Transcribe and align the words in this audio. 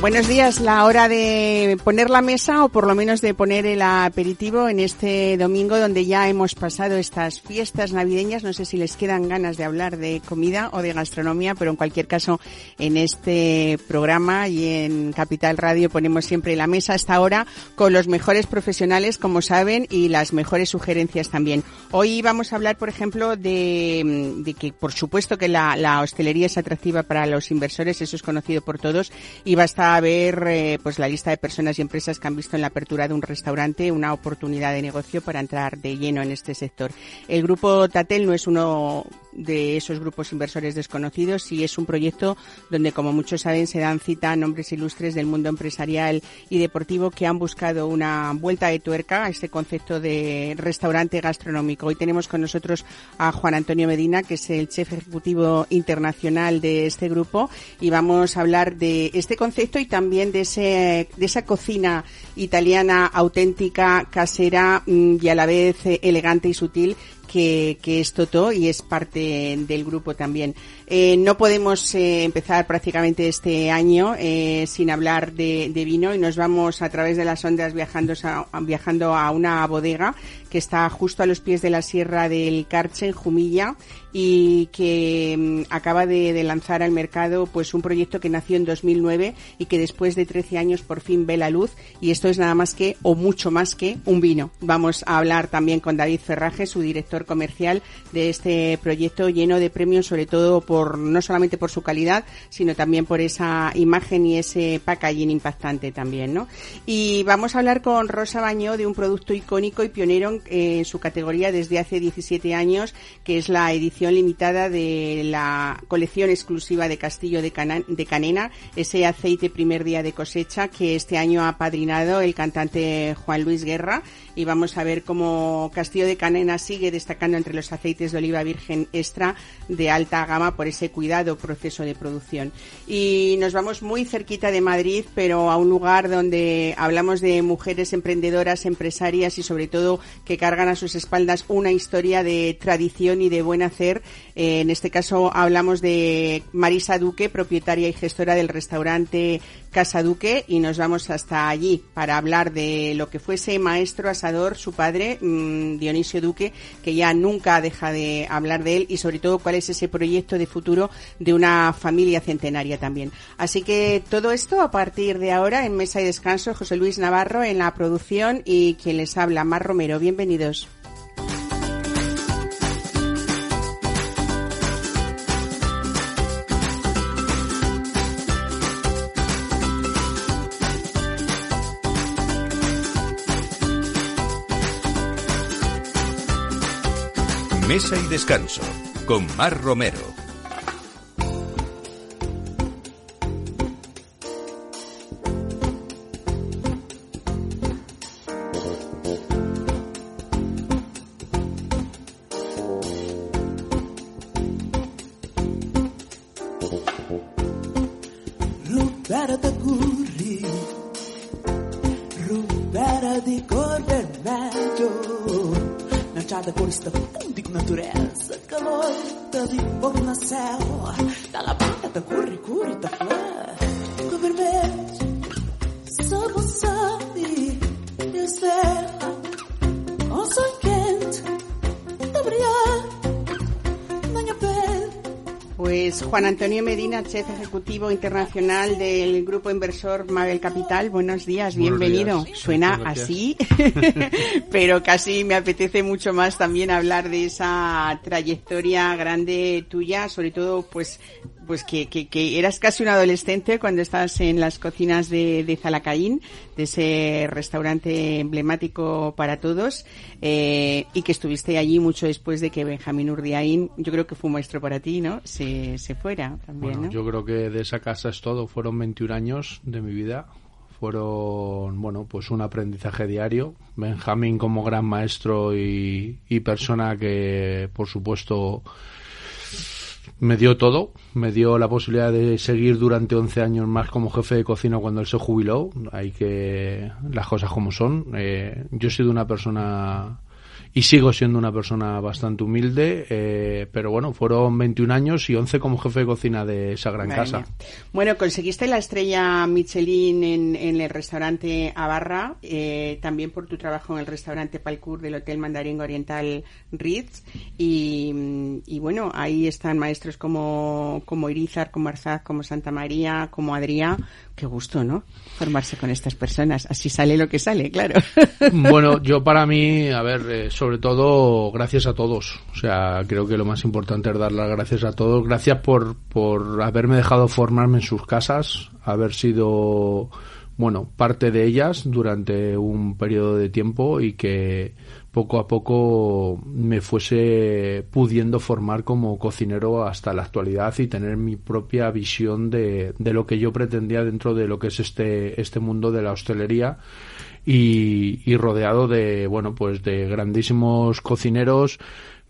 Buenos 0.00 0.28
días, 0.28 0.60
la 0.60 0.86
hora 0.86 1.10
de 1.10 1.76
poner 1.84 2.08
la 2.08 2.22
mesa 2.22 2.64
o 2.64 2.70
por 2.70 2.86
lo 2.86 2.94
menos 2.94 3.20
de 3.20 3.34
poner 3.34 3.66
el 3.66 3.82
aperitivo 3.82 4.66
en 4.66 4.80
este 4.80 5.36
domingo 5.36 5.78
donde 5.78 6.06
ya 6.06 6.26
hemos 6.26 6.54
pasado 6.54 6.96
estas 6.96 7.42
fiestas 7.42 7.92
navideñas. 7.92 8.42
No 8.42 8.54
sé 8.54 8.64
si 8.64 8.78
les 8.78 8.96
quedan 8.96 9.28
ganas 9.28 9.58
de 9.58 9.64
hablar 9.64 9.98
de 9.98 10.22
comida 10.26 10.70
o 10.72 10.80
de 10.80 10.94
gastronomía, 10.94 11.54
pero 11.54 11.70
en 11.70 11.76
cualquier 11.76 12.06
caso 12.06 12.40
en 12.78 12.96
este 12.96 13.78
programa 13.88 14.48
y 14.48 14.66
en 14.68 15.12
Capital 15.12 15.58
Radio 15.58 15.90
ponemos 15.90 16.24
siempre 16.24 16.56
la 16.56 16.66
mesa 16.66 16.94
hasta 16.94 17.14
ahora 17.14 17.46
con 17.74 17.92
los 17.92 18.08
mejores 18.08 18.46
profesionales, 18.46 19.18
como 19.18 19.42
saben, 19.42 19.86
y 19.90 20.08
las 20.08 20.32
mejores 20.32 20.70
sugerencias 20.70 21.28
también. 21.28 21.62
Hoy 21.90 22.22
vamos 22.22 22.54
a 22.54 22.56
hablar, 22.56 22.78
por 22.78 22.88
ejemplo, 22.88 23.36
de, 23.36 24.54
que 24.58 24.72
por 24.72 24.92
supuesto 24.92 25.36
que 25.36 25.48
la, 25.48 26.00
hostelería 26.00 26.46
es 26.46 26.56
atractiva 26.56 27.02
para 27.02 27.26
los 27.26 27.50
inversores, 27.50 28.00
eso 28.00 28.16
es 28.16 28.22
conocido 28.22 28.62
por 28.62 28.78
todos, 28.78 29.12
y 29.44 29.56
va 29.56 29.64
a 29.96 30.00
ver 30.00 30.44
eh, 30.46 30.78
pues 30.82 30.98
la 30.98 31.08
lista 31.08 31.30
de 31.30 31.36
personas 31.36 31.78
y 31.78 31.82
empresas 31.82 32.20
que 32.20 32.28
han 32.28 32.36
visto 32.36 32.56
en 32.56 32.62
la 32.62 32.68
apertura 32.68 33.08
de 33.08 33.14
un 33.14 33.22
restaurante 33.22 33.90
una 33.90 34.12
oportunidad 34.12 34.72
de 34.72 34.82
negocio 34.82 35.20
para 35.20 35.40
entrar 35.40 35.78
de 35.78 35.96
lleno 35.96 36.22
en 36.22 36.30
este 36.30 36.54
sector. 36.54 36.92
El 37.26 37.42
grupo 37.42 37.88
Tatel 37.88 38.26
no 38.26 38.32
es 38.32 38.46
uno 38.46 39.04
de 39.32 39.76
esos 39.76 39.98
grupos 40.00 40.32
inversores 40.32 40.74
desconocidos 40.74 41.50
y 41.52 41.64
es 41.64 41.78
un 41.78 41.86
proyecto 41.86 42.36
donde, 42.70 42.92
como 42.92 43.12
muchos 43.12 43.42
saben, 43.42 43.66
se 43.66 43.80
dan 43.80 44.00
cita 44.00 44.32
a 44.32 44.36
nombres 44.36 44.72
ilustres 44.72 45.14
del 45.14 45.26
mundo 45.26 45.48
empresarial 45.48 46.22
y 46.48 46.58
deportivo 46.58 47.10
que 47.10 47.26
han 47.26 47.38
buscado 47.38 47.86
una 47.86 48.32
vuelta 48.34 48.68
de 48.68 48.80
tuerca 48.80 49.24
a 49.24 49.28
este 49.28 49.48
concepto 49.48 50.00
de 50.00 50.54
restaurante 50.56 51.20
gastronómico. 51.20 51.86
Hoy 51.86 51.96
tenemos 51.96 52.28
con 52.28 52.40
nosotros 52.40 52.84
a 53.18 53.32
Juan 53.32 53.54
Antonio 53.54 53.88
Medina, 53.88 54.22
que 54.22 54.34
es 54.34 54.50
el 54.50 54.68
chef 54.68 54.92
ejecutivo 54.92 55.66
internacional 55.70 56.60
de 56.60 56.86
este 56.86 57.08
grupo, 57.08 57.50
y 57.80 57.90
vamos 57.90 58.36
a 58.36 58.40
hablar 58.40 58.76
de 58.76 59.10
este 59.14 59.36
concepto 59.36 59.79
y 59.80 59.86
también 59.86 60.32
de, 60.32 60.42
ese, 60.42 61.08
de 61.16 61.26
esa 61.26 61.44
cocina 61.44 62.04
italiana 62.36 63.06
auténtica, 63.06 64.08
casera 64.10 64.82
mm, 64.86 65.16
y 65.20 65.28
a 65.28 65.34
la 65.34 65.46
vez 65.46 65.84
eh, 65.86 66.00
elegante 66.02 66.48
y 66.48 66.54
sutil 66.54 66.96
que, 67.30 67.78
que, 67.82 68.00
es 68.00 68.12
Toto 68.12 68.52
y 68.52 68.68
es 68.68 68.82
parte 68.82 69.56
del 69.56 69.84
grupo 69.84 70.14
también. 70.14 70.54
Eh, 70.92 71.16
no 71.16 71.36
podemos 71.36 71.94
eh, 71.94 72.24
empezar 72.24 72.66
prácticamente 72.66 73.28
este 73.28 73.70
año 73.70 74.16
eh, 74.18 74.64
sin 74.66 74.90
hablar 74.90 75.32
de, 75.34 75.70
de, 75.72 75.84
vino 75.84 76.12
y 76.12 76.18
nos 76.18 76.34
vamos 76.34 76.82
a 76.82 76.88
través 76.88 77.16
de 77.16 77.24
las 77.24 77.44
ondas 77.44 77.74
viajando 77.74 78.12
a, 78.24 78.60
viajando 78.62 79.14
a 79.14 79.30
una 79.30 79.64
bodega 79.68 80.16
que 80.50 80.58
está 80.58 80.90
justo 80.90 81.22
a 81.22 81.26
los 81.26 81.38
pies 81.38 81.62
de 81.62 81.70
la 81.70 81.82
sierra 81.82 82.28
del 82.28 82.66
Carche 82.66 83.06
en 83.06 83.12
Jumilla 83.12 83.76
y 84.12 84.66
que 84.72 85.36
mm, 85.38 85.72
acaba 85.72 86.06
de, 86.06 86.32
de, 86.32 86.42
lanzar 86.42 86.82
al 86.82 86.90
mercado 86.90 87.46
pues 87.46 87.72
un 87.72 87.82
proyecto 87.82 88.18
que 88.18 88.28
nació 88.28 88.56
en 88.56 88.64
2009 88.64 89.36
y 89.58 89.66
que 89.66 89.78
después 89.78 90.16
de 90.16 90.26
13 90.26 90.58
años 90.58 90.82
por 90.82 91.00
fin 91.00 91.24
ve 91.24 91.36
la 91.36 91.50
luz 91.50 91.70
y 92.00 92.10
esto 92.10 92.26
es 92.26 92.36
nada 92.36 92.56
más 92.56 92.74
que 92.74 92.96
o 93.02 93.14
mucho 93.14 93.52
más 93.52 93.76
que 93.76 93.98
un 94.06 94.20
vino. 94.20 94.50
Vamos 94.60 95.04
a 95.06 95.18
hablar 95.18 95.46
también 95.46 95.78
con 95.78 95.96
David 95.96 96.18
Ferraje, 96.18 96.66
su 96.66 96.80
director 96.80 97.26
comercial 97.26 97.80
de 98.10 98.28
este 98.28 98.76
proyecto 98.82 99.28
lleno 99.28 99.60
de 99.60 99.70
premios 99.70 100.06
sobre 100.06 100.26
todo 100.26 100.60
por 100.60 100.79
no 100.88 101.22
solamente 101.22 101.58
por 101.58 101.70
su 101.70 101.82
calidad, 101.82 102.24
sino 102.48 102.74
también 102.74 103.06
por 103.06 103.20
esa 103.20 103.72
imagen 103.74 104.26
y 104.26 104.38
ese 104.38 104.80
packaging 104.84 105.30
impactante 105.30 105.92
también, 105.92 106.34
¿no? 106.34 106.48
Y 106.86 107.22
vamos 107.24 107.54
a 107.54 107.58
hablar 107.58 107.82
con 107.82 108.08
Rosa 108.08 108.40
Baño 108.40 108.76
de 108.76 108.86
un 108.86 108.94
producto 108.94 109.32
icónico 109.32 109.82
y 109.82 109.88
pionero 109.88 110.40
en, 110.46 110.84
su 110.84 110.98
categoría 110.98 111.52
desde 111.52 111.78
hace 111.78 112.00
17 112.00 112.54
años, 112.54 112.94
que 113.24 113.38
es 113.38 113.48
la 113.48 113.72
edición 113.72 114.14
limitada 114.14 114.68
de 114.68 115.22
la 115.24 115.82
colección 115.88 116.30
exclusiva 116.30 116.88
de 116.88 116.98
Castillo 116.98 117.42
de, 117.42 117.84
de 117.86 118.06
Canena, 118.06 118.50
ese 118.76 119.06
aceite 119.06 119.50
primer 119.50 119.84
día 119.84 120.02
de 120.02 120.12
cosecha 120.12 120.68
que 120.68 120.96
este 120.96 121.18
año 121.18 121.44
ha 121.44 121.58
padrinado 121.58 122.20
el 122.20 122.34
cantante 122.34 123.14
Juan 123.24 123.42
Luis 123.42 123.64
Guerra 123.64 124.02
y 124.34 124.44
vamos 124.44 124.76
a 124.76 124.84
ver 124.84 125.02
cómo 125.02 125.70
Castillo 125.74 126.06
de 126.06 126.16
Canena 126.16 126.58
sigue 126.58 126.90
destacando 126.90 127.36
entre 127.36 127.54
los 127.54 127.72
aceites 127.72 128.12
de 128.12 128.18
oliva 128.18 128.42
virgen 128.42 128.88
extra 128.92 129.34
de 129.68 129.90
alta 129.90 130.24
gama 130.26 130.56
por 130.56 130.66
ese 130.70 130.90
cuidado 130.90 131.36
proceso 131.36 131.82
de 131.82 131.94
producción. 131.94 132.52
Y 132.86 133.36
nos 133.38 133.52
vamos 133.52 133.82
muy 133.82 134.04
cerquita 134.04 134.50
de 134.50 134.60
Madrid, 134.60 135.04
pero 135.14 135.50
a 135.50 135.56
un 135.56 135.68
lugar 135.68 136.08
donde 136.08 136.74
hablamos 136.76 137.20
de 137.20 137.42
mujeres 137.42 137.92
emprendedoras, 137.92 138.66
empresarias 138.66 139.38
y 139.38 139.42
sobre 139.42 139.68
todo 139.68 140.00
que 140.24 140.38
cargan 140.38 140.68
a 140.68 140.76
sus 140.76 140.94
espaldas 140.94 141.44
una 141.48 141.72
historia 141.72 142.22
de 142.22 142.56
tradición 142.60 143.22
y 143.22 143.28
de 143.28 143.42
buen 143.42 143.62
hacer. 143.62 144.02
Eh, 144.34 144.60
en 144.60 144.70
este 144.70 144.90
caso 144.90 145.30
hablamos 145.34 145.80
de 145.80 146.42
Marisa 146.52 146.98
Duque, 146.98 147.28
propietaria 147.28 147.88
y 147.88 147.92
gestora 147.92 148.34
del 148.34 148.48
restaurante 148.48 149.40
Casa 149.70 150.02
Duque 150.02 150.44
y 150.48 150.58
nos 150.58 150.78
vamos 150.78 151.10
hasta 151.10 151.48
allí 151.48 151.82
para 151.94 152.16
hablar 152.16 152.52
de 152.52 152.94
lo 152.96 153.08
que 153.08 153.20
fuese 153.20 153.58
maestro 153.58 154.10
asador, 154.10 154.56
su 154.56 154.72
padre, 154.72 155.18
mmm, 155.20 155.78
Dionisio 155.78 156.20
Duque, 156.20 156.52
que 156.82 156.94
ya 156.94 157.14
nunca 157.14 157.60
deja 157.60 157.92
de 157.92 158.26
hablar 158.28 158.64
de 158.64 158.78
él 158.78 158.86
y 158.88 158.96
sobre 158.96 159.18
todo 159.18 159.38
cuál 159.38 159.54
es 159.54 159.70
ese 159.70 159.88
proyecto 159.88 160.38
de 160.38 160.46
futuro 160.46 160.90
de 161.18 161.34
una 161.34 161.72
familia 161.72 162.20
centenaria 162.20 162.78
también. 162.78 163.12
Así 163.38 163.62
que 163.62 164.02
todo 164.08 164.32
esto 164.32 164.60
a 164.60 164.70
partir 164.70 165.18
de 165.18 165.32
ahora 165.32 165.64
en 165.66 165.76
Mesa 165.76 166.00
y 166.00 166.04
Descanso, 166.04 166.54
José 166.54 166.76
Luis 166.76 166.98
Navarro 166.98 167.44
en 167.44 167.58
la 167.58 167.72
producción 167.74 168.42
y 168.44 168.74
quien 168.74 168.96
les 168.96 169.16
habla, 169.16 169.44
Mar 169.44 169.64
Romero. 169.64 169.98
Bienvenidos. 169.98 170.68
Mesa 187.70 187.96
y 187.96 188.08
Descanso 188.08 188.62
con 189.06 189.24
Mar 189.36 189.62
Romero. 189.62 190.00
Roberta 208.66 209.52
Curri, 209.52 210.44
Roberta 212.26 213.20
di 213.20 213.44
Corbemeggio, 213.46 214.90
Nacciata 216.14 216.52
questa 217.30 217.32
di 217.32 217.52
natureza, 217.52 218.38
calor 218.46 218.84
de 219.30 219.62
bom 219.80 219.92
na 220.02 220.14
céu, 220.14 220.58
da 221.30 221.42
labata, 221.42 221.88
da 221.88 222.00
curri, 222.00 222.38
curri, 222.38 222.76
da 222.80 222.88
flor, 222.88 223.09
Juan 236.10 236.26
Antonio 236.26 236.60
Medina, 236.64 237.04
chef 237.04 237.30
ejecutivo 237.30 237.88
internacional 237.92 238.76
del 238.78 239.24
grupo 239.24 239.48
inversor 239.48 240.10
Mabel 240.10 240.40
Capital. 240.40 240.90
Buenos 240.90 241.24
días, 241.24 241.56
Buenos 241.56 241.78
bienvenido. 241.78 242.24
días. 242.24 242.36
Suena 242.36 242.76
gracias. 242.78 243.04
así, 243.04 243.36
pero 244.50 244.82
casi 244.82 245.22
me 245.22 245.36
apetece 245.36 245.84
mucho 245.84 246.12
más 246.12 246.36
también 246.36 246.72
hablar 246.72 247.10
de 247.10 247.26
esa 247.26 248.00
trayectoria 248.02 248.96
grande 248.96 249.64
tuya, 249.68 250.08
sobre 250.08 250.32
todo 250.32 250.62
pues 250.62 250.98
pues 251.46 251.64
que, 251.64 251.86
que, 251.86 252.08
que 252.08 252.38
eras 252.38 252.58
casi 252.58 252.82
un 252.82 252.88
adolescente 252.90 253.58
cuando 253.58 253.82
estabas 253.82 254.20
en 254.20 254.40
las 254.40 254.58
cocinas 254.58 255.08
de, 255.08 255.44
de 255.44 255.56
Zalacaín, 255.56 256.20
de 256.56 256.62
ese 256.64 257.26
restaurante 257.28 258.20
emblemático 258.20 259.14
para 259.16 259.40
todos, 259.40 259.84
eh, 260.22 260.86
y 260.94 261.02
que 261.02 261.12
estuviste 261.12 261.58
allí 261.58 261.80
mucho 261.80 262.06
después 262.06 262.40
de 262.40 262.50
que 262.50 262.64
Benjamín 262.64 263.10
Urdiaín, 263.10 263.70
yo 263.76 263.92
creo 263.92 264.06
que 264.06 264.14
fue 264.14 264.28
un 264.28 264.34
maestro 264.34 264.60
para 264.60 264.80
ti, 264.80 265.00
¿no? 265.00 265.20
Se, 265.24 265.78
se 265.78 265.94
fuera 265.94 266.38
también, 266.46 266.74
Bueno, 266.74 266.86
¿no? 266.86 266.90
yo 266.90 267.04
creo 267.06 267.24
que 267.24 267.50
de 267.50 267.60
esa 267.62 267.80
casa 267.80 268.10
es 268.10 268.20
todo. 268.20 268.46
Fueron 268.46 268.78
21 268.78 269.12
años 269.14 269.60
de 269.64 269.80
mi 269.80 269.92
vida. 269.92 270.26
Fueron, 270.78 271.80
bueno, 271.82 272.06
pues 272.08 272.30
un 272.30 272.40
aprendizaje 272.40 273.06
diario. 273.06 273.54
Benjamín 273.76 274.38
como 274.38 274.64
gran 274.64 274.84
maestro 274.86 275.54
y, 275.56 276.18
y 276.28 276.40
persona 276.40 276.96
que, 276.96 277.68
por 277.72 277.86
supuesto, 277.86 278.62
me 280.20 280.36
dio 280.36 280.56
todo, 280.56 280.92
me 281.14 281.32
dio 281.32 281.58
la 281.58 281.68
posibilidad 281.68 282.12
de 282.12 282.38
seguir 282.38 282.78
durante 282.78 283.16
11 283.16 283.42
años 283.42 283.66
más 283.66 283.90
como 283.90 284.10
jefe 284.10 284.36
de 284.36 284.44
cocina 284.44 284.78
cuando 284.78 285.00
él 285.00 285.06
se 285.06 285.18
jubiló, 285.18 285.70
hay 285.92 286.12
que 286.12 286.92
las 287.10 287.26
cosas 287.26 287.50
como 287.50 287.72
son. 287.72 288.06
Eh, 288.14 288.66
yo 288.70 288.88
he 288.88 288.90
sido 288.90 289.10
una 289.10 289.26
persona 289.26 290.20
y 290.72 290.82
sigo 290.82 291.12
siendo 291.12 291.38
una 291.38 291.52
persona 291.52 292.00
bastante 292.00 292.44
humilde, 292.44 293.06
eh, 293.10 293.66
pero 293.72 293.90
bueno, 293.90 294.12
fueron 294.12 294.56
21 294.56 294.94
años 294.94 295.28
y 295.28 295.34
11 295.34 295.58
como 295.58 295.78
jefe 295.78 296.00
de 296.00 296.06
cocina 296.06 296.44
de 296.44 296.74
esa 296.74 296.90
gran 296.90 297.08
casa. 297.08 297.44
Bueno, 297.92 298.16
conseguiste 298.16 298.66
la 298.66 298.78
estrella 298.78 299.46
Michelin 299.46 300.22
en, 300.22 300.56
el 300.56 300.88
restaurante 300.88 301.72
Abarra, 301.74 302.36
eh, 302.42 302.98
también 303.02 303.30
por 303.30 303.46
tu 303.46 303.56
trabajo 303.56 303.94
en 303.94 304.00
el 304.00 304.06
restaurante 304.06 304.60
Palcour 304.60 305.00
del 305.00 305.16
Hotel 305.16 305.38
Mandarín 305.38 305.80
Oriental 305.80 306.44
Ritz, 306.70 307.24
y, 307.58 308.62
y, 308.66 308.78
bueno, 308.78 309.10
ahí 309.12 309.48
están 309.48 309.78
maestros 309.78 310.16
como, 310.16 311.02
como 311.04 311.28
Irizar, 311.30 311.70
como 311.70 311.88
Arzaz, 311.88 312.22
como 312.22 312.42
Santa 312.42 312.70
María, 312.70 313.28
como 313.30 313.54
Adrià, 313.54 313.96
Qué 314.40 314.46
gusto, 314.46 314.82
¿no? 314.82 315.04
Formarse 315.36 315.76
con 315.76 315.90
estas 315.90 316.14
personas. 316.14 316.66
Así 316.70 316.88
sale 316.88 317.18
lo 317.18 317.28
que 317.28 317.38
sale, 317.38 317.70
claro. 317.70 318.00
Bueno, 318.52 319.02
yo 319.02 319.22
para 319.22 319.44
mí, 319.44 319.90
a 319.90 320.00
ver, 320.00 320.22
eh, 320.30 320.50
sobre 320.60 320.76
todo, 320.76 321.50
gracias 321.52 321.86
a 321.86 321.94
todos. 321.94 322.38
O 322.52 322.54
sea, 322.54 323.02
creo 323.06 323.26
que 323.26 323.38
lo 323.38 323.46
más 323.46 323.64
importante 323.64 324.10
es 324.10 324.18
dar 324.18 324.30
las 324.30 324.50
gracias 324.50 324.84
a 324.84 324.92
todos. 324.92 325.24
Gracias 325.24 325.60
por, 325.60 325.96
por 325.96 326.60
haberme 326.60 326.96
dejado 326.96 327.28
formarme 327.28 327.78
en 327.78 327.82
sus 327.82 328.04
casas, 328.04 328.70
haber 328.84 329.14
sido, 329.14 330.10
bueno, 330.58 330.90
parte 330.98 331.30
de 331.30 331.46
ellas 331.46 331.84
durante 331.86 332.58
un 332.58 332.98
periodo 332.98 333.38
de 333.38 333.48
tiempo 333.48 334.02
y 334.02 334.12
que 334.12 334.74
poco 335.10 335.38
a 335.38 335.48
poco 335.48 336.38
me 336.44 336.82
fuese 336.82 337.82
pudiendo 337.90 338.38
formar 338.38 338.84
como 338.84 339.18
cocinero 339.18 339.84
hasta 339.84 340.12
la 340.12 340.24
actualidad 340.24 340.78
y 340.78 340.88
tener 340.88 341.16
mi 341.16 341.36
propia 341.36 341.90
visión 341.90 342.50
de, 342.50 342.92
de 342.98 343.12
lo 343.14 343.26
que 343.26 343.38
yo 343.38 343.50
pretendía 343.50 344.04
dentro 344.04 344.34
de 344.34 344.46
lo 344.46 344.58
que 344.58 344.66
es 344.66 344.78
este, 344.78 345.40
este 345.40 345.58
mundo 345.58 345.90
de 345.90 346.02
la 346.02 346.12
hostelería 346.12 346.76
y, 347.44 348.20
y 348.24 348.36
rodeado 348.36 348.88
de, 348.88 349.26
bueno, 349.26 349.54
pues 349.54 349.82
de 349.82 350.06
grandísimos 350.06 351.00
cocineros 351.00 351.78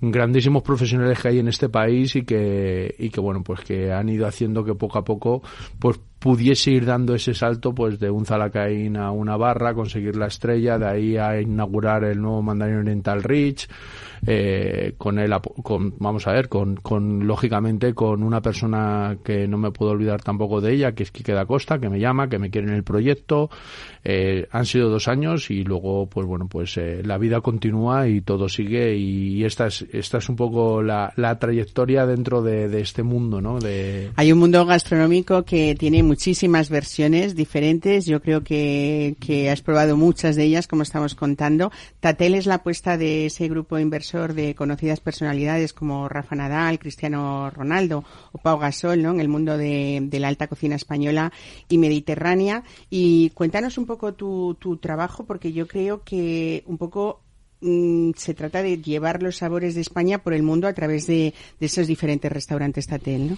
grandísimos 0.00 0.62
profesionales 0.62 1.20
que 1.20 1.28
hay 1.28 1.38
en 1.40 1.48
este 1.48 1.68
país 1.68 2.16
y 2.16 2.22
que 2.22 2.94
y 2.98 3.10
que 3.10 3.20
bueno 3.20 3.42
pues 3.42 3.60
que 3.60 3.92
han 3.92 4.08
ido 4.08 4.26
haciendo 4.26 4.64
que 4.64 4.74
poco 4.74 4.98
a 4.98 5.04
poco 5.04 5.42
pues 5.78 6.00
pudiese 6.20 6.70
ir 6.70 6.84
dando 6.84 7.14
ese 7.14 7.34
salto 7.34 7.74
pues 7.74 7.98
de 7.98 8.10
un 8.10 8.26
Zalacaín 8.26 8.96
a 8.98 9.10
una 9.10 9.36
barra, 9.36 9.74
conseguir 9.74 10.16
la 10.16 10.26
estrella, 10.26 10.78
de 10.78 10.86
ahí 10.86 11.16
a 11.16 11.40
inaugurar 11.40 12.04
el 12.04 12.20
nuevo 12.20 12.42
Mandarín 12.42 12.76
Oriental 12.76 13.22
Rich, 13.22 13.68
eh, 14.26 14.94
con 14.98 15.18
él, 15.18 15.32
con, 15.62 15.94
vamos 15.98 16.26
a 16.26 16.32
ver, 16.32 16.50
con, 16.50 16.76
con, 16.76 17.26
lógicamente 17.26 17.94
con 17.94 18.22
una 18.22 18.42
persona 18.42 19.16
que 19.24 19.48
no 19.48 19.56
me 19.56 19.70
puedo 19.70 19.92
olvidar 19.92 20.22
tampoco 20.22 20.60
de 20.60 20.74
ella, 20.74 20.92
que 20.92 21.04
es 21.04 21.10
Quique 21.10 21.32
da 21.32 21.46
Costa, 21.46 21.78
que 21.78 21.88
me 21.88 21.98
llama, 21.98 22.28
que 22.28 22.38
me 22.38 22.50
quiere 22.50 22.68
en 22.68 22.74
el 22.74 22.84
proyecto. 22.84 23.48
Eh, 24.04 24.46
han 24.50 24.66
sido 24.66 24.90
dos 24.90 25.08
años 25.08 25.50
y 25.50 25.64
luego, 25.64 26.06
pues 26.06 26.26
bueno, 26.26 26.48
pues 26.48 26.76
eh, 26.76 27.02
la 27.04 27.16
vida 27.16 27.40
continúa 27.40 28.08
y 28.08 28.20
todo 28.20 28.48
sigue 28.48 28.94
y, 28.94 29.44
esta 29.44 29.66
es, 29.66 29.86
esta 29.92 30.18
es 30.18 30.28
un 30.28 30.36
poco 30.36 30.82
la, 30.82 31.12
la 31.16 31.38
trayectoria 31.38 32.04
dentro 32.04 32.42
de, 32.42 32.68
de, 32.68 32.80
este 32.80 33.02
mundo, 33.02 33.40
¿no? 33.40 33.58
De... 33.58 34.10
Hay 34.16 34.32
un 34.32 34.38
mundo 34.38 34.64
gastronómico 34.66 35.44
que 35.44 35.74
tiene 35.78 36.02
muchísimas 36.10 36.70
versiones 36.70 37.36
diferentes. 37.36 38.04
Yo 38.04 38.20
creo 38.20 38.42
que, 38.42 39.14
que 39.20 39.48
has 39.48 39.62
probado 39.62 39.96
muchas 39.96 40.34
de 40.34 40.42
ellas, 40.42 40.66
como 40.66 40.82
estamos 40.82 41.14
contando. 41.14 41.70
Tatel 42.00 42.34
es 42.34 42.46
la 42.46 42.56
apuesta 42.56 42.98
de 42.98 43.26
ese 43.26 43.46
grupo 43.46 43.78
inversor 43.78 44.34
de 44.34 44.56
conocidas 44.56 44.98
personalidades 44.98 45.72
como 45.72 46.08
Rafa 46.08 46.34
Nadal, 46.34 46.80
Cristiano 46.80 47.48
Ronaldo 47.50 48.02
o 48.32 48.38
Pau 48.38 48.58
Gasol, 48.58 49.00
¿no? 49.00 49.12
En 49.12 49.20
el 49.20 49.28
mundo 49.28 49.56
de, 49.56 50.00
de 50.02 50.18
la 50.18 50.26
alta 50.26 50.48
cocina 50.48 50.74
española 50.74 51.32
y 51.68 51.78
mediterránea. 51.78 52.64
Y 52.90 53.30
cuéntanos 53.30 53.78
un 53.78 53.86
poco 53.86 54.12
tu, 54.14 54.56
tu 54.58 54.78
trabajo, 54.78 55.26
porque 55.26 55.52
yo 55.52 55.68
creo 55.68 56.02
que 56.02 56.64
un 56.66 56.76
poco 56.76 57.20
Mm, 57.62 58.12
se 58.16 58.32
trata 58.32 58.62
de 58.62 58.80
llevar 58.80 59.22
los 59.22 59.36
sabores 59.36 59.74
de 59.74 59.82
España 59.82 60.18
por 60.18 60.32
el 60.32 60.42
mundo 60.42 60.66
a 60.66 60.72
través 60.72 61.06
de, 61.06 61.34
esos 61.60 61.86
diferentes 61.86 62.32
restaurantes 62.32 62.86
Tatel, 62.86 63.30
¿no? 63.30 63.36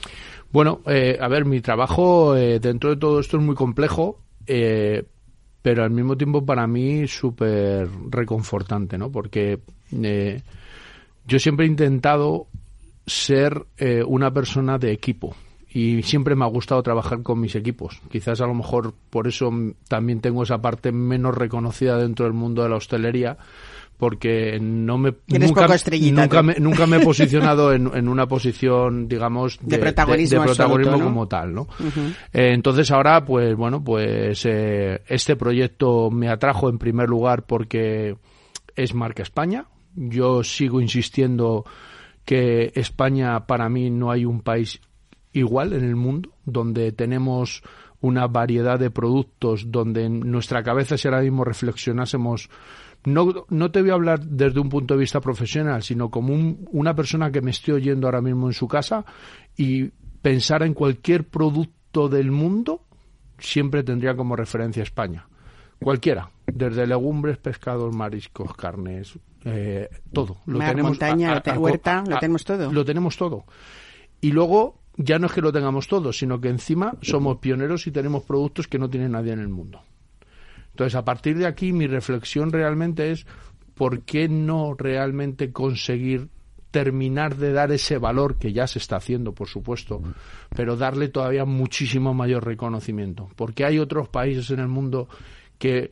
Bueno, 0.53 0.81
eh, 0.87 1.19
a 1.21 1.27
ver, 1.27 1.45
mi 1.45 1.61
trabajo 1.61 2.37
eh, 2.37 2.61
dentro 2.61 2.91
de 2.91 2.97
todo 2.97 3.19
esto 3.19 3.39
es 3.39 3.43
muy 3.43 3.57
complejo, 3.57 4.21
eh, 4.47 5.05
pero 5.61 5.83
al 5.83 5.91
mismo 5.91 6.17
tiempo 6.17 6.45
para 6.45 6.69
mí 6.69 7.09
súper 7.09 7.89
reconfortante, 8.11 8.97
¿no? 8.97 9.11
Porque 9.11 9.59
yo 9.91 11.39
siempre 11.39 11.67
he 11.67 11.69
intentado 11.69 12.47
ser 13.07 13.67
una 14.07 14.33
persona 14.33 14.79
de 14.79 14.93
equipo 14.93 15.37
y 15.75 16.03
siempre 16.03 16.35
me 16.35 16.45
ha 16.45 16.49
gustado 16.49 16.83
trabajar 16.83 17.23
con 17.23 17.41
mis 17.41 17.55
equipos. 17.55 18.01
Quizás 18.11 18.41
a 18.41 18.47
lo 18.47 18.55
mejor 18.55 18.93
por 19.11 19.27
eso 19.27 19.51
también 19.89 20.21
tengo 20.21 20.43
esa 20.43 20.61
parte 20.61 20.93
menos 20.93 21.37
reconocida 21.37 21.97
dentro 21.97 22.27
del 22.27 22.35
mundo 22.35 22.63
de 22.63 22.69
la 22.69 22.77
hostelería, 22.77 23.39
porque 24.03 24.59
no 24.61 24.99
me 24.99 25.15
nunca, 25.29 25.69
nunca, 26.11 26.43
me, 26.43 26.55
nunca 26.55 26.89
me 26.89 26.97
he 26.97 27.01
posicionado 27.05 27.73
en, 27.73 27.89
en 27.95 28.09
una 28.09 28.27
posición 28.27 29.07
digamos 29.07 29.61
de, 29.63 29.79
protagonismo, 29.79 30.43
como 30.99 31.29
tal 31.29 31.55
no 31.55 31.69
eh, 32.33 32.51
entonces 32.53 32.91
ahora 32.91 33.25
pues 33.25 33.55
bueno 33.55 33.85
pues 33.85 34.45
eh, 34.45 35.03
este 35.07 35.37
proyecto 35.37 36.11
me 36.11 36.29
atrajo 36.29 36.69
en 36.69 36.79
primer 36.79 37.09
lugar 37.09 37.45
porque 37.45 38.17
es 38.75 38.93
marca 38.93 39.23
España. 39.23 39.67
Yo 39.95 40.43
sigo 40.43 40.81
insistiendo 40.81 41.65
que 42.25 42.73
España 42.75 43.47
para 43.47 43.69
mí 43.69 43.89
no 43.91 44.11
hay 44.11 44.25
un 44.25 44.41
país 44.41 44.81
igual 45.33 45.75
en 45.75 45.85
el 45.85 45.95
mundo 45.95 46.31
donde 46.45 46.91
tenemos 46.91 47.63
una 48.01 48.27
variedad 48.27 48.81
de 48.81 48.91
productos 48.91 49.71
donde 49.71 50.05
en 50.05 50.21
nuestra 50.21 50.63
cabeza 50.63 50.97
si 50.97 51.07
ahora 51.07 51.21
mismo 51.21 51.45
reflexionásemos 51.45 52.51
no, 53.05 53.47
no 53.49 53.71
te 53.71 53.83
voy 53.83 53.91
a 53.91 53.95
hablar 53.95 54.21
desde 54.21 54.61
un 54.61 54.69
punto 54.69 54.95
de 54.95 55.01
vista 55.01 55.21
profesional, 55.21 55.83
sino 55.83 56.11
como 56.11 56.35
una 56.71 56.95
persona 56.95 57.31
que 57.31 57.41
me 57.41 57.51
esté 57.51 57.73
oyendo 57.73 58.07
ahora 58.07 58.21
mismo 58.21 58.47
en 58.47 58.53
su 58.53 58.69
casa 58.69 59.05
y 59.57 59.91
pensar 60.23 60.63
en 60.63 60.75
cualquier 60.75 61.29
producto 61.29 62.09
del 62.09 62.31
mundo, 62.31 62.83
siempre 63.39 63.83
tendría 63.83 64.15
como 64.15 64.37
referencia 64.37 64.83
España. 64.83 65.27
Cualquiera, 65.81 66.31
desde 66.47 66.87
legumbres, 66.87 67.39
pescados, 67.39 67.95
mariscos, 67.95 68.55
carnes, 68.55 69.19
eh, 69.45 69.89
todo. 70.13 70.37
Lo 70.47 70.61
tenemos, 70.61 70.91
montaña, 70.91 71.43
huerta, 71.57 72.05
lo 72.07 72.19
tenemos 72.19 72.45
todo. 72.45 72.73
Lo 72.73 72.85
tenemos 72.85 73.17
todo. 73.17 73.45
Y 74.21 74.31
luego, 74.31 74.79
ya 74.97 75.19
no 75.19 75.27
es 75.27 75.33
que 75.33 75.41
lo 75.41 75.53
tengamos 75.53 75.89
todo, 75.89 76.13
sino 76.13 76.41
que 76.41 76.49
encima 76.49 76.95
somos 77.03 77.39
pioneros 77.39 77.89
y 77.89 77.91
tenemos 77.91 78.23
productos 78.23 78.69
que 78.69 78.79
no 78.79 78.89
tiene 78.89 79.09
nadie 79.09 79.33
en 79.33 79.41
el 79.41 79.49
mundo. 79.49 79.83
Entonces, 80.73 80.95
a 80.95 81.05
partir 81.05 81.39
de 81.39 81.47
aquí, 81.47 81.73
mi 81.73 81.87
reflexión 81.87 82.51
realmente 82.51 83.11
es 83.11 83.27
por 83.75 84.03
qué 84.03 84.29
no 84.29 84.75
realmente 84.75 85.53
conseguir 85.53 86.29
terminar 86.73 87.37
de 87.37 87.53
dar 87.53 87.71
ese 87.71 87.99
valor 87.99 88.39
que 88.39 88.53
ya 88.53 88.67
se 88.67 88.79
está 88.79 88.97
haciendo, 88.97 89.35
por 89.35 89.47
supuesto, 89.47 90.03
pero 90.57 90.77
darle 90.77 91.09
todavía 91.09 91.45
muchísimo 91.45 92.15
mayor 92.15 92.45
reconocimiento. 92.45 93.29
Porque 93.37 93.65
hay 93.65 93.79
otros 93.79 94.09
países 94.09 94.51
en 94.51 94.61
el 94.61 94.69
mundo 94.69 95.07
que, 95.59 95.91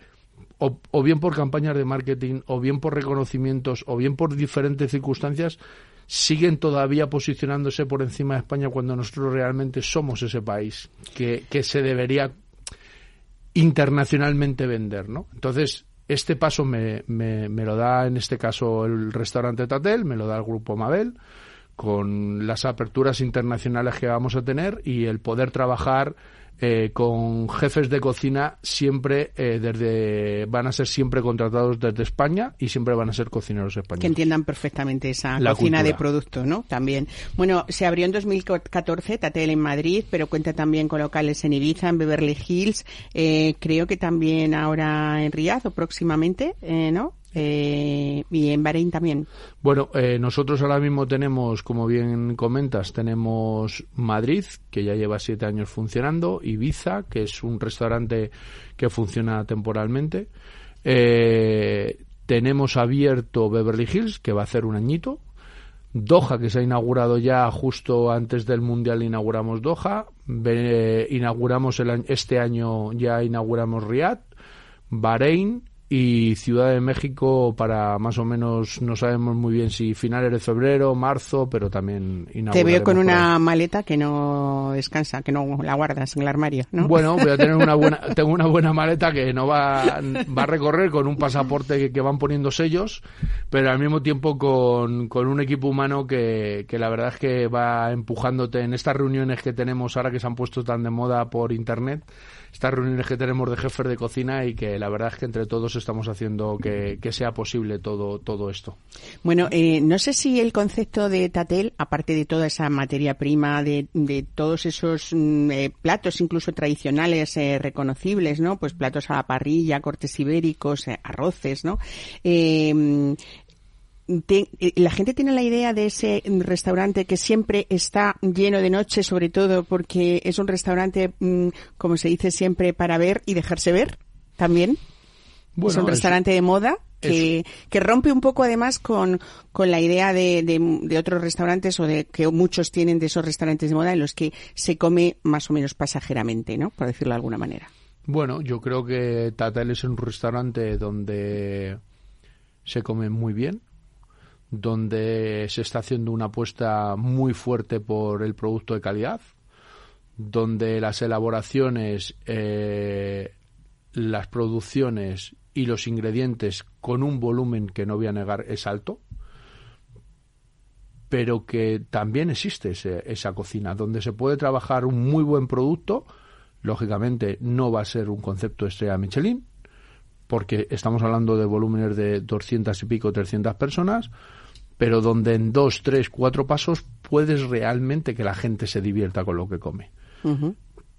o, 0.59 1.03
bien 1.03 1.21
por 1.21 1.37
campañas 1.37 1.77
de 1.77 1.85
marketing, 1.85 2.41
o 2.47 2.59
bien 2.61 2.81
por 2.81 2.95
reconocimientos, 2.95 3.85
o 3.87 3.97
bien 3.97 4.17
por 4.17 4.35
diferentes 4.35 4.91
circunstancias, 4.91 5.59
siguen 6.07 6.57
todavía 6.57 7.09
posicionándose 7.09 7.85
por 7.85 8.03
encima 8.03 8.35
de 8.35 8.41
España 8.41 8.71
cuando 8.71 8.97
nosotros 8.97 9.33
realmente 9.35 9.83
somos 9.83 10.23
ese 10.23 10.41
país 10.43 10.91
que, 11.15 11.45
que 11.49 11.63
se 11.63 11.83
debería 11.83 12.33
internacionalmente 13.55 14.67
vender, 14.67 15.09
¿no? 15.09 15.27
Entonces, 15.35 15.87
este 16.09 16.37
paso 16.37 16.65
me, 16.65 17.05
me, 17.07 17.49
me, 17.49 17.65
lo 17.65 17.77
da 17.77 18.07
en 18.07 18.17
este 18.17 18.39
caso 18.39 18.85
el 18.85 19.13
restaurante 19.13 19.67
Tatel, 19.67 20.05
me 20.05 20.17
lo 20.17 20.27
da 20.27 20.37
el 20.37 20.45
grupo 20.45 20.77
Mabel, 20.77 21.15
con 21.77 22.47
las 22.47 22.65
aperturas 22.65 23.21
internacionales 23.21 23.95
que 23.99 24.07
vamos 24.07 24.37
a 24.37 24.43
tener 24.43 24.83
y 24.85 25.07
el 25.07 25.21
poder 25.21 25.51
trabajar 25.51 26.15
eh, 26.61 26.91
con 26.93 27.49
jefes 27.49 27.89
de 27.89 28.01
cocina 28.01 28.59
siempre 28.63 29.33
eh, 29.37 29.59
desde 29.61 30.47
van 30.47 30.67
a 30.67 30.73
ser 30.73 30.87
siempre 30.87 31.23
contratados 31.23 31.79
desde 31.79 32.03
España 32.03 32.55
y 32.59 32.69
siempre 32.69 32.95
van 32.95 33.11
a 33.11 33.13
ser 33.13 33.31
cocineros 33.31 33.77
españoles. 33.77 34.01
Que 34.01 34.07
entiendan 34.07 34.45
perfectamente 34.45 35.11
esa 35.11 35.39
cocina 35.41 35.83
de 35.83 35.95
producto, 35.95 36.45
¿no? 36.45 36.65
También. 36.69 37.09
Bueno, 37.37 37.65
se 37.69 37.87
abrió 37.87 38.05
en 38.05 38.13
2014 38.13 39.19
Tatel 39.19 39.51
en 39.51 39.61
Madrid, 39.61 40.05
pero 40.11 40.27
cuenta 40.27 40.53
también 40.53 40.89
con 40.89 41.01
locales 41.01 41.45
en 41.45 41.53
Ibiza, 41.53 41.89
en 41.89 41.99
Beverly 41.99 42.37
Hills, 42.47 42.85
eh, 43.15 43.55
creo 43.59 43.87
que 43.87 43.97
también 43.97 44.55
ahora 44.55 45.25
en 45.25 45.33
Riyadh 45.33 45.67
o 45.67 45.71
próximamente, 45.71 46.55
eh, 46.63 46.91
¿no? 46.93 47.15
Eh, 47.33 48.25
y 48.31 48.51
en 48.51 48.63
Bahrein 48.63 48.91
también. 48.91 49.27
Bueno, 49.63 49.89
eh, 49.95 50.19
nosotros 50.19 50.61
ahora 50.63 50.81
mismo 50.81 51.07
tenemos, 51.07 51.63
como 51.63 51.87
bien 51.87 52.35
comentas, 52.35 52.93
tenemos 52.93 53.85
Madrid, 53.95 54.45
que 54.71 54.85
ya 54.85 54.95
lleva 54.95 55.19
siete 55.19 55.47
años 55.47 55.69
funcionando, 55.69 56.41
Ibiza, 56.43 57.05
que 57.09 57.23
es 57.23 57.43
un 57.43 57.61
restaurante 57.61 58.31
que 58.77 58.91
funciona 58.91 59.45
temporalmente. 59.45 60.29
Eh, 60.83 61.99
tenemos 62.27 62.77
abierto 62.77 63.49
Beverly 63.49 63.89
Hills, 63.93 64.19
que 64.19 64.33
va 64.33 64.43
a 64.43 64.45
hacer 64.45 64.65
un 64.65 64.77
añito. 64.77 65.21
Doha, 65.93 66.39
que 66.39 66.51
se 66.51 66.61
ha 66.61 66.63
inaugurado 66.63 67.19
ya 67.19 67.51
justo 67.51 68.13
antes 68.13 68.47
del 68.47 68.61
Mundial, 68.61 69.03
inauguramos 69.03 69.61
Doha. 69.61 70.07
Inauguramos 70.27 71.81
el, 71.81 72.05
este 72.07 72.39
año, 72.39 72.93
ya 72.93 73.25
inauguramos 73.25 73.83
Riyadh, 73.85 74.21
Bahrein 74.89 75.70
y 75.93 76.37
Ciudad 76.37 76.71
de 76.71 76.81
México 76.81 77.53
para 77.57 77.99
más 77.99 78.17
o 78.19 78.25
menos, 78.25 78.81
no 78.81 78.95
sabemos 78.95 79.35
muy 79.35 79.55
bien 79.55 79.71
si 79.71 79.93
finales 79.93 80.31
de 80.31 80.39
febrero, 80.39 80.95
marzo, 80.95 81.51
pero 81.51 81.69
también. 81.69 82.29
Te 82.53 82.63
veo 82.63 82.85
con 82.85 82.97
una 82.97 83.41
maleta 83.41 83.83
que 83.83 83.97
no 83.97 84.71
descansa, 84.73 85.23
que 85.23 85.33
no 85.33 85.59
la 85.61 85.75
guardas 85.75 86.15
en 86.15 86.23
el 86.23 86.29
armario, 86.29 86.65
¿no? 86.71 86.87
Bueno, 86.87 87.17
voy 87.17 87.33
a 87.33 87.37
tener 87.37 87.57
una 87.57 87.75
buena, 87.75 87.99
tengo 88.15 88.31
una 88.31 88.47
buena 88.47 88.73
maleta 88.73 89.11
que 89.11 89.33
no 89.33 89.49
va, 89.49 90.01
va 90.39 90.43
a 90.45 90.47
recorrer 90.47 90.91
con 90.91 91.09
un 91.09 91.17
pasaporte 91.17 91.77
que, 91.77 91.91
que 91.91 92.01
van 92.01 92.19
poniendo 92.19 92.53
sellos, 92.53 93.03
pero 93.51 93.69
al 93.69 93.81
mismo 93.81 94.01
tiempo 94.01 94.39
con, 94.39 95.09
con 95.09 95.27
un 95.27 95.41
equipo 95.41 95.67
humano 95.67 96.07
que, 96.07 96.67
que 96.69 96.79
la 96.79 96.89
verdad 96.89 97.09
es 97.09 97.19
que 97.19 97.49
va 97.49 97.91
empujándote 97.91 98.61
en 98.61 98.75
estas 98.75 98.95
reuniones 98.95 99.43
que 99.43 99.53
tenemos 99.53 99.97
ahora 99.97 100.13
que 100.13 100.21
se 100.21 100.27
han 100.29 100.37
puesto 100.37 100.63
tan 100.63 100.85
de 100.85 100.91
moda 100.91 101.29
por 101.31 101.51
internet, 101.51 102.05
estas 102.53 102.75
reuniones 102.75 103.07
que 103.07 103.17
tenemos 103.17 103.51
de 103.51 103.57
jefes 103.57 103.87
de 103.87 103.97
cocina 103.97 104.45
y 104.45 104.55
que 104.55 104.79
la 104.79 104.89
verdad 104.89 105.11
es 105.13 105.19
que 105.19 105.25
entre 105.27 105.47
todos 105.47 105.77
estamos 105.77 106.09
haciendo 106.09 106.59
que, 106.59 106.99
que 107.01 107.13
sea 107.13 107.33
posible 107.33 107.79
todo, 107.79 108.19
todo 108.19 108.51
esto. 108.51 108.77
Bueno, 109.23 109.49
eh, 109.51 109.81
no 109.81 109.99
sé 109.99 110.13
si 110.13 110.41
el 110.41 110.53
concepto 110.53 111.09
de 111.09 111.29
Tatel, 111.29 111.73
aparte 111.79 112.15
de 112.15 112.25
toda 112.25 112.47
esa 112.47 112.69
materia 112.69 113.15
prima, 113.15 113.63
de, 113.63 113.87
de 113.93 114.25
todos 114.35 114.67
esos 114.67 115.13
mm, 115.13 115.51
eh, 115.51 115.73
platos 115.83 116.21
incluso 116.21 116.53
tradicionales 116.53 117.37
eh, 117.37 117.59
reconocibles, 117.59 118.41
¿no? 118.41 118.59
Pues 118.59 118.73
platos 118.73 119.11
a 119.11 119.17
la 119.17 119.27
parrilla, 119.27 119.81
cortes 119.81 120.19
ibéricos, 120.21 120.89
eh, 120.89 120.99
arroces, 121.03 121.65
¿no? 121.65 121.79
Eh, 124.11 124.21
te- 124.27 124.73
la 124.77 124.91
gente 124.91 125.15
tiene 125.15 125.33
la 125.33 125.43
idea 125.43 125.73
de 125.73 125.87
ese 125.87 126.23
restaurante 126.41 127.05
que 127.05 127.17
siempre 127.17 127.67
está 127.71 128.17
lleno 128.21 128.61
de 128.61 128.71
noche, 128.71 129.03
sobre 129.03 129.29
todo 129.29 129.65
porque 129.65 130.21
es 130.25 130.39
un 130.39 130.49
restaurante, 130.49 131.13
mm, 131.21 131.49
como 131.79 131.97
se 131.97 132.09
dice 132.09 132.31
siempre, 132.31 132.73
para 132.73 132.99
ver 132.99 133.23
y 133.27 133.35
dejarse 133.35 133.73
ver 133.73 133.99
también. 134.37 134.77
es 135.57 135.77
un 135.77 135.83
es- 135.85 135.91
restaurante 135.91 136.31
de 136.31 136.43
moda 136.43 136.79
que, 137.01 137.45
que 137.71 137.81
rompe 137.81 138.13
un 138.13 138.21
poco 138.21 138.43
además 138.43 138.79
con, 138.79 139.21
con 139.53 139.71
la 139.71 139.81
idea 139.81 140.13
de, 140.13 140.43
de, 140.43 140.59
de 140.83 140.99
otros 140.99 141.23
restaurantes 141.23 141.81
o 141.81 141.87
de 141.87 142.05
que 142.05 142.29
muchos 142.29 142.71
tienen 142.73 142.99
de 142.99 143.07
esos 143.07 143.25
restaurantes 143.25 143.71
de 143.71 143.75
moda 143.75 143.93
en 143.93 143.99
los 144.01 144.13
que 144.15 144.33
se 144.55 144.77
come 144.77 145.17
más 145.23 145.49
o 145.51 145.55
menos 145.55 145.73
pasajeramente, 145.75 146.59
¿no? 146.59 146.71
Por 146.71 146.87
decirlo 146.87 147.13
de 147.13 147.17
alguna 147.17 147.39
manera. 147.39 147.71
Bueno, 148.07 148.41
yo 148.43 148.61
creo 148.61 148.85
que 148.85 149.33
Tatel 149.37 149.71
es 149.71 149.83
un 149.85 149.97
restaurante 149.97 150.77
donde 150.79 151.79
se 152.65 152.83
come 152.83 153.09
muy 153.09 153.33
bien, 153.33 153.61
donde 154.51 155.47
se 155.49 155.63
está 155.63 155.79
haciendo 155.81 156.11
una 156.13 156.27
apuesta 156.27 156.97
muy 156.97 157.35
fuerte 157.35 157.81
por 157.81 158.23
el 158.23 158.35
producto 158.35 158.75
de 158.75 158.81
calidad, 158.81 159.21
donde 160.17 160.81
las 160.81 161.03
elaboraciones, 161.03 162.17
eh, 162.27 163.35
las 163.93 164.27
producciones 164.29 165.35
y 165.55 165.67
los 165.67 165.87
ingredientes 165.87 166.65
con 166.81 167.03
un 167.03 167.21
volumen 167.21 167.67
que 167.69 167.87
no 167.87 167.97
voy 167.97 168.07
a 168.07 168.13
negar 168.13 168.45
es 168.49 168.67
alto, 168.67 169.01
pero 171.09 171.45
que 171.45 171.83
también 171.91 172.31
existe 172.31 172.71
ese- 172.71 173.03
esa 173.11 173.33
cocina 173.33 173.75
donde 173.75 174.01
se 174.01 174.13
puede 174.13 174.37
trabajar 174.37 174.85
un 174.85 175.11
muy 175.11 175.25
buen 175.25 175.49
producto. 175.49 176.05
Lógicamente 176.63 177.37
no 177.41 177.73
va 177.73 177.81
a 177.81 177.85
ser 177.85 178.09
un 178.11 178.21
concepto 178.21 178.67
estrella 178.67 178.97
Michelin, 178.99 179.45
porque 180.29 180.69
estamos 180.71 181.03
hablando 181.03 181.37
de 181.37 181.47
volúmenes 181.47 181.97
de 181.97 182.21
200 182.21 182.81
y 182.83 182.87
pico, 182.87 183.13
300 183.13 183.55
personas, 183.57 184.11
pero 184.81 185.03
donde 185.03 185.35
en 185.35 185.53
dos, 185.53 185.83
tres, 185.83 186.09
cuatro 186.09 186.47
pasos 186.47 186.83
puedes 187.03 187.43
realmente 187.49 188.15
que 188.15 188.25
la 188.25 188.35
gente 188.35 188.67
se 188.67 188.81
divierta 188.81 189.25
con 189.27 189.37
lo 189.37 189.47
que 189.47 189.59
come 189.59 189.91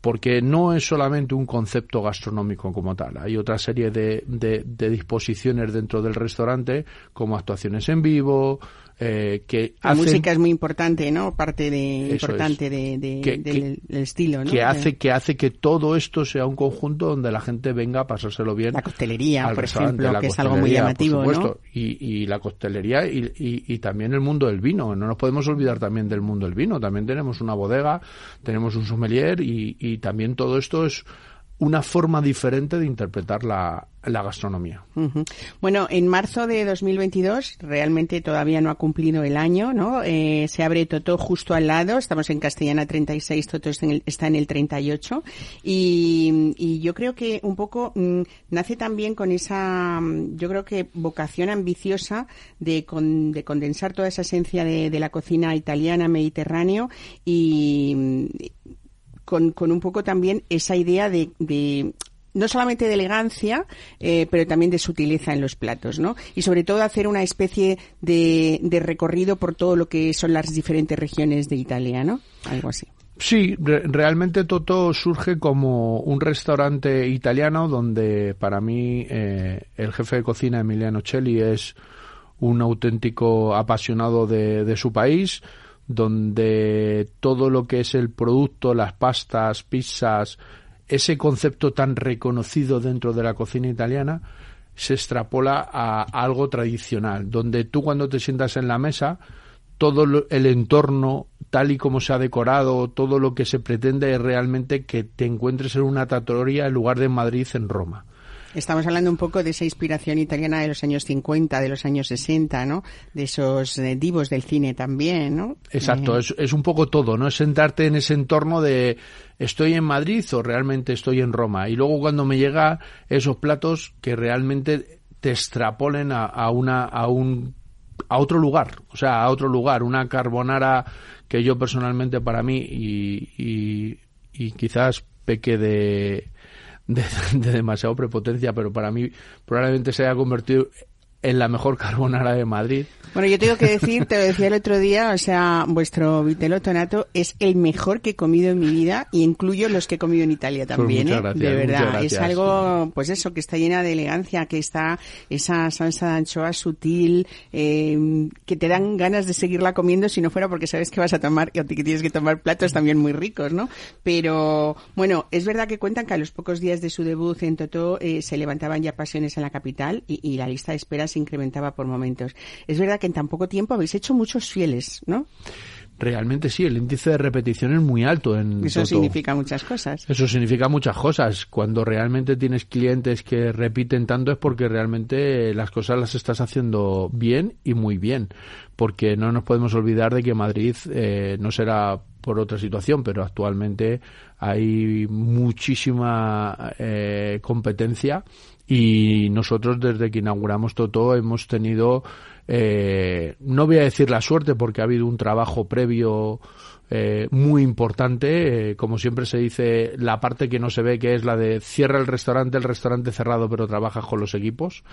porque 0.01 0.41
no 0.41 0.73
es 0.73 0.85
solamente 0.87 1.35
un 1.35 1.45
concepto 1.45 2.01
gastronómico 2.01 2.71
como 2.73 2.95
tal. 2.95 3.17
Hay 3.17 3.37
otra 3.37 3.57
serie 3.59 3.91
de, 3.91 4.23
de- 4.27 4.63
de 4.65 4.89
disposiciones 4.89 5.73
dentro 5.73 6.01
del 6.01 6.15
restaurante, 6.15 6.85
como 7.13 7.35
actuaciones 7.37 7.87
en 7.89 8.01
vivo, 8.01 8.59
eh, 9.03 9.43
que 9.47 9.73
La 9.81 9.91
hacen, 9.91 10.05
música 10.05 10.31
es 10.31 10.37
muy 10.37 10.51
importante, 10.51 11.11
¿no? 11.11 11.35
Parte 11.35 11.71
de, 11.71 12.09
importante 12.11 12.65
es. 12.67 12.71
de, 12.71 12.97
de- 12.99 13.21
Que- 13.21 13.37
del, 13.39 13.79
del 13.87 14.03
estilo, 14.03 14.43
¿no? 14.43 14.51
que 14.51 14.57
De- 14.57 14.63
hace 14.63 14.95
que 14.95 15.11
hace 15.11 15.35
que 15.35 15.49
todo 15.49 15.95
esto 15.95 16.23
sea 16.23 16.45
un 16.45 16.55
conjunto 16.55 17.07
donde 17.07 17.31
la 17.31 17.41
gente 17.41 17.73
venga 17.73 18.01
a 18.01 18.07
pasárselo 18.07 18.53
bien. 18.53 18.73
La 18.73 18.83
costelería, 18.83 19.51
por 19.55 19.63
ejemplo, 19.63 20.19
que 20.19 20.27
es 20.27 20.37
algo 20.39 20.55
muy 20.57 20.69
llamativo, 20.69 21.23
por 21.23 21.35
¿no? 21.35 21.41
supuesto, 21.41 21.61
y, 21.73 21.97
y 22.21 22.25
la 22.27 22.37
costelería 22.39 23.07
y, 23.07 23.31
y- 23.39 23.63
y 23.73 23.79
también 23.79 24.13
el 24.13 24.19
mundo 24.21 24.45
del 24.47 24.61
vino. 24.61 24.95
No 24.95 25.07
nos 25.07 25.17
podemos 25.17 25.47
olvidar 25.47 25.79
también 25.79 26.07
del 26.07 26.21
mundo 26.21 26.45
del 26.45 26.53
vino. 26.53 26.79
También 26.79 27.07
tenemos 27.07 27.41
una 27.41 27.55
bodega, 27.55 27.99
tenemos 28.43 28.75
un 28.75 28.85
sommelier 28.85 29.41
y, 29.41 29.77
y 29.79 29.97
también 29.97 30.35
todo 30.35 30.59
esto 30.59 30.85
es 30.85 31.03
una 31.61 31.83
forma 31.83 32.23
diferente 32.23 32.79
de 32.79 32.87
interpretar 32.87 33.43
la, 33.43 33.87
gastronomía. 34.03 34.83
Bueno, 35.61 35.85
en 35.91 36.07
marzo 36.07 36.47
de 36.47 36.65
2022, 36.65 37.57
realmente 37.59 38.19
todavía 38.21 38.59
no 38.61 38.71
ha 38.71 38.75
cumplido 38.75 39.23
el 39.23 39.37
año, 39.37 39.71
¿no? 39.71 40.01
Eh, 40.03 40.47
se 40.49 40.63
abre 40.63 40.87
Totó 40.87 41.19
justo 41.19 41.53
al 41.53 41.67
lado, 41.67 41.99
estamos 41.99 42.31
en 42.31 42.39
Castellana 42.39 42.87
36, 42.87 43.45
Totó 43.45 43.69
está 43.69 43.85
en 43.85 43.91
el, 43.91 44.03
está 44.07 44.25
en 44.25 44.35
el 44.37 44.47
38, 44.47 45.23
y, 45.61 46.53
y 46.57 46.79
yo 46.79 46.95
creo 46.95 47.13
que 47.13 47.39
un 47.43 47.55
poco 47.55 47.91
mm, 47.93 48.21
nace 48.49 48.75
también 48.75 49.13
con 49.13 49.31
esa, 49.31 49.99
mm, 50.01 50.37
yo 50.37 50.49
creo 50.49 50.65
que 50.65 50.89
vocación 50.95 51.49
ambiciosa 51.51 52.25
de, 52.59 52.85
con- 52.85 53.31
de 53.31 53.43
condensar 53.43 53.93
toda 53.93 54.07
esa 54.07 54.23
esencia 54.23 54.63
de, 54.65 54.89
de 54.89 54.99
la 54.99 55.09
cocina 55.09 55.55
italiana, 55.55 56.07
mediterráneo, 56.07 56.89
y 57.23 58.29
con, 59.25 59.51
con 59.51 59.71
un 59.71 59.79
poco 59.79 60.03
también 60.03 60.43
esa 60.49 60.75
idea 60.75 61.09
de, 61.09 61.29
de 61.39 61.93
no 62.33 62.47
solamente 62.47 62.87
de 62.87 62.93
elegancia, 62.93 63.65
eh, 63.99 64.27
pero 64.31 64.47
también 64.47 64.71
de 64.71 64.79
sutileza 64.79 65.33
en 65.33 65.41
los 65.41 65.55
platos, 65.55 65.99
¿no? 65.99 66.15
Y 66.35 66.41
sobre 66.43 66.63
todo 66.63 66.81
hacer 66.81 67.07
una 67.07 67.23
especie 67.23 67.77
de, 68.01 68.59
de 68.63 68.79
recorrido 68.79 69.35
por 69.35 69.53
todo 69.55 69.75
lo 69.75 69.87
que 69.89 70.13
son 70.13 70.33
las 70.33 70.53
diferentes 70.53 70.97
regiones 70.97 71.49
de 71.49 71.57
Italia, 71.57 72.03
¿no? 72.03 72.21
Algo 72.49 72.69
así. 72.69 72.87
Sí, 73.17 73.55
re- 73.59 73.83
realmente 73.85 74.45
Toto 74.45 74.93
surge 74.93 75.37
como 75.37 75.99
un 75.99 76.19
restaurante 76.21 77.07
italiano 77.07 77.67
donde 77.67 78.33
para 78.33 78.61
mí 78.61 79.05
eh, 79.09 79.61
el 79.75 79.93
jefe 79.93 80.15
de 80.17 80.23
cocina 80.23 80.61
Emiliano 80.61 81.01
Celli 81.05 81.39
es 81.39 81.75
un 82.39 82.61
auténtico 82.61 83.53
apasionado 83.55 84.25
de, 84.25 84.63
de 84.63 84.75
su 84.75 84.91
país, 84.91 85.43
donde 85.87 87.09
todo 87.19 87.49
lo 87.49 87.67
que 87.67 87.81
es 87.81 87.95
el 87.95 88.09
producto, 88.09 88.73
las 88.73 88.93
pastas, 88.93 89.63
pizzas, 89.63 90.37
ese 90.87 91.17
concepto 91.17 91.71
tan 91.71 91.95
reconocido 91.95 92.79
dentro 92.79 93.13
de 93.13 93.23
la 93.23 93.33
cocina 93.33 93.67
italiana 93.67 94.21
se 94.75 94.93
extrapola 94.93 95.69
a 95.71 96.03
algo 96.03 96.49
tradicional, 96.49 97.29
donde 97.29 97.65
tú 97.65 97.81
cuando 97.81 98.09
te 98.09 98.19
sientas 98.19 98.57
en 98.57 98.67
la 98.67 98.77
mesa 98.77 99.19
todo 99.77 100.03
el 100.29 100.45
entorno, 100.45 101.25
tal 101.49 101.71
y 101.71 101.77
como 101.79 101.99
se 102.01 102.13
ha 102.13 102.19
decorado, 102.19 102.91
todo 102.91 103.17
lo 103.17 103.33
que 103.33 103.45
se 103.45 103.59
pretende 103.59 104.13
es 104.13 104.21
realmente 104.21 104.85
que 104.85 105.03
te 105.03 105.25
encuentres 105.25 105.75
en 105.75 105.81
una 105.81 106.05
trattoria 106.05 106.67
en 106.67 106.73
lugar 106.73 106.99
de 106.99 107.05
en 107.05 107.11
Madrid, 107.13 107.47
en 107.55 107.67
Roma. 107.67 108.05
Estamos 108.53 108.85
hablando 108.85 109.09
un 109.09 109.17
poco 109.17 109.43
de 109.43 109.51
esa 109.51 109.63
inspiración 109.63 110.17
italiana 110.17 110.59
de 110.59 110.67
los 110.67 110.83
años 110.83 111.05
50, 111.05 111.61
de 111.61 111.69
los 111.69 111.85
años 111.85 112.07
60, 112.07 112.65
¿no? 112.65 112.83
De 113.13 113.23
esos 113.23 113.77
eh, 113.77 113.95
divos 113.95 114.29
del 114.29 114.43
cine 114.43 114.73
también, 114.73 115.37
¿no? 115.37 115.57
Exacto, 115.71 116.17
Eh, 116.17 116.19
es, 116.19 116.35
es 116.37 116.53
un 116.53 116.61
poco 116.61 116.87
todo, 116.87 117.17
¿no? 117.17 117.27
Es 117.27 117.35
sentarte 117.35 117.85
en 117.85 117.95
ese 117.95 118.13
entorno 118.13 118.61
de 118.61 118.97
estoy 119.39 119.73
en 119.73 119.83
Madrid 119.83 120.25
o 120.33 120.43
realmente 120.43 120.93
estoy 120.93 121.21
en 121.21 121.31
Roma. 121.31 121.69
Y 121.69 121.75
luego 121.75 121.99
cuando 121.99 122.25
me 122.25 122.37
llega 122.37 122.79
esos 123.07 123.37
platos 123.37 123.93
que 124.01 124.15
realmente 124.15 124.99
te 125.21 125.31
extrapolen 125.31 126.11
a, 126.11 126.25
a 126.25 126.49
una, 126.51 126.83
a 126.83 127.07
un, 127.07 127.55
a 128.09 128.17
otro 128.17 128.37
lugar, 128.39 128.81
o 128.89 128.97
sea, 128.97 129.23
a 129.23 129.29
otro 129.29 129.47
lugar, 129.47 129.83
una 129.83 130.09
carbonara 130.09 130.85
que 131.27 131.43
yo 131.43 131.57
personalmente 131.57 132.19
para 132.19 132.43
mí 132.43 132.57
y, 132.57 133.29
y, 133.37 133.99
y 134.33 134.51
quizás 134.51 135.05
peque 135.23 135.57
de, 135.57 136.30
de, 136.87 137.03
de 137.33 137.51
demasiado 137.51 137.95
prepotencia, 137.95 138.53
pero 138.53 138.71
para 138.71 138.91
mí 138.91 139.11
probablemente 139.45 139.91
se 139.93 140.05
haya 140.05 140.15
convertido 140.15 140.67
en 141.23 141.39
la 141.39 141.47
mejor 141.47 141.77
carbonara 141.77 142.33
de 142.33 142.45
Madrid. 142.45 142.85
Bueno, 143.13 143.27
yo 143.27 143.37
tengo 143.37 143.57
que 143.57 143.65
decir, 143.65 144.05
te 144.05 144.15
lo 144.15 144.23
decía 144.23 144.47
el 144.47 144.53
otro 144.53 144.79
día, 144.79 145.11
o 145.13 145.17
sea, 145.17 145.65
vuestro 145.67 146.23
vitello 146.23 146.61
tonato 146.61 147.07
es 147.13 147.35
el 147.39 147.57
mejor 147.57 147.99
que 147.99 148.11
he 148.11 148.15
comido 148.15 148.51
en 148.51 148.59
mi 148.59 148.69
vida 148.69 149.09
y 149.11 149.23
incluyo 149.23 149.67
los 149.67 149.85
que 149.85 149.95
he 149.95 149.97
comido 149.97 150.23
en 150.23 150.31
Italia 150.31 150.65
también, 150.65 151.07
muchas 151.07 151.19
¿eh? 151.19 151.21
gracias, 151.21 151.43
de 151.43 151.55
verdad. 151.55 152.03
Es 152.05 152.17
algo, 152.17 152.91
pues 152.93 153.09
eso, 153.09 153.33
que 153.33 153.41
está 153.41 153.57
llena 153.57 153.83
de 153.83 153.91
elegancia, 153.91 154.45
que 154.45 154.57
está 154.57 154.97
esa 155.29 155.69
salsa 155.71 156.07
de 156.07 156.13
anchoa 156.19 156.53
sutil, 156.53 157.27
eh, 157.51 158.29
que 158.45 158.55
te 158.55 158.69
dan 158.69 158.95
ganas 158.95 159.27
de 159.27 159.33
seguirla 159.33 159.73
comiendo 159.73 160.07
si 160.07 160.21
no 160.21 160.29
fuera 160.29 160.47
porque 160.47 160.67
sabes 160.67 160.89
que 160.89 161.01
vas 161.01 161.11
a 161.11 161.19
tomar, 161.19 161.51
que 161.51 161.65
tienes 161.65 162.01
que 162.01 162.11
tomar 162.11 162.41
platos 162.41 162.71
también 162.71 162.97
muy 162.97 163.11
ricos, 163.11 163.51
¿no? 163.51 163.67
Pero, 164.03 164.77
bueno, 164.95 165.27
es 165.31 165.43
verdad 165.43 165.67
que 165.67 165.79
cuentan 165.79 166.05
que 166.05 166.13
a 166.13 166.17
los 166.17 166.31
pocos 166.31 166.61
días 166.61 166.79
de 166.79 166.89
su 166.89 167.03
debut 167.03 167.43
en 167.43 167.57
Totó 167.57 167.99
eh, 167.99 168.21
se 168.21 168.37
levantaban 168.37 168.81
ya 168.81 168.95
pasiones 168.95 169.35
en 169.35 169.43
la 169.43 169.49
capital 169.49 170.05
y, 170.07 170.21
y 170.23 170.37
la 170.37 170.47
lista 170.47 170.71
de 170.71 170.77
espera 170.77 171.09
se 171.11 171.19
incrementaba 171.19 171.75
por 171.75 171.85
momentos. 171.85 172.35
Es 172.67 172.79
verdad 172.79 172.99
que 172.99 173.07
en 173.07 173.13
tan 173.13 173.27
poco 173.27 173.47
tiempo 173.47 173.73
habéis 173.73 173.95
hecho 173.95 174.13
muchos 174.13 174.49
fieles, 174.49 175.01
¿no? 175.05 175.27
Realmente 176.01 176.49
sí, 176.49 176.65
el 176.65 176.77
índice 176.77 177.11
de 177.11 177.17
repetición 177.19 177.73
es 177.75 177.81
muy 177.81 178.03
alto 178.03 178.35
en 178.35 178.65
Eso 178.65 178.79
Toto. 178.79 178.87
significa 178.87 179.35
muchas 179.35 179.63
cosas. 179.63 180.09
Eso 180.09 180.27
significa 180.27 180.67
muchas 180.67 180.97
cosas. 180.97 181.45
Cuando 181.45 181.85
realmente 181.85 182.35
tienes 182.35 182.65
clientes 182.65 183.21
que 183.21 183.51
repiten 183.51 184.07
tanto 184.07 184.31
es 184.31 184.39
porque 184.39 184.67
realmente 184.67 185.53
las 185.53 185.69
cosas 185.69 185.99
las 185.99 186.15
estás 186.15 186.41
haciendo 186.41 187.07
bien 187.13 187.53
y 187.63 187.75
muy 187.75 187.99
bien. 187.99 188.29
Porque 188.75 189.15
no 189.15 189.31
nos 189.31 189.43
podemos 189.43 189.75
olvidar 189.75 190.11
de 190.15 190.23
que 190.23 190.33
Madrid 190.33 190.75
eh, 190.89 191.37
no 191.39 191.51
será 191.51 192.01
por 192.21 192.39
otra 192.39 192.57
situación, 192.57 193.03
pero 193.03 193.23
actualmente 193.23 194.01
hay 194.39 195.05
muchísima 195.07 196.73
eh, 196.79 197.39
competencia 197.43 198.23
y 198.67 199.29
nosotros 199.31 199.79
desde 199.79 200.11
que 200.11 200.19
inauguramos 200.19 200.75
Toto 200.75 201.15
hemos 201.15 201.47
tenido 201.47 202.03
eh, 202.47 203.35
no 203.39 203.67
voy 203.67 203.77
a 203.77 203.83
decir 203.83 204.09
la 204.09 204.21
suerte 204.21 204.55
porque 204.55 204.81
ha 204.81 204.85
habido 204.85 205.05
un 205.05 205.17
trabajo 205.17 205.65
previo 205.65 206.39
eh, 206.93 207.29
muy 207.31 207.63
importante. 207.63 208.71
Eh, 208.71 208.75
como 208.75 208.97
siempre 208.97 209.25
se 209.25 209.37
dice, 209.37 209.93
la 209.97 210.19
parte 210.19 210.49
que 210.49 210.59
no 210.59 210.69
se 210.69 210.81
ve, 210.81 210.99
que 210.99 211.15
es 211.15 211.23
la 211.23 211.37
de 211.37 211.61
cierra 211.61 211.97
el 211.97 212.05
restaurante, 212.05 212.57
el 212.57 212.63
restaurante 212.63 213.13
cerrado, 213.13 213.49
pero 213.49 213.65
trabaja 213.65 214.01
con 214.01 214.19
los 214.19 214.35
equipos. 214.35 214.83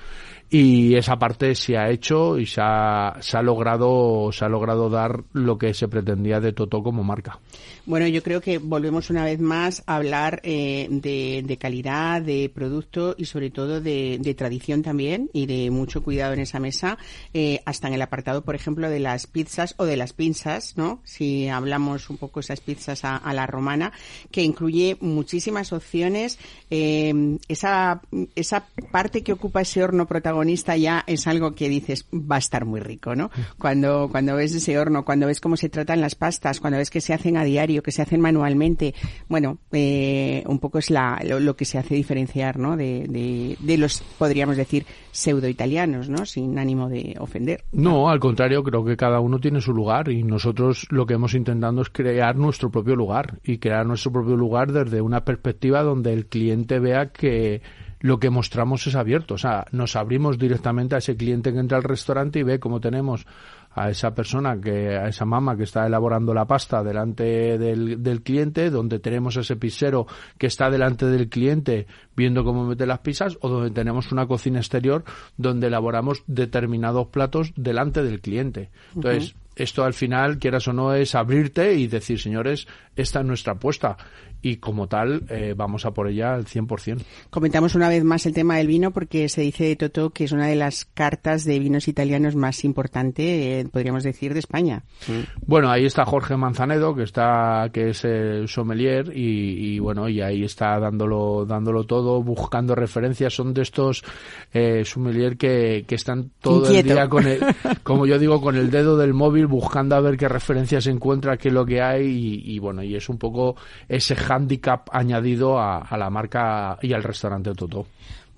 Y 0.49 0.95
esa 0.95 1.19
parte 1.19 1.57
se 1.57 1.77
ha 1.77 1.91
hecho 1.91 2.39
y 2.39 2.47
se 2.47 2.61
ha, 2.63 3.17
se 3.21 3.37
ha 3.37 3.43
logrado, 3.43 4.31
se 4.31 4.45
ha 4.45 4.49
logrado 4.49 4.89
dar 4.89 5.25
lo 5.33 5.59
que 5.59 5.75
se 5.75 5.89
pretendía 5.89 6.39
de 6.39 6.53
Toto 6.53 6.85
como 6.85 7.03
marca. 7.03 7.41
Bueno, 7.85 8.07
yo 8.07 8.23
creo 8.23 8.41
que 8.41 8.59
volvemos 8.59 9.11
una 9.11 9.25
vez 9.25 9.41
más 9.41 9.83
a 9.87 9.97
hablar 9.97 10.41
eh, 10.45 10.87
de, 10.91 11.43
de, 11.45 11.57
calidad, 11.57 12.23
de 12.23 12.51
producto 12.55 13.15
y 13.19 13.25
sobre 13.25 13.51
todo 13.51 13.81
de, 13.81 14.19
de, 14.21 14.35
tradición 14.35 14.83
también 14.83 15.31
y 15.33 15.47
de 15.47 15.71
mucho 15.71 16.03
cuidado 16.03 16.35
en 16.35 16.41
esa 16.41 16.61
mesa, 16.61 16.99
eh, 17.35 17.61
hasta 17.65 17.89
en 17.89 17.95
el 17.95 18.03
apartado, 18.03 18.45
por 18.45 18.55
ejemplo, 18.55 18.89
de 18.89 19.01
las 19.01 19.27
pizzas 19.27 19.75
o 19.79 19.85
de 19.85 19.97
las 19.97 20.13
pinzas, 20.13 20.77
¿no? 20.77 21.01
Si 21.05 21.49
hablamos 21.49 21.88
un 22.11 22.17
poco 22.17 22.41
esas 22.41 22.61
pizzas 22.61 23.05
a, 23.05 23.17
a 23.17 23.33
la 23.33 23.47
romana, 23.47 23.93
que 24.31 24.43
incluye 24.43 24.97
muchísimas 25.01 25.73
opciones. 25.73 26.39
Eh, 26.71 27.39
esa, 27.49 28.01
esa 28.35 28.67
parte 28.91 29.23
que 29.23 29.33
ocupa 29.33 29.63
ese 29.63 29.83
horno 29.83 30.07
protagonista 30.07 30.77
ya 30.77 31.05
es 31.07 31.27
algo 31.27 31.55
que 31.55 31.69
dices 31.69 32.07
va 32.13 32.37
a 32.37 32.39
estar 32.39 32.65
muy 32.65 32.81
rico, 32.81 33.15
¿no? 33.15 33.31
Cuando, 33.59 34.09
cuando 34.11 34.37
ves 34.37 34.55
ese 34.55 34.79
horno, 34.79 35.05
cuando 35.05 35.27
ves 35.27 35.41
cómo 35.41 35.57
se 35.57 35.69
tratan 35.69 36.01
las 36.01 36.15
pastas, 36.15 36.61
cuando 36.61 36.79
ves 36.79 36.91
que 36.91 37.01
se 37.01 37.15
hacen 37.15 37.37
a 37.37 37.45
diario, 37.45 37.83
que 37.83 37.93
se 37.93 38.03
hacen 38.03 38.21
manualmente, 38.21 38.95
bueno, 39.29 39.59
eh, 39.73 40.43
un 40.47 40.59
poco 40.59 40.79
es 40.79 40.91
la, 40.91 41.21
lo, 41.25 41.41
lo, 41.41 41.57
que 41.57 41.65
se 41.65 41.79
hace 41.79 41.95
diferenciar, 41.95 42.59
¿no? 42.59 42.77
De, 42.77 43.07
de, 43.09 43.57
de 43.61 43.79
los, 43.79 44.03
podríamos 44.19 44.57
decir, 44.57 44.87
pseudo 45.11 45.49
italianos, 45.49 46.09
¿no? 46.09 46.27
Sin 46.27 46.59
ánimo 46.59 46.89
de 46.89 47.17
ofender. 47.19 47.65
No, 47.73 48.09
al 48.09 48.21
contrario, 48.21 48.63
creo 48.63 48.85
que 48.85 48.97
cada 48.97 49.21
uno 49.21 49.39
tiene 49.39 49.61
su 49.61 49.73
lugar 49.73 50.11
y 50.11 50.23
nosotros 50.23 50.87
lo 50.91 51.07
que 51.07 51.15
hemos 51.15 51.35
intentado 51.35 51.73
es 51.83 51.91
crear 51.91 52.37
nuestro 52.37 52.71
propio 52.71 52.97
lugar 52.97 53.39
y 53.43 53.59
crear 53.59 53.87
nuestro 53.87 54.13
propio 54.13 54.37
lugar 54.37 54.73
desde 54.73 55.01
una 55.01 55.25
perspectiva 55.25 55.83
donde 55.83 56.13
el 56.13 56.27
cliente 56.27 56.79
vea 56.79 57.11
que 57.13 57.63
lo 58.01 58.19
que 58.19 58.31
mostramos 58.31 58.87
es 58.87 58.95
abierto. 58.95 59.35
O 59.35 59.39
sea, 59.39 59.67
nos 59.73 59.97
abrimos 59.97 60.39
directamente 60.39 60.95
a 60.95 60.99
ese 60.99 61.17
cliente 61.17 61.53
que 61.53 61.59
entra 61.59 61.79
al 61.79 61.85
restaurante 61.85 62.39
y 62.39 62.43
ve 62.43 62.61
cómo 62.61 62.81
tenemos 62.81 63.27
a 63.71 63.91
esa 63.91 64.13
persona, 64.13 64.61
que 64.61 64.97
a 64.97 65.09
esa 65.09 65.25
mamá 65.25 65.57
que 65.57 65.63
está 65.63 65.87
elaborando 65.87 66.35
la 66.35 66.47
pasta 66.47 66.83
delante 66.83 67.59
del, 67.59 68.23
cliente, 68.23 68.71
donde 68.71 68.99
tenemos 68.99 69.37
ese 69.37 69.57
pizzero 69.57 70.07
que 70.37 70.49
está 70.49 70.71
delante 70.71 71.07
del 71.07 71.29
cliente 71.29 71.87
viendo 72.17 72.45
cómo 72.45 72.65
mete 72.67 72.87
las 72.87 73.01
pizzas, 73.01 73.39
o 73.41 73.49
donde 73.49 73.71
tenemos 73.71 74.11
una 74.11 74.27
cocina 74.27 74.59
exterior 74.59 75.05
donde 75.37 75.69
elaboramos 75.69 76.25
determinados 76.27 77.09
platos 77.09 77.53
delante 77.57 78.03
del 78.03 78.21
cliente. 78.21 78.71
Entonces. 78.95 79.35
Esto 79.59 79.85
al 79.85 79.95
final, 79.95 80.39
quieras 80.39 80.69
o 80.69 80.73
no, 80.73 80.95
es 80.95 81.15
abrirte 81.15 81.75
y 81.75 81.87
decir, 81.87 82.21
señores, 82.21 82.67
esta 82.99 83.21
es 83.21 83.27
nuestra 83.27 83.55
apuesta 83.55 83.97
y 84.41 84.57
como 84.57 84.87
tal 84.87 85.25
eh, 85.29 85.55
vamos 85.57 85.85
a 85.85 85.91
por 85.93 86.09
ella 86.09 86.35
al 86.35 86.45
100%. 86.45 87.03
Comentamos 87.31 87.75
una 87.75 87.89
vez 87.89 88.05
más 88.05 88.25
el 88.27 88.35
tema 88.35 88.57
del 88.57 88.67
vino 88.67 88.93
porque 88.93 89.29
se 89.29 89.41
dice 89.41 89.65
de 89.65 89.77
Toto 89.77 90.11
que 90.11 90.25
es 90.25 90.33
una 90.33 90.47
de 90.47 90.57
las 90.57 90.85
cartas 90.85 91.45
de 91.45 91.59
vinos 91.59 91.89
italianos 91.89 92.37
más 92.37 92.65
importante, 92.65 93.61
eh, 93.61 93.67
podríamos 93.71 94.05
decir, 94.05 94.35
de 94.35 94.41
España. 94.41 94.85
Mm. 95.09 95.47
Bueno, 95.47 95.71
ahí 95.71 95.87
está 95.87 96.05
Jorge 96.05 96.37
Manzanedo, 96.37 96.95
que 96.95 97.03
está 97.03 97.69
que 97.73 97.91
es 97.91 98.05
el 98.05 98.49
sommelier 98.49 99.13
y, 99.15 99.75
y, 99.75 99.79
bueno, 99.79 100.09
y 100.09 100.21
ahí 100.21 100.45
está 100.45 100.79
dándolo 100.79 101.45
dándolo 101.45 101.85
todo, 101.85 102.23
buscando 102.23 102.75
referencias, 102.75 103.35
son 103.35 103.55
de 103.55 103.63
estos 103.63 104.05
eh, 104.53 104.85
sommelier 104.85 105.37
que, 105.37 105.85
que 105.87 105.95
están 105.95 106.31
todo 106.41 106.67
Inquieto. 106.67 106.91
el 106.91 106.95
día 106.95 107.09
con 107.09 107.27
el 107.27 107.41
como 107.83 108.07
yo 108.07 108.19
digo 108.19 108.41
con 108.41 108.57
el 108.57 108.71
dedo 108.71 108.97
del 108.97 109.15
móvil 109.15 109.47
buscando 109.47 109.97
a 109.97 110.01
ver 110.01 110.17
qué 110.17 110.29
referencias 110.29 110.87
encuentra, 110.87 111.37
qué 111.37 111.49
es 111.49 111.55
lo 111.55 111.67
que 111.67 111.83
hay 111.83 112.07
y, 112.07 112.55
y 112.55 112.59
bueno, 112.59 112.83
y 112.89 112.97
es 112.97 113.09
un 113.09 113.19
poco 113.19 113.57
ese 113.89 114.17
handicap 114.17 114.89
añadido 114.93 115.61
a, 115.61 115.97
la 115.97 116.11
marca 116.11 116.79
y 116.83 116.93
al 116.93 117.03
restaurante 117.03 117.55
Toto. 117.55 117.87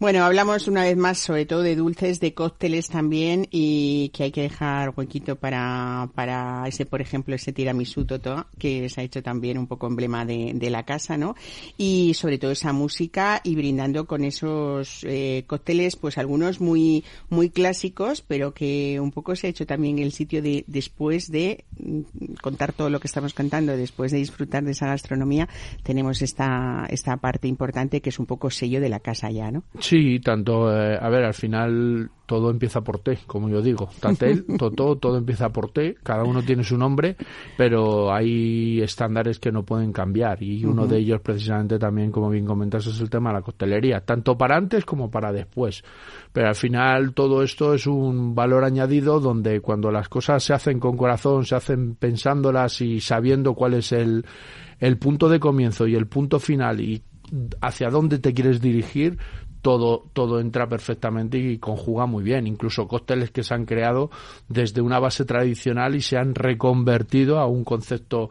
Bueno, 0.01 0.25
hablamos 0.25 0.67
una 0.67 0.85
vez 0.85 0.97
más 0.97 1.19
sobre 1.19 1.45
todo 1.45 1.61
de 1.61 1.77
dulces, 1.77 2.21
de 2.21 2.33
cócteles 2.33 2.89
también 2.89 3.47
y 3.51 4.09
que 4.15 4.23
hay 4.23 4.33
que 4.33 4.41
dejar 4.41 4.95
huequito 4.97 5.37
para, 5.37 6.09
para 6.15 6.67
ese, 6.67 6.87
por 6.87 7.03
ejemplo, 7.03 7.35
ese 7.35 7.53
tiramisú 7.53 8.07
Toto, 8.07 8.47
que 8.59 8.89
se 8.89 9.03
ha 9.03 9.05
hecho 9.05 9.23
también 9.23 9.59
un 9.59 9.67
poco 9.67 9.89
emblema 9.89 10.25
de, 10.25 10.53
de 10.55 10.71
la 10.71 10.87
casa, 10.87 11.19
¿no? 11.19 11.37
Y 11.77 12.15
sobre 12.15 12.39
todo 12.39 12.51
esa 12.53 12.73
música 12.73 13.43
y 13.45 13.55
brindando 13.57 14.07
con 14.07 14.25
esos 14.25 15.05
eh, 15.05 15.45
cócteles, 15.47 15.97
pues 15.97 16.17
algunos 16.17 16.63
muy, 16.63 17.05
muy 17.29 17.51
clásicos, 17.51 18.23
pero 18.23 18.55
que 18.55 18.99
un 19.01 19.11
poco 19.11 19.37
se 19.37 19.49
ha 19.49 19.51
hecho 19.51 19.67
también 19.67 19.99
el 19.99 20.13
sitio 20.13 20.41
de 20.41 20.65
después 20.67 21.31
de 21.31 21.67
mm, 21.79 22.37
contar 22.41 22.73
todo 22.73 22.89
lo 22.89 23.01
que 23.01 23.07
estamos 23.07 23.35
cantando, 23.35 23.77
después 23.77 24.13
de 24.13 24.17
disfrutar 24.17 24.65
de 24.65 24.71
esa 24.71 24.87
gastronomía, 24.87 25.47
tenemos 25.83 26.23
esta, 26.23 26.87
esta 26.89 27.19
parte 27.19 27.49
importante 27.49 28.01
que 28.01 28.09
es 28.09 28.19
un 28.19 28.25
poco 28.25 28.49
sello 28.49 28.81
de 28.81 28.89
la 28.89 29.01
casa 29.01 29.31
ya, 29.31 29.51
¿no? 29.51 29.63
Tanto, 30.21 30.75
eh, 30.75 30.99
a 31.01 31.09
ver, 31.09 31.25
al 31.25 31.35
final 31.35 32.11
todo 32.27 32.51
empieza 32.51 32.81
por 32.83 33.01
T, 33.01 33.19
como 33.27 33.49
yo 33.49 33.61
digo. 33.61 33.89
Tatel, 33.99 34.45
Toto, 34.59 34.97
todo 34.97 35.19
empieza 35.19 35.49
por 35.49 35.73
T, 35.73 35.97
cada 36.03 36.23
uno 36.23 36.43
tiene 36.43 36.63
su 36.63 36.79
nombre, 36.79 37.17
pero 37.57 38.13
hay 38.13 38.81
estándares 38.81 39.41
que 39.41 39.51
no 39.51 39.65
pueden 39.65 39.93
cambiar 39.93 40.41
y 40.43 40.65
uno 40.65 40.83
uh 40.83 40.85
-huh. 40.85 40.89
de 40.89 40.99
ellos 40.99 41.21
precisamente 41.23 41.79
también, 41.79 42.13
como 42.13 42.31
bien 42.31 42.47
comentas, 42.47 42.87
es 42.87 43.01
el 43.01 43.11
tema 43.11 43.31
de 43.31 43.35
la 43.35 43.43
coctelería, 43.43 44.01
tanto 44.01 44.39
para 44.39 44.57
antes 44.57 44.85
como 44.85 45.11
para 45.11 45.33
después. 45.33 45.83
Pero 46.33 46.49
al 46.49 46.55
final 46.55 47.13
todo 47.13 47.43
esto 47.43 47.75
es 47.75 47.89
un 47.89 48.35
valor 48.35 48.63
añadido 48.63 49.19
donde 49.19 49.61
cuando 49.61 49.91
las 49.91 50.09
cosas 50.09 50.45
se 50.45 50.53
hacen 50.53 50.79
con 50.79 50.97
corazón, 50.97 51.45
se 51.45 51.57
hacen 51.57 51.97
pensándolas 51.97 52.81
y 52.81 53.01
sabiendo 53.01 53.55
cuál 53.55 53.75
es 53.75 53.91
el, 53.91 54.25
el 54.79 54.99
punto 54.99 55.29
de 55.29 55.41
comienzo 55.41 55.89
y 55.89 55.97
el 55.97 56.07
punto 56.07 56.39
final 56.39 56.81
y 56.81 57.03
hacia 57.61 57.91
dónde 57.91 58.19
te 58.19 58.33
quieres 58.35 58.61
dirigir, 58.61 59.19
todo, 59.63 60.07
todo 60.13 60.41
entra 60.41 60.69
perfectamente 60.69 61.39
y 61.39 61.59
conjuga 61.59 62.07
muy 62.07 62.23
bien. 62.23 62.47
Incluso 62.47 62.89
cócteles 62.89 63.31
que 63.31 63.43
se 63.43 63.55
han 63.55 63.67
creado 63.67 64.11
desde 64.49 64.81
una 64.81 64.99
base 64.99 65.25
tradicional 65.25 65.95
y 65.95 66.01
se 66.01 66.17
han 66.17 66.35
reconvertido 66.35 67.39
a 67.39 67.47
un 67.47 67.65
concepto 67.65 68.31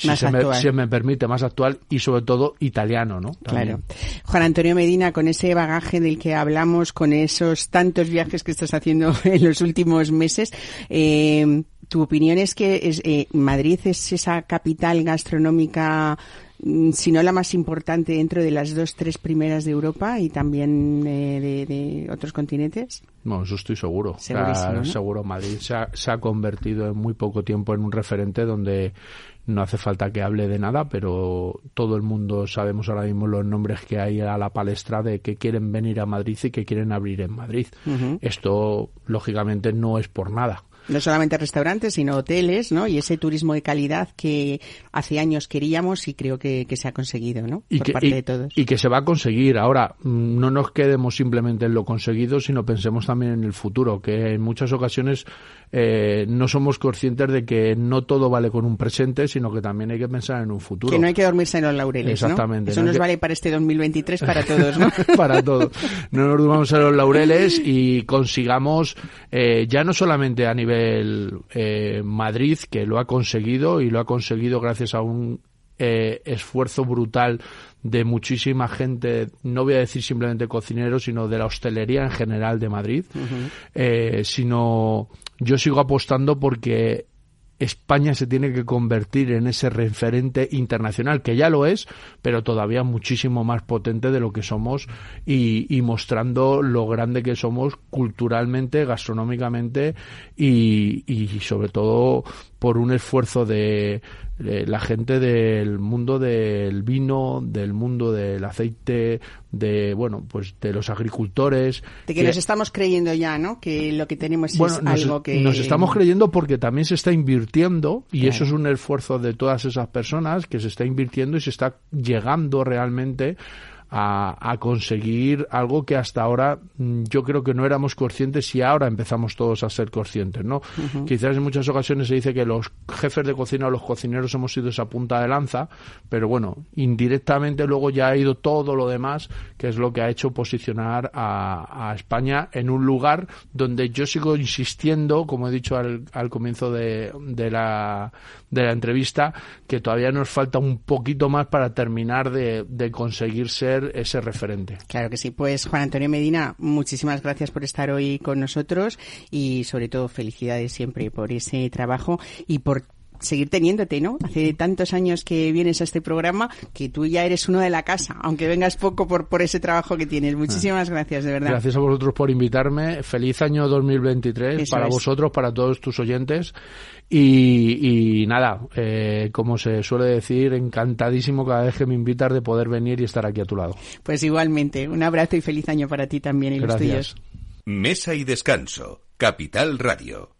si 0.00 0.16
se, 0.16 0.30
me, 0.30 0.54
si 0.54 0.70
me, 0.72 0.88
permite, 0.88 1.26
más 1.26 1.42
actual 1.42 1.78
y 1.90 1.98
sobre 1.98 2.22
todo 2.22 2.54
italiano, 2.60 3.20
¿no? 3.20 3.32
También. 3.42 3.82
Claro. 3.82 3.82
Juan 4.24 4.42
Antonio 4.44 4.74
Medina, 4.74 5.12
con 5.12 5.28
ese 5.28 5.54
bagaje 5.54 6.00
del 6.00 6.18
que 6.18 6.34
hablamos, 6.34 6.94
con 6.94 7.12
esos 7.12 7.68
tantos 7.68 8.08
viajes 8.08 8.42
que 8.42 8.52
estás 8.52 8.72
haciendo 8.72 9.12
en 9.24 9.44
los 9.44 9.60
últimos 9.60 10.10
meses, 10.10 10.52
eh, 10.88 11.64
¿tu 11.90 12.00
opinión 12.00 12.38
es 12.38 12.54
que 12.54 12.80
es, 12.84 13.02
eh, 13.04 13.26
Madrid 13.32 13.78
es 13.84 14.12
esa 14.12 14.40
capital 14.42 15.04
gastronómica 15.04 16.16
Mm, 16.62 16.90
si 16.92 17.10
no 17.10 17.22
la 17.22 17.32
más 17.32 17.54
importante 17.54 18.12
dentro 18.12 18.42
de 18.42 18.50
las 18.50 18.74
dos, 18.74 18.94
tres 18.94 19.16
primeras 19.16 19.64
de 19.64 19.70
Europa 19.70 20.20
y 20.20 20.28
también 20.28 21.02
eh, 21.06 21.40
de, 21.40 21.66
de, 21.66 22.12
otros 22.12 22.32
continentes? 22.32 23.02
No, 23.24 23.42
eso 23.42 23.54
estoy 23.54 23.76
seguro. 23.76 24.16
Segurísimo, 24.18 24.72
¿no? 24.72 24.84
Seguro. 24.84 25.24
Madrid 25.24 25.56
se 25.58 25.74
ha, 25.74 25.88
se 25.94 26.10
ha, 26.10 26.18
convertido 26.18 26.86
en 26.86 26.96
muy 26.96 27.14
poco 27.14 27.42
tiempo 27.42 27.74
en 27.74 27.80
un 27.82 27.92
referente 27.92 28.44
donde 28.44 28.92
no 29.46 29.62
hace 29.62 29.78
falta 29.78 30.10
que 30.10 30.22
hable 30.22 30.48
de 30.48 30.58
nada, 30.58 30.88
pero 30.88 31.60
todo 31.72 31.96
el 31.96 32.02
mundo 32.02 32.46
sabemos 32.46 32.88
ahora 32.88 33.02
mismo 33.02 33.26
los 33.26 33.44
nombres 33.44 33.80
que 33.86 33.98
hay 33.98 34.20
a 34.20 34.36
la 34.36 34.50
palestra 34.50 35.02
de 35.02 35.20
que 35.20 35.36
quieren 35.36 35.72
venir 35.72 36.00
a 36.00 36.06
Madrid 36.06 36.38
y 36.42 36.50
que 36.50 36.64
quieren 36.64 36.92
abrir 36.92 37.22
en 37.22 37.32
Madrid. 37.32 37.66
Uh 37.86 37.90
-huh. 37.90 38.18
Esto, 38.20 38.90
lógicamente, 39.06 39.72
no 39.72 39.98
es 39.98 40.08
por 40.08 40.30
nada. 40.30 40.64
No 40.90 41.00
solamente 41.00 41.38
restaurantes, 41.38 41.94
sino 41.94 42.16
hoteles, 42.16 42.72
¿no? 42.72 42.86
Y 42.86 42.98
ese 42.98 43.16
turismo 43.16 43.54
de 43.54 43.62
calidad 43.62 44.08
que 44.16 44.60
hace 44.92 45.18
años 45.20 45.46
queríamos 45.48 46.08
y 46.08 46.14
creo 46.14 46.38
que, 46.38 46.66
se 46.70 46.88
ha 46.88 46.92
conseguido, 46.92 47.46
¿no? 47.46 47.62
Y 47.68 47.78
Por 47.78 47.86
que, 47.86 47.92
parte 47.92 48.10
de 48.10 48.22
todos. 48.22 48.52
y 48.56 48.64
que 48.64 48.76
se 48.78 48.88
va 48.88 48.98
a 48.98 49.04
conseguir. 49.04 49.56
Ahora, 49.58 49.94
mm, 50.02 50.38
no 50.40 50.50
nos 50.50 50.72
quedemos 50.72 51.14
simplemente 51.16 51.66
en 51.66 51.74
lo 51.74 51.84
conseguido, 51.84 52.40
sino 52.40 52.64
pensemos 52.64 53.06
también 53.06 53.32
en 53.32 53.44
el 53.44 53.52
futuro, 53.52 54.00
que 54.00 54.34
en 54.34 54.40
muchas 54.40 54.72
ocasiones 54.72 55.24
eh, 55.72 56.24
no 56.28 56.48
somos 56.48 56.78
conscientes 56.78 57.30
de 57.30 57.44
que 57.44 57.76
no 57.76 58.02
todo 58.02 58.28
vale 58.28 58.50
con 58.50 58.64
un 58.64 58.76
presente, 58.76 59.28
sino 59.28 59.52
que 59.52 59.60
también 59.60 59.90
hay 59.92 59.98
que 59.98 60.08
pensar 60.08 60.42
en 60.42 60.50
un 60.50 60.60
futuro. 60.60 60.92
Que 60.92 60.98
no 60.98 61.06
hay 61.06 61.14
que 61.14 61.22
dormirse 61.22 61.58
en 61.58 61.64
los 61.64 61.74
laureles, 61.74 62.14
Exactamente. 62.14 62.70
¿no? 62.70 62.72
Eso 62.72 62.80
no 62.80 62.86
nos 62.86 62.94
que- 62.96 63.00
vale 63.00 63.18
para 63.18 63.32
este 63.32 63.50
2023 63.50 64.20
para 64.20 64.42
todos, 64.46 64.78
¿no? 64.78 64.88
para 65.16 65.42
todos. 65.42 65.70
No 66.10 66.26
nos 66.26 66.38
durmamos 66.38 66.72
en 66.72 66.80
los 66.80 66.96
laureles 66.96 67.60
y 67.64 68.02
consigamos, 68.02 68.96
eh, 69.30 69.66
ya 69.68 69.84
no 69.84 69.92
solamente 69.92 70.46
a 70.46 70.54
nivel 70.54 70.79
eh, 71.50 72.02
Madrid, 72.04 72.58
que 72.70 72.86
lo 72.86 72.98
ha 72.98 73.06
conseguido 73.06 73.80
y 73.80 73.90
lo 73.90 74.00
ha 74.00 74.04
conseguido 74.04 74.60
gracias 74.60 74.94
a 74.94 75.02
un 75.02 75.40
eh, 75.78 76.20
esfuerzo 76.26 76.84
brutal 76.84 77.40
de 77.82 78.04
muchísima 78.04 78.68
gente, 78.68 79.28
no 79.42 79.64
voy 79.64 79.74
a 79.74 79.78
decir 79.78 80.02
simplemente 80.02 80.46
cocineros, 80.46 81.04
sino 81.04 81.26
de 81.26 81.38
la 81.38 81.46
hostelería 81.46 82.04
en 82.04 82.10
general 82.10 82.58
de 82.58 82.68
Madrid, 82.68 83.04
eh, 83.74 84.20
sino 84.24 85.08
yo 85.38 85.56
sigo 85.56 85.80
apostando 85.80 86.38
porque 86.38 87.06
España 87.60 88.14
se 88.14 88.26
tiene 88.26 88.52
que 88.52 88.64
convertir 88.64 89.30
en 89.32 89.46
ese 89.46 89.68
referente 89.70 90.48
internacional, 90.50 91.22
que 91.22 91.36
ya 91.36 91.50
lo 91.50 91.66
es, 91.66 91.86
pero 92.22 92.42
todavía 92.42 92.82
muchísimo 92.82 93.44
más 93.44 93.62
potente 93.62 94.10
de 94.10 94.18
lo 94.18 94.32
que 94.32 94.42
somos 94.42 94.88
y, 95.26 95.80
mostrando 95.82 96.62
lo 96.62 96.86
grande 96.86 97.22
que 97.22 97.36
somos 97.36 97.76
culturalmente, 97.90 98.84
gastronómicamente 98.84 99.94
y, 100.36 101.04
y 101.06 101.40
sobre 101.40 101.68
todo 101.68 102.24
por 102.58 102.78
un 102.78 102.92
esfuerzo 102.92 103.44
de, 103.44 104.00
de 104.40 104.66
la 104.66 104.80
gente 104.80 105.20
del 105.20 105.78
mundo 105.78 106.18
del 106.18 106.82
vino, 106.82 107.40
del 107.44 107.72
mundo 107.72 108.12
del 108.12 108.44
aceite, 108.44 109.20
de 109.52 109.94
bueno, 109.94 110.24
pues 110.28 110.54
de 110.60 110.72
los 110.72 110.90
agricultores. 110.90 111.82
De 112.06 112.14
que 112.14 112.22
nos 112.24 112.36
estamos 112.36 112.70
creyendo 112.70 113.12
ya, 113.12 113.38
¿no? 113.38 113.60
Que 113.60 113.92
lo 113.92 114.08
que 114.08 114.16
tenemos 114.16 114.56
Bueno, 114.56 114.76
es 114.76 114.82
nos, 114.82 115.02
algo 115.02 115.22
que... 115.22 115.40
nos 115.40 115.58
estamos 115.58 115.92
creyendo 115.92 116.30
porque 116.30 116.58
también 116.58 116.84
se 116.84 116.94
está 116.94 117.12
invirtiendo 117.12 118.04
y 118.10 118.20
Claro. 118.20 118.34
eso 118.34 118.44
es 118.44 118.52
un 118.52 118.66
esfuerzo 118.66 119.18
de 119.18 119.34
todas 119.34 119.64
esas 119.64 119.88
personas 119.88 120.46
que 120.46 120.58
se 120.60 120.68
está 120.68 120.84
invirtiendo 120.84 121.36
y 121.36 121.40
se 121.40 121.50
está 121.50 121.76
llegando 121.92 122.64
realmente 122.64 123.36
a, 123.90 124.36
a 124.40 124.56
conseguir 124.58 125.46
algo 125.50 125.84
que 125.84 125.96
hasta 125.96 126.22
ahora 126.22 126.58
mm, 126.78 127.04
yo 127.04 127.22
creo 127.22 127.42
que 127.42 127.54
no 127.54 127.66
éramos 127.66 127.94
conscientes 127.94 128.54
y 128.54 128.62
ahora 128.62 128.86
empezamos 128.86 129.36
todos 129.36 129.64
a 129.64 129.70
ser 129.70 129.90
conscientes, 129.90 130.44
¿no? 130.44 130.62
Quizás 131.06 131.36
en 131.36 131.42
muchas 131.42 131.68
ocasiones 131.68 132.08
se 132.08 132.14
dice 132.14 132.34
que 132.34 132.44
los 132.44 132.70
jefes 132.88 133.26
de 133.26 133.34
cocina 133.34 133.66
o 133.66 133.70
los 133.70 133.82
cocineros 133.82 134.34
hemos 134.34 134.52
sido 134.52 134.68
esa 134.68 134.86
punta 134.86 135.20
de 135.20 135.28
lanza, 135.28 135.68
pero 136.08 136.28
bueno, 136.28 136.56
indirectamente 136.76 137.66
luego 137.66 137.90
ya 137.90 138.08
ha 138.08 138.16
ido 138.16 138.36
todo 138.36 138.74
lo 138.74 138.88
demás, 138.88 139.28
que 139.56 139.68
es 139.68 139.76
lo 139.76 139.92
que 139.92 140.02
ha 140.02 140.08
hecho 140.08 140.30
posicionar 140.30 141.10
a, 141.12 141.90
a 141.90 141.94
España 141.94 142.48
en 142.52 142.70
un 142.70 142.86
lugar 142.86 143.26
donde 143.52 143.90
yo 143.90 144.06
sigo 144.06 144.36
insistiendo, 144.36 145.26
como 145.26 145.48
he 145.48 145.50
dicho 145.50 145.76
al, 145.76 146.04
al 146.12 146.30
comienzo 146.30 146.70
de, 146.72 147.12
de, 147.20 147.50
la, 147.50 148.12
de 148.50 148.62
la 148.62 148.72
entrevista, 148.72 149.32
que 149.66 149.80
todavía 149.80 150.12
nos 150.12 150.28
falta 150.28 150.58
un 150.58 150.78
poquito 150.78 151.28
más 151.28 151.46
para 151.46 151.74
terminar 151.74 152.30
de, 152.30 152.64
de 152.68 152.90
conseguir 152.90 153.48
ser 153.48 153.79
ese 153.94 154.20
referente. 154.20 154.78
Claro 154.86 155.10
que 155.10 155.16
sí. 155.16 155.30
Pues 155.30 155.66
Juan 155.66 155.82
Antonio 155.82 156.08
Medina, 156.08 156.54
muchísimas 156.58 157.22
gracias 157.22 157.50
por 157.50 157.64
estar 157.64 157.90
hoy 157.90 158.18
con 158.18 158.40
nosotros 158.40 158.98
y 159.30 159.64
sobre 159.64 159.88
todo 159.88 160.08
felicidades 160.08 160.72
siempre 160.72 161.10
por 161.10 161.32
ese 161.32 161.68
trabajo 161.70 162.20
y 162.46 162.60
por 162.60 162.84
seguir 163.20 163.48
teniéndote, 163.50 164.00
¿no? 164.00 164.18
Hace 164.22 164.52
tantos 164.54 164.92
años 164.92 165.24
que 165.24 165.52
vienes 165.52 165.80
a 165.80 165.84
este 165.84 166.00
programa 166.00 166.50
que 166.72 166.88
tú 166.88 167.06
ya 167.06 167.24
eres 167.24 167.48
uno 167.48 167.60
de 167.60 167.70
la 167.70 167.82
casa, 167.82 168.16
aunque 168.22 168.48
vengas 168.48 168.76
poco 168.76 169.06
por, 169.06 169.28
por 169.28 169.42
ese 169.42 169.60
trabajo 169.60 169.96
que 169.96 170.06
tienes. 170.06 170.34
Muchísimas 170.36 170.90
gracias, 170.90 171.24
de 171.24 171.32
verdad. 171.32 171.50
Gracias 171.50 171.76
a 171.76 171.80
vosotros 171.80 172.14
por 172.14 172.30
invitarme. 172.30 173.02
Feliz 173.02 173.40
año 173.42 173.68
2023 173.68 174.62
Eso 174.62 174.70
para 174.70 174.88
es. 174.88 174.94
vosotros, 174.94 175.30
para 175.32 175.52
todos 175.52 175.80
tus 175.80 175.98
oyentes. 176.00 176.52
Y, 177.08 178.22
y 178.22 178.26
nada, 178.26 178.60
eh, 178.76 179.30
como 179.32 179.58
se 179.58 179.82
suele 179.82 180.06
decir, 180.06 180.52
encantadísimo 180.54 181.44
cada 181.44 181.64
vez 181.64 181.76
que 181.76 181.86
me 181.86 181.94
invitas 181.94 182.32
de 182.32 182.40
poder 182.40 182.68
venir 182.68 183.00
y 183.00 183.04
estar 183.04 183.26
aquí 183.26 183.40
a 183.40 183.44
tu 183.44 183.56
lado. 183.56 183.74
Pues 184.02 184.22
igualmente, 184.22 184.88
un 184.88 185.02
abrazo 185.02 185.36
y 185.36 185.40
feliz 185.40 185.68
año 185.68 185.88
para 185.88 186.06
ti 186.06 186.20
también 186.20 186.52
y 186.54 186.60
los 186.60 186.68
Gracias. 186.68 187.14
tuyos. 187.14 187.16
Mesa 187.64 188.14
y 188.14 188.24
descanso. 188.24 189.02
Capital 189.16 189.78
Radio. 189.78 190.39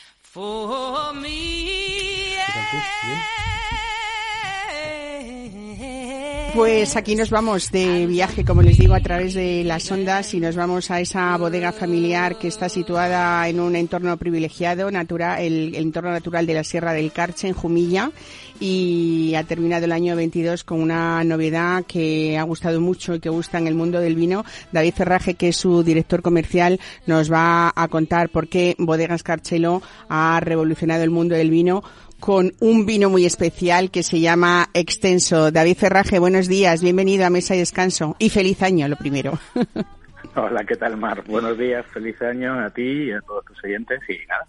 for 0.33 1.13
me. 1.13 2.37
Pues 6.53 6.97
aquí 6.97 7.15
nos 7.15 7.29
vamos 7.29 7.71
de 7.71 8.05
viaje, 8.07 8.43
como 8.43 8.61
les 8.61 8.77
digo, 8.77 8.93
a 8.93 8.99
través 8.99 9.33
de 9.33 9.63
las 9.63 9.89
ondas 9.89 10.33
y 10.33 10.41
nos 10.41 10.57
vamos 10.57 10.91
a 10.91 10.99
esa 10.99 11.37
bodega 11.37 11.71
familiar 11.71 12.37
que 12.37 12.49
está 12.49 12.67
situada 12.67 13.47
en 13.47 13.61
un 13.61 13.73
entorno 13.77 14.17
privilegiado, 14.17 14.91
natural, 14.91 15.41
el, 15.41 15.73
el 15.73 15.83
entorno 15.83 16.11
natural 16.11 16.45
de 16.45 16.53
la 16.53 16.65
Sierra 16.65 16.91
del 16.91 17.13
Carche, 17.13 17.47
en 17.47 17.53
Jumilla, 17.53 18.11
y 18.59 19.33
ha 19.35 19.45
terminado 19.45 19.85
el 19.85 19.93
año 19.93 20.15
22 20.17 20.65
con 20.65 20.81
una 20.81 21.23
novedad 21.23 21.85
que 21.85 22.37
ha 22.37 22.43
gustado 22.43 22.81
mucho 22.81 23.15
y 23.15 23.21
que 23.21 23.29
gusta 23.29 23.57
en 23.57 23.67
el 23.67 23.75
mundo 23.75 24.01
del 24.01 24.15
vino. 24.15 24.43
David 24.73 24.93
Ferraje, 24.93 25.35
que 25.35 25.49
es 25.49 25.55
su 25.55 25.83
director 25.83 26.21
comercial, 26.21 26.81
nos 27.05 27.31
va 27.31 27.71
a 27.73 27.87
contar 27.87 28.29
por 28.29 28.49
qué 28.49 28.75
Bodegas 28.77 29.23
Carchelo 29.23 29.81
ha 30.09 30.39
revolucionado 30.41 31.03
el 31.03 31.11
mundo 31.11 31.33
del 31.33 31.49
vino 31.49 31.81
con 32.21 32.53
un 32.59 32.85
vino 32.85 33.09
muy 33.09 33.25
especial 33.25 33.91
que 33.91 34.03
se 34.03 34.21
llama 34.21 34.69
Extenso. 34.73 35.51
David 35.51 35.75
Ferraje, 35.75 36.19
buenos 36.19 36.47
días, 36.47 36.81
bienvenido 36.81 37.25
a 37.25 37.29
Mesa 37.29 37.55
y 37.55 37.59
Descanso 37.59 38.15
y 38.19 38.29
feliz 38.29 38.61
año, 38.61 38.87
lo 38.87 38.95
primero. 38.95 39.33
Hola, 40.35 40.63
¿qué 40.63 40.75
tal, 40.75 40.95
Mar? 40.97 41.23
Buenos 41.25 41.57
días, 41.57 41.85
feliz 41.87 42.21
año 42.21 42.57
a 42.57 42.69
ti 42.69 43.07
y 43.07 43.11
a 43.11 43.19
todos 43.21 43.43
tus 43.45 43.61
oyentes 43.63 43.99
y 44.07 44.25
nada, 44.27 44.45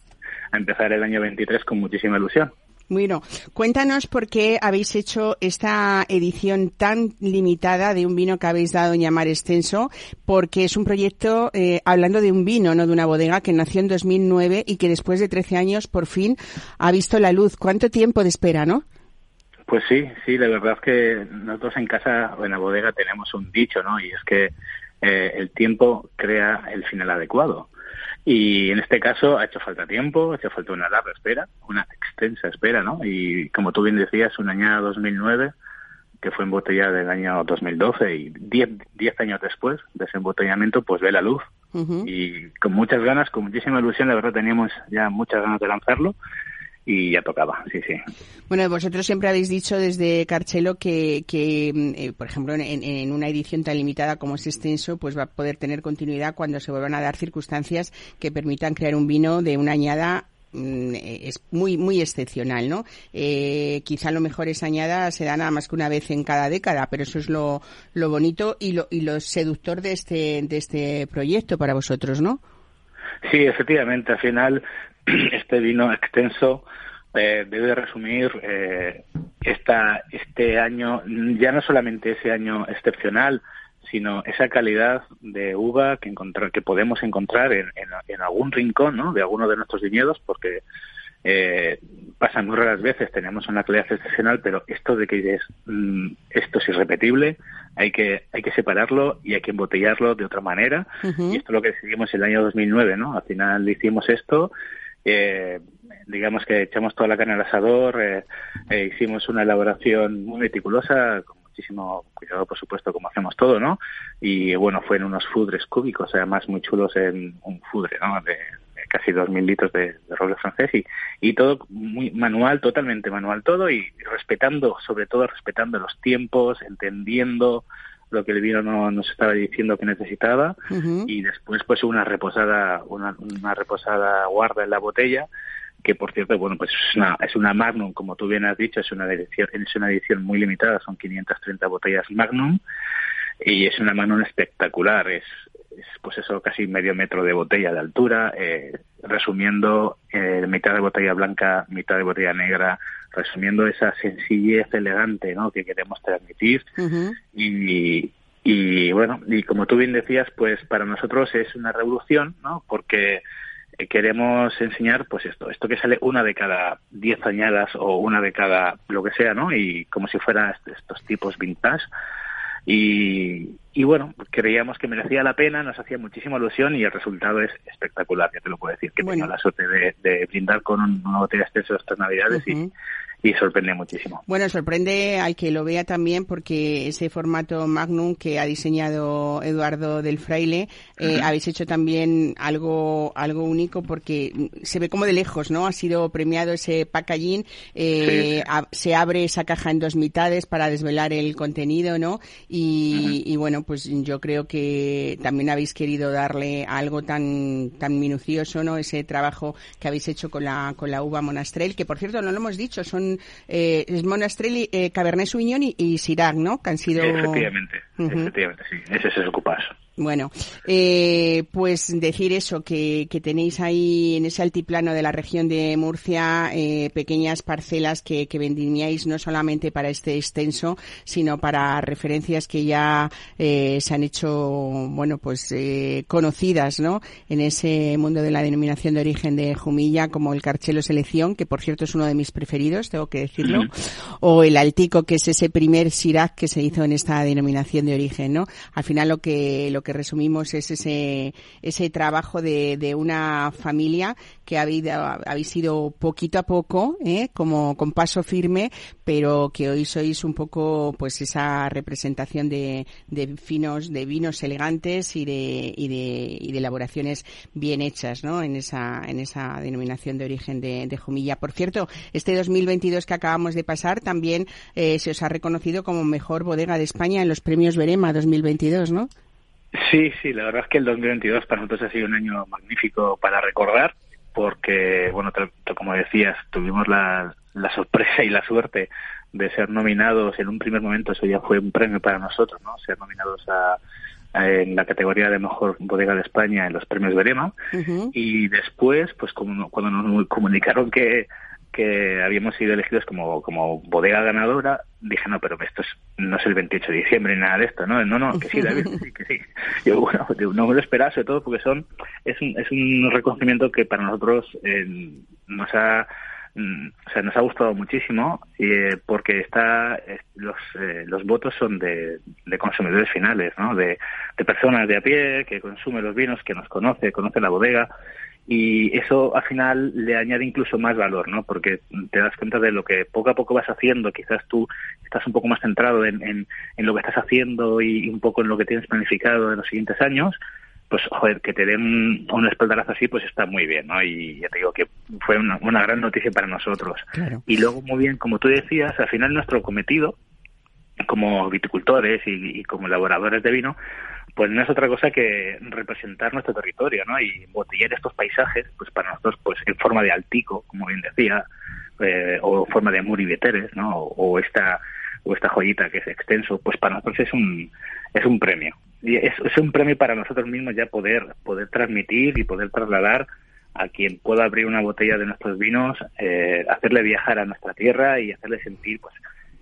a 0.53 0.57
empezar 0.59 0.93
el 0.93 1.03
año 1.03 1.21
23 1.23 1.65
con 1.65 1.81
muchísima 1.81 2.19
ilusión. 2.19 2.53
Bueno, 2.93 3.23
cuéntanos 3.55 4.07
por 4.07 4.29
qué 4.29 4.59
habéis 4.61 4.95
hecho 4.97 5.39
esta 5.41 6.05
edición 6.11 6.69
tan 6.69 7.15
limitada 7.21 7.95
de 7.95 8.05
un 8.05 8.15
vino 8.15 8.37
que 8.37 8.47
habéis 8.47 8.71
dado 8.71 8.93
en 8.93 9.01
llamar 9.01 9.29
extenso, 9.29 9.91
porque 10.27 10.65
es 10.65 10.77
un 10.77 10.85
proyecto 10.85 11.51
eh, 11.55 11.81
hablando 11.87 12.21
de 12.21 12.31
un 12.31 12.45
vino, 12.45 12.75
no 12.75 12.87
de 12.87 12.93
una 12.93 13.07
bodega, 13.07 13.41
que 13.41 13.55
nació 13.55 13.81
en 13.81 13.89
2009 13.89 14.65
y 14.67 14.77
que 14.77 14.91
después 14.91 15.21
de 15.21 15.31
13 15.31 15.57
años 15.57 15.87
por 15.87 16.05
fin 16.05 16.37
ha 16.79 16.93
visto 16.93 17.19
la 17.19 17.33
luz. 17.33 17.57
¿Cuánto 17.57 17.89
tiempo 17.89 18.25
de 18.25 18.29
espera, 18.29 18.67
no? 18.67 18.85
Pues 19.65 19.85
sí, 19.89 20.07
sí, 20.27 20.37
la 20.37 20.49
verdad 20.49 20.75
es 20.75 20.81
que 20.81 21.27
nosotros 21.31 21.75
en 21.79 21.87
casa 21.87 22.35
o 22.39 22.45
en 22.45 22.51
la 22.51 22.59
bodega 22.59 22.93
tenemos 22.93 23.33
un 23.33 23.51
dicho, 23.53 23.83
¿no? 23.83 23.99
Y 24.01 24.11
es 24.11 24.23
que 24.27 24.51
eh, 25.01 25.33
el 25.35 25.49
tiempo 25.51 26.11
crea 26.17 26.65
el 26.71 26.85
final 26.85 27.09
adecuado. 27.09 27.71
Y 28.25 28.71
en 28.71 28.79
este 28.79 29.01
caso 29.01 29.39
ha 29.39 29.45
hecho 29.45 29.59
falta 29.59 29.87
tiempo, 29.87 30.33
ha 30.33 30.37
hecho 30.37 30.51
falta 30.51 30.73
una 30.73 30.89
larga 30.89 31.13
espera, 31.13 31.49
una 31.69 31.87
extensa 31.93 32.49
espera, 32.49 32.83
¿no? 32.83 33.01
Y 33.03 33.49
como 33.51 33.73
tú 33.73 33.83
bien 33.83 33.97
decías, 33.97 34.39
un 34.39 34.49
año 34.49 34.81
2009 34.81 35.53
que 36.21 36.31
fue 36.31 36.45
embotellada 36.45 36.93
del 36.93 37.11
año 37.11 37.43
2012 37.43 38.15
y 38.15 38.31
10 38.31 38.71
diez 38.95 39.19
años 39.19 39.41
después 39.41 39.81
de 39.95 40.05
ese 40.05 40.19
embotellamiento, 40.19 40.83
pues 40.83 41.03
ve 41.03 41.11
la 41.11 41.21
luz. 41.21 41.43
Y 42.07 42.51
con 42.61 42.75
muchas 42.75 43.03
ganas, 43.03 43.31
con 43.31 43.45
muchísima 43.45 43.81
ilusión, 43.81 44.07
la 44.07 44.15
verdad 44.15 44.33
teníamos 44.33 44.71
ya 44.91 45.09
muchas 45.11 45.43
ganas 45.43 45.59
de 45.59 45.69
lanzarlo 45.69 46.15
y 46.85 47.12
ya 47.12 47.23
tocaba, 47.23 47.64
sí, 47.71 47.81
sí. 47.87 47.95
Bueno, 48.49 48.68
vosotros 48.68 49.07
siempre 49.07 49.29
habéis 49.29 49.49
dicho 49.49 49.79
desde 49.79 50.27
Carchelo 50.27 50.75
que, 50.77 51.25
que 51.27 51.73
mm, 51.73 51.92
eh, 51.97 52.12
por 52.12 52.27
ejemplo, 52.27 52.55
en, 52.55 52.61
en 52.61 53.12
una 53.12 53.29
edición 53.29 53.62
tan 53.62 53.77
limitada 53.77 54.16
como 54.16 54.35
es 54.35 54.47
extenso, 54.47 54.97
pues 54.97 55.16
va 55.16 55.25
a 55.25 55.27
poder 55.27 55.57
tener 55.57 55.81
continuidad 55.81 56.35
cuando 56.35 56.59
se 56.59 56.73
vuelvan 56.73 56.95
a 56.95 57.01
dar 57.01 57.16
circunstancias 57.16 57.92
que 58.18 58.33
permitan 58.33 58.75
crear 58.75 58.97
un 58.97 59.07
vino 59.07 59.42
de 59.42 59.57
una 59.57 59.73
añada 59.73 60.25
mm, 60.53 60.95
eh, 60.95 61.21
es 61.29 61.40
muy 61.53 61.79
muy 61.79 62.01
excepcional, 62.01 62.68
¿no? 62.68 62.85
Eh, 63.12 63.83
quizá 63.85 64.11
lo 64.11 64.21
mejor 64.21 64.49
esa 64.49 64.66
añada 64.66 65.11
se 65.12 65.25
da 65.25 65.37
nada 65.37 65.53
más 65.53 65.68
que 65.68 65.77
una 65.77 65.88
vez 65.88 66.11
en 66.11 66.25
cada 66.25 66.49
década, 66.51 66.88
pero 66.90 67.05
eso 67.05 67.21
es 67.21 67.31
lo, 67.31 67.62
lo 67.95 68.11
bonito 68.11 68.57
y 68.59 68.73
lo, 68.73 68.88
y 68.90 69.03
lo 69.03 69.21
seductor 69.21 69.83
de 69.83 69.92
este 69.92 70.42
de 70.42 70.57
este 70.57 71.07
proyecto 71.07 71.59
para 71.59 71.75
vosotros, 71.75 72.21
¿no? 72.21 72.40
Sí, 73.31 73.38
efectivamente, 73.45 74.12
al 74.12 74.18
final 74.18 74.62
este 75.33 75.61
vino 75.61 75.93
extenso 75.93 76.65
eh, 77.15 77.47
debe 77.49 77.75
resumir 77.75 78.33
eh, 78.43 79.05
esta, 79.43 80.03
este 80.11 80.59
año, 80.59 81.03
ya 81.38 81.53
no 81.53 81.61
solamente 81.61 82.12
ese 82.12 82.33
año 82.33 82.67
excepcional, 82.69 83.43
sino 83.91 84.23
esa 84.25 84.49
calidad 84.49 85.03
de 85.21 85.55
uva 85.55 85.99
que, 85.99 86.09
encontrar, 86.09 86.51
que 86.51 86.62
podemos 86.62 87.03
encontrar 87.03 87.53
en, 87.53 87.71
en, 88.09 88.23
algún 88.23 88.53
rincón 88.53 88.97
¿no? 88.97 89.12
de 89.12 89.21
alguno 89.21 89.49
de 89.49 89.57
nuestros 89.57 89.83
viñedos, 89.83 90.21
porque 90.25 90.62
eh, 91.25 91.79
pasan 92.19 92.47
muy 92.47 92.57
raras 92.57 92.81
veces, 92.81 93.12
tenemos 93.12 93.47
una 93.49 93.65
calidad 93.65 93.87
excepcional, 93.91 94.41
pero 94.41 94.65
esto 94.67 94.97
de 94.97 95.07
que 95.07 95.35
es, 95.35 95.43
mm, 95.67 96.12
esto 96.31 96.59
es 96.59 96.69
irrepetible, 96.69 97.37
hay 97.77 97.93
que, 97.93 98.25
hay 98.33 98.43
que 98.43 98.53
separarlo 98.53 99.21
y 99.23 99.35
hay 99.35 99.41
que 99.41 99.51
embotellarlo 99.51 100.15
de 100.15 100.25
otra 100.25 100.41
manera. 100.41 100.87
Y 101.03 101.37
esto 101.37 101.51
es 101.51 101.51
lo 101.51 101.62
que 101.62 101.73
decidimos 101.73 102.12
el 102.15 102.25
año 102.25 102.43
2009, 102.43 102.97
¿no? 102.97 103.15
Al 103.15 103.23
final 103.23 103.69
hicimos 103.69 104.09
esto, 104.09 104.53
eh, 105.05 105.61
digamos 106.07 106.45
que 106.45 106.62
echamos 106.62 106.95
toda 106.95 107.09
la 107.09 107.17
carne 107.17 107.35
al 107.35 107.43
asador, 107.43 108.01
eh, 108.01 108.25
eh, 108.71 108.91
hicimos 108.93 109.29
una 109.29 109.43
elaboración 109.43 110.25
muy 110.25 110.41
meticulosa, 110.41 111.23
con 111.23 111.43
muchísimo 111.43 112.05
cuidado, 112.15 112.47
por 112.47 112.59
supuesto, 112.59 112.93
como 112.93 113.09
hacemos 113.09 113.37
todo, 113.37 113.61
¿no? 113.61 113.79
Y 114.21 114.55
bueno, 114.55 114.81
fue 114.83 114.97
en 114.97 115.05
unos 115.05 115.27
fudres 115.29 115.67
cúbicos, 115.67 116.15
además 116.15 116.49
muy 116.49 116.61
chulos 116.61 116.95
en 116.97 117.35
un 117.43 117.61
fudre, 117.71 117.99
¿no? 118.01 118.21
De, 118.23 118.37
casi 118.88 119.11
2.000 119.11 119.47
litros 119.47 119.73
de, 119.73 119.97
roble 120.11 120.35
francés 120.35 120.71
y, 120.75 120.85
y 121.21 121.33
todo 121.33 121.67
muy 121.71 122.11
manual, 122.11 122.61
totalmente 122.61 123.11
manual 123.11 123.43
todo 123.43 123.71
y 123.71 123.91
respetando, 124.11 124.77
sobre 124.85 125.07
todo 125.07 125.27
respetando 125.27 125.79
los 125.79 125.99
tiempos, 126.03 126.61
entendiendo 126.61 127.65
lo 128.12 128.25
que 128.25 128.33
el 128.33 128.40
vino 128.40 128.62
no, 128.62 128.90
nos 128.90 129.11
estaba 129.11 129.33
diciendo 129.33 129.77
que 129.77 129.87
necesitaba 129.87 130.57
y 131.07 131.22
después 131.22 131.62
pues 131.66 131.83
una 131.83 132.05
reposada 132.05 132.83
una, 132.88 133.16
una 133.18 133.55
reposada 133.55 134.27
guarda 134.27 134.64
en 134.64 134.70
la 134.70 134.79
botella 134.79 135.27
que 135.83 135.94
por 135.94 136.12
cierto 136.12 136.38
bueno 136.38 136.57
pues 136.57 136.70
es 136.70 136.96
una 136.96 137.16
es 137.20 137.35
una 137.35 137.55
Magnum 137.55 137.92
como 137.92 138.14
tú 138.14 138.29
bien 138.29 138.44
has 138.44 138.57
dicho 138.57 138.81
es 138.81 138.92
una 138.92 139.12
edición 139.12 139.48
es 139.53 139.77
una 139.77 139.90
edición 139.90 140.22
muy 140.22 140.38
limitada 140.38 140.79
son 140.81 140.96
530 140.96 141.66
botellas 141.66 142.07
Magnum 142.11 142.59
y 143.40 143.66
es 143.66 143.79
una 143.79 143.95
Magnum 143.95 144.23
espectacular 144.23 145.11
es, 145.11 145.25
pues 146.01 146.18
eso 146.18 146.40
casi 146.40 146.66
medio 146.66 146.95
metro 146.95 147.23
de 147.25 147.33
botella 147.33 147.73
de 147.73 147.79
altura 147.79 148.33
eh, 148.37 148.79
resumiendo 149.03 149.99
eh, 150.12 150.45
mitad 150.49 150.75
de 150.75 150.81
botella 150.81 151.14
blanca 151.14 151.66
mitad 151.68 151.97
de 151.97 152.03
botella 152.03 152.33
negra 152.33 152.79
resumiendo 153.11 153.66
esa 153.66 153.95
sencillez 154.01 154.73
elegante 154.73 155.35
¿no? 155.35 155.51
que 155.51 155.64
queremos 155.64 156.01
transmitir 156.03 156.64
y, 157.35 158.11
y 158.45 158.92
bueno 158.92 159.21
y 159.27 159.42
como 159.42 159.66
tú 159.66 159.77
bien 159.77 159.92
decías 159.92 160.29
pues 160.37 160.64
para 160.66 160.85
nosotros 160.85 161.35
es 161.35 161.55
una 161.55 161.73
revolución 161.73 162.35
¿no? 162.42 162.64
porque 162.68 163.23
queremos 163.88 164.53
enseñar 164.61 165.07
pues 165.07 165.27
esto 165.27 165.51
esto 165.51 165.68
que 165.68 165.79
sale 165.79 165.99
una 166.01 166.23
de 166.23 166.35
cada 166.35 166.79
diez 166.90 167.25
añadas 167.25 167.71
o 167.75 167.97
una 167.97 168.21
de 168.21 168.33
cada 168.33 168.77
lo 168.88 169.03
que 169.03 169.12
sea 169.12 169.35
no 169.35 169.53
y 169.53 169.87
como 169.87 170.09
si 170.09 170.18
fueran 170.18 170.55
estos 170.66 171.03
tipos 171.05 171.38
vintage 171.38 171.85
y, 172.64 173.57
y 173.72 173.85
bueno, 173.85 174.14
creíamos 174.31 174.79
que 174.79 174.87
merecía 174.87 175.22
la 175.22 175.35
pena, 175.35 175.62
nos 175.62 175.79
hacía 175.79 175.98
muchísima 175.98 176.37
ilusión 176.37 176.77
y 176.77 176.85
el 176.85 176.92
resultado 176.92 177.40
es 177.40 177.51
espectacular, 177.66 178.31
ya 178.33 178.40
te 178.40 178.51
lo 178.51 178.57
puedo 178.57 178.72
decir, 178.75 178.92
que 178.92 179.03
bueno. 179.03 179.27
la 179.27 179.38
suerte 179.38 179.64
de, 179.66 180.27
brindar 180.27 180.62
con 180.62 180.81
un, 180.81 181.03
una 181.05 181.18
botella 181.18 181.44
extenso 181.44 181.75
estas 181.75 181.98
navidades 181.98 182.46
y 182.46 182.70
y 183.23 183.33
sorprende 183.35 183.73
muchísimo. 183.75 184.23
Bueno, 184.27 184.49
sorprende 184.49 185.21
al 185.21 185.37
que 185.37 185.53
lo 185.53 185.63
vea 185.63 185.85
también 185.85 186.25
porque 186.25 186.89
ese 186.89 187.09
formato 187.09 187.69
Magnum 187.69 188.17
que 188.17 188.41
ha 188.41 188.47
diseñado 188.47 189.43
Eduardo 189.45 190.03
del 190.03 190.19
Fraile, 190.19 190.69
eh, 190.99 191.21
habéis 191.23 191.47
hecho 191.47 191.65
también 191.65 192.35
algo 192.37 193.13
algo 193.15 193.45
único 193.45 193.83
porque 193.83 194.51
se 194.63 194.81
ve 194.81 194.89
como 194.89 195.07
de 195.07 195.13
lejos, 195.13 195.53
¿no? 195.53 195.69
Ha 195.69 195.73
sido 195.73 196.09
premiado 196.11 196.53
ese 196.53 196.85
packaging, 196.85 197.45
eh, 197.75 198.43
se 198.73 198.95
abre 198.97 199.23
esa 199.23 199.45
caja 199.45 199.71
en 199.71 199.79
dos 199.79 199.95
mitades 199.95 200.47
para 200.47 200.69
desvelar 200.69 201.13
el 201.13 201.37
contenido, 201.37 201.99
¿no? 202.01 202.21
Y, 202.49 203.23
y, 203.25 203.37
bueno, 203.37 203.63
pues 203.63 203.85
yo 203.85 204.21
creo 204.21 204.47
que 204.49 205.19
también 205.23 205.51
habéis 205.51 205.75
querido 205.75 206.11
darle 206.11 206.65
algo 206.69 207.03
tan 207.03 207.71
tan 207.79 208.01
minucioso, 208.01 208.65
¿no? 208.65 208.79
Ese 208.79 209.05
trabajo 209.05 209.55
que 209.79 209.87
habéis 209.87 210.09
hecho 210.09 210.29
con 210.29 210.45
la 210.45 210.75
con 210.77 210.91
la 210.91 211.05
uva 211.05 211.23
Monastrell, 211.23 211.77
que 211.77 211.85
por 211.85 211.99
cierto 211.99 212.21
no 212.21 212.33
lo 212.33 212.39
hemos 212.39 212.57
dicho, 212.57 212.83
son 212.83 213.12
eh, 213.48 214.03
Monastrelli, 214.05 214.68
eh, 214.72 214.90
Cabernet 214.90 215.27
Sauvignon 215.27 215.62
y, 215.62 215.75
y 215.77 215.98
Syrah, 215.98 216.33
¿no? 216.33 216.62
Que 216.62 216.70
han 216.70 216.79
sido... 216.79 217.03
Efectivamente, 217.03 217.79
efectivamente, 217.98 218.62
sí. 218.70 218.77
Ese 218.90 219.09
es 219.09 219.16
el 219.16 219.33
cupás. 219.33 219.64
Bueno, 219.97 220.31
eh, 220.67 221.45
pues 221.51 221.93
decir 222.01 222.33
eso, 222.33 222.63
que, 222.63 223.07
que, 223.11 223.21
tenéis 223.21 223.61
ahí 223.61 224.17
en 224.17 224.25
ese 224.25 224.41
altiplano 224.41 224.95
de 224.95 225.03
la 225.03 225.13
región 225.13 225.49
de 225.49 225.77
Murcia 225.77 226.51
eh, 226.55 226.91
pequeñas 226.95 227.43
parcelas 227.43 228.01
que, 228.01 228.27
que 228.27 228.39
vendimiáis 228.39 229.07
no 229.07 229.19
solamente 229.19 229.71
para 229.71 229.91
este 229.91 230.17
extenso, 230.17 230.79
sino 231.05 231.37
para 231.37 231.81
referencias 231.83 232.49
que 232.49 232.65
ya 232.65 233.11
eh, 233.39 233.79
se 233.83 233.95
han 233.95 234.03
hecho, 234.03 234.31
bueno, 234.91 235.19
pues 235.19 235.53
eh, 235.53 236.05
conocidas, 236.09 236.81
¿no? 236.81 237.03
En 237.29 237.43
ese 237.43 237.97
mundo 237.99 238.23
de 238.23 238.31
la 238.31 238.43
denominación 238.43 238.95
de 238.95 239.01
origen 239.01 239.37
de 239.37 239.55
Jumilla, 239.55 240.09
como 240.09 240.33
el 240.33 240.41
Carchelo 240.41 240.81
Selección, 240.81 241.37
que 241.37 241.45
por 241.45 241.61
cierto 241.61 241.85
es 241.85 241.95
uno 241.95 242.07
de 242.07 242.15
mis 242.15 242.31
preferidos, 242.31 242.89
tengo 242.89 243.09
que 243.09 243.21
decirlo, 243.21 243.65
o 244.21 244.43
el 244.43 244.57
Altico, 244.57 245.03
que 245.03 245.17
es 245.17 245.29
ese 245.29 245.51
primer 245.51 245.91
Sirac 245.91 246.35
que 246.35 246.49
se 246.49 246.63
hizo 246.63 246.83
en 246.83 246.93
esta 246.93 247.23
denominación 247.25 247.85
de 247.85 247.95
origen, 247.95 248.33
¿no? 248.33 248.47
Al 248.73 248.85
final 248.85 249.09
lo 249.09 249.19
que, 249.19 249.71
lo 249.71 249.82
que 249.83 249.92
resumimos 249.92 250.55
es 250.55 250.71
ese, 250.71 251.35
ese 251.61 251.90
trabajo 251.90 252.42
de, 252.42 252.77
de 252.77 252.95
una 252.95 253.53
familia 253.53 254.16
que 254.45 254.59
habéis, 254.59 254.85
habéis 254.88 255.57
ido 255.57 255.90
poquito 255.90 256.38
a 256.38 256.42
poco, 256.42 256.97
¿eh? 257.05 257.29
como 257.33 257.77
con 257.77 257.92
paso 257.92 258.23
firme, 258.23 258.71
pero 259.05 259.51
que 259.53 259.71
hoy 259.71 259.85
sois 259.85 260.25
un 260.25 260.35
poco 260.35 260.95
pues 260.99 261.21
esa 261.21 261.68
representación 261.68 262.49
de, 262.49 262.87
de 263.09 263.37
finos, 263.37 263.92
de 263.92 264.05
vinos 264.05 264.42
elegantes 264.42 265.16
y 265.16 265.25
de, 265.25 265.73
y 265.77 265.88
de, 265.88 266.38
y 266.40 266.53
de 266.53 266.59
elaboraciones 266.59 267.25
bien 267.55 267.83
hechas, 267.83 268.25
¿no? 268.25 268.42
En 268.42 268.57
esa, 268.57 269.03
en 269.07 269.21
esa 269.21 269.61
denominación 269.61 270.18
de 270.18 270.25
origen 270.25 270.61
de, 270.61 270.87
de 270.87 270.97
Jumilla. 270.97 271.37
Por 271.37 271.53
cierto, 271.53 271.88
este 272.12 272.37
2022 272.37 273.07
que 273.07 273.14
acabamos 273.14 273.55
de 273.55 273.64
pasar 273.64 274.01
también 274.01 274.47
eh, 274.75 274.99
se 274.99 275.11
os 275.11 275.23
ha 275.23 275.29
reconocido 275.29 275.85
como 275.85 276.05
mejor 276.05 276.45
bodega 276.45 276.79
de 276.79 276.85
España 276.85 277.23
en 277.23 277.29
los 277.29 277.40
premios 277.40 277.77
Verema 277.77 278.12
2022, 278.12 278.92
¿no? 278.92 279.09
Sí, 279.91 280.13
sí, 280.21 280.33
la 280.33 280.45
verdad 280.45 280.63
es 280.63 280.69
que 280.69 280.79
el 280.79 280.85
2022 280.85 281.47
para 281.47 281.63
nosotros 281.63 281.89
ha 281.89 281.93
sido 281.93 282.07
un 282.07 282.15
año 282.15 282.45
magnífico 282.47 283.17
para 283.17 283.41
recordar, 283.41 283.95
porque, 284.35 285.11
bueno, 285.13 285.33
como 285.75 285.95
decías, 285.95 286.37
tuvimos 286.51 286.89
la, 286.89 287.35
la 287.55 287.75
sorpresa 287.75 288.23
y 288.23 288.31
la 288.31 288.45
suerte 288.45 288.89
de 289.33 289.51
ser 289.51 289.71
nominados 289.71 290.39
en 290.39 290.49
un 290.49 290.59
primer 290.59 290.83
momento, 290.83 291.13
eso 291.13 291.27
ya 291.27 291.41
fue 291.41 291.59
un 291.59 291.73
premio 291.73 292.01
para 292.01 292.19
nosotros, 292.19 292.61
¿no? 292.63 292.77
Ser 292.79 292.99
nominados 292.99 293.43
a, 293.49 293.79
en 294.35 294.77
la 294.77 294.85
categoría 294.85 295.31
de 295.31 295.39
mejor 295.39 295.77
bodega 295.79 296.15
de 296.15 296.23
España 296.23 296.67
en 296.67 296.73
los 296.73 296.87
premios 296.87 297.15
Verema 297.15 297.53
y 298.13 298.49
después 298.49 299.13
pues 299.19 299.33
como 299.33 299.69
cuando 299.69 299.91
nos 299.91 300.27
comunicaron 300.27 300.91
que 300.91 301.29
que 301.73 302.23
habíamos 302.23 302.55
sido 302.57 302.75
elegidos 302.75 303.05
como, 303.07 303.41
como 303.43 303.81
bodega 303.81 304.21
ganadora, 304.23 304.83
dije, 305.01 305.29
no, 305.29 305.41
pero 305.41 305.59
esto 305.63 305.83
es, 305.83 305.89
no 306.19 306.37
es 306.37 306.47
el 306.47 306.55
28 306.55 306.93
de 306.93 306.99
diciembre 306.99 307.35
ni 307.35 307.41
nada 307.41 307.59
de 307.59 307.65
esto, 307.65 307.87
¿no? 307.87 308.05
No, 308.05 308.19
no, 308.19 308.39
que 308.39 308.49
sí, 308.49 308.61
David, 308.61 308.85
que 308.85 308.99
sí, 309.05 309.13
que 309.13 309.25
sí. 309.25 309.41
Yo, 309.87 310.01
bueno, 310.01 310.27
no 310.55 310.67
me 310.67 310.75
lo 310.75 310.81
esperaba, 310.81 311.11
sobre 311.11 311.25
todo 311.25 311.43
porque 311.43 311.63
son, 311.63 311.87
es 312.25 312.41
un, 312.41 312.55
es 312.59 312.71
un 312.71 313.11
reconocimiento 313.11 313.73
que 313.73 313.87
para 313.87 314.03
nosotros 314.03 314.47
eh, 314.63 314.87
nos 315.47 315.75
ha, 315.75 316.07
mm, 316.55 316.89
o 317.07 317.11
sea, 317.11 317.23
nos 317.23 317.37
ha 317.37 317.41
gustado 317.41 317.75
muchísimo 317.75 318.41
eh, 318.59 318.99
porque 319.07 319.41
está 319.41 319.99
los, 320.37 320.57
eh, 320.79 321.05
los 321.07 321.25
votos 321.25 321.55
son 321.59 321.79
de, 321.79 322.19
de 322.45 322.59
consumidores 322.59 323.11
finales, 323.11 323.55
¿no? 323.57 323.75
De, 323.75 323.99
de 324.37 324.45
personas 324.45 324.87
de 324.87 324.99
a 324.99 325.01
pie 325.01 325.47
que 325.47 325.61
consumen 325.61 326.05
los 326.05 326.15
vinos, 326.15 326.43
que 326.45 326.55
nos 326.55 326.69
conoce, 326.69 327.13
conoce 327.13 327.41
la 327.41 327.49
bodega 327.49 327.89
y 328.47 328.97
eso 328.97 329.35
al 329.37 329.43
final 329.45 329.93
le 329.95 330.17
añade 330.17 330.45
incluso 330.45 330.77
más 330.79 330.97
valor, 330.97 331.29
¿no? 331.29 331.45
Porque 331.45 331.81
te 332.11 332.19
das 332.19 332.37
cuenta 332.37 332.59
de 332.59 332.73
lo 332.73 332.85
que 332.85 333.05
poco 333.05 333.31
a 333.31 333.35
poco 333.35 333.55
vas 333.55 333.69
haciendo, 333.69 334.13
quizás 334.13 334.43
tú 334.49 334.67
estás 335.05 335.27
un 335.27 335.33
poco 335.33 335.49
más 335.49 335.61
centrado 335.61 336.05
en, 336.05 336.23
en, 336.23 336.47
en 336.77 336.87
lo 336.87 336.95
que 336.95 337.01
estás 337.01 337.19
haciendo 337.19 337.81
y 337.81 338.09
un 338.09 338.21
poco 338.21 338.43
en 338.43 338.49
lo 338.49 338.59
que 338.59 338.65
tienes 338.65 338.87
planificado 338.87 339.53
en 339.53 339.59
los 339.59 339.67
siguientes 339.67 340.01
años, 340.01 340.35
pues 340.89 341.03
joder, 341.11 341.41
que 341.41 341.55
te 341.55 341.65
den 341.65 342.27
un 342.31 342.49
espaldarazo 342.49 342.93
así, 342.93 343.09
pues 343.09 343.25
está 343.25 343.47
muy 343.47 343.67
bien, 343.67 343.87
¿no? 343.87 344.03
Y 344.03 344.41
ya 344.41 344.49
te 344.49 344.59
digo 344.59 344.73
que 344.73 344.89
fue 345.25 345.39
una, 345.39 345.59
una 345.63 345.83
gran 345.83 346.01
noticia 346.01 346.31
para 346.31 346.47
nosotros. 346.47 347.01
Y 347.47 347.59
luego, 347.59 347.81
muy 347.81 347.99
bien, 347.99 348.19
como 348.19 348.39
tú 348.39 348.49
decías, 348.49 348.99
al 349.01 349.09
final 349.09 349.33
nuestro 349.33 349.63
cometido, 349.63 350.19
como 351.07 351.49
viticultores 351.49 352.21
y, 352.27 352.61
y 352.61 352.65
como 352.65 352.89
elaboradores 352.89 353.43
de 353.43 353.51
vino, 353.51 353.77
pues 354.35 354.51
no 354.51 354.62
es 354.62 354.71
otra 354.71 354.88
cosa 354.88 355.11
que 355.11 355.59
representar 355.61 356.33
nuestro 356.33 356.55
territorio, 356.55 357.05
¿no? 357.07 357.21
Y 357.21 357.47
botillar 357.53 357.92
estos 357.92 358.14
paisajes, 358.14 358.66
pues 358.79 358.90
para 358.90 359.11
nosotros, 359.11 359.38
pues 359.42 359.59
en 359.66 359.77
forma 359.77 360.03
de 360.03 360.12
altico, 360.12 360.64
como 360.66 360.87
bien 360.87 361.03
decía, 361.03 361.45
eh, 362.01 362.38
o 362.40 362.66
forma 362.66 362.90
de 362.90 363.03
muribeteres, 363.03 363.75
¿no? 363.77 363.97
O, 363.97 364.38
esta 364.38 364.81
o 365.25 365.35
esta 365.35 365.49
joyita 365.49 365.90
que 365.90 365.99
es 365.99 366.07
extenso, 366.07 366.59
pues 366.59 366.77
para 366.79 366.97
nosotros 366.97 367.21
es 367.21 367.33
un 367.33 367.71
es 368.12 368.25
un 368.25 368.38
premio 368.38 368.75
y 369.03 369.16
es, 369.16 369.35
es 369.45 369.57
un 369.57 369.71
premio 369.71 369.97
para 369.97 370.14
nosotros 370.14 370.47
mismos 370.47 370.75
ya 370.75 370.87
poder 370.87 371.35
poder 371.45 371.68
transmitir 371.68 372.37
y 372.38 372.45
poder 372.45 372.71
trasladar 372.71 373.27
a 373.75 373.88
quien 373.88 374.18
pueda 374.18 374.45
abrir 374.45 374.66
una 374.66 374.81
botella 374.81 375.16
de 375.16 375.27
nuestros 375.27 375.59
vinos, 375.59 375.97
eh, 376.18 376.64
hacerle 376.68 377.03
viajar 377.03 377.38
a 377.38 377.45
nuestra 377.45 377.73
tierra 377.75 378.21
y 378.21 378.33
hacerle 378.33 378.61
sentir 378.62 379.01
pues 379.01 379.14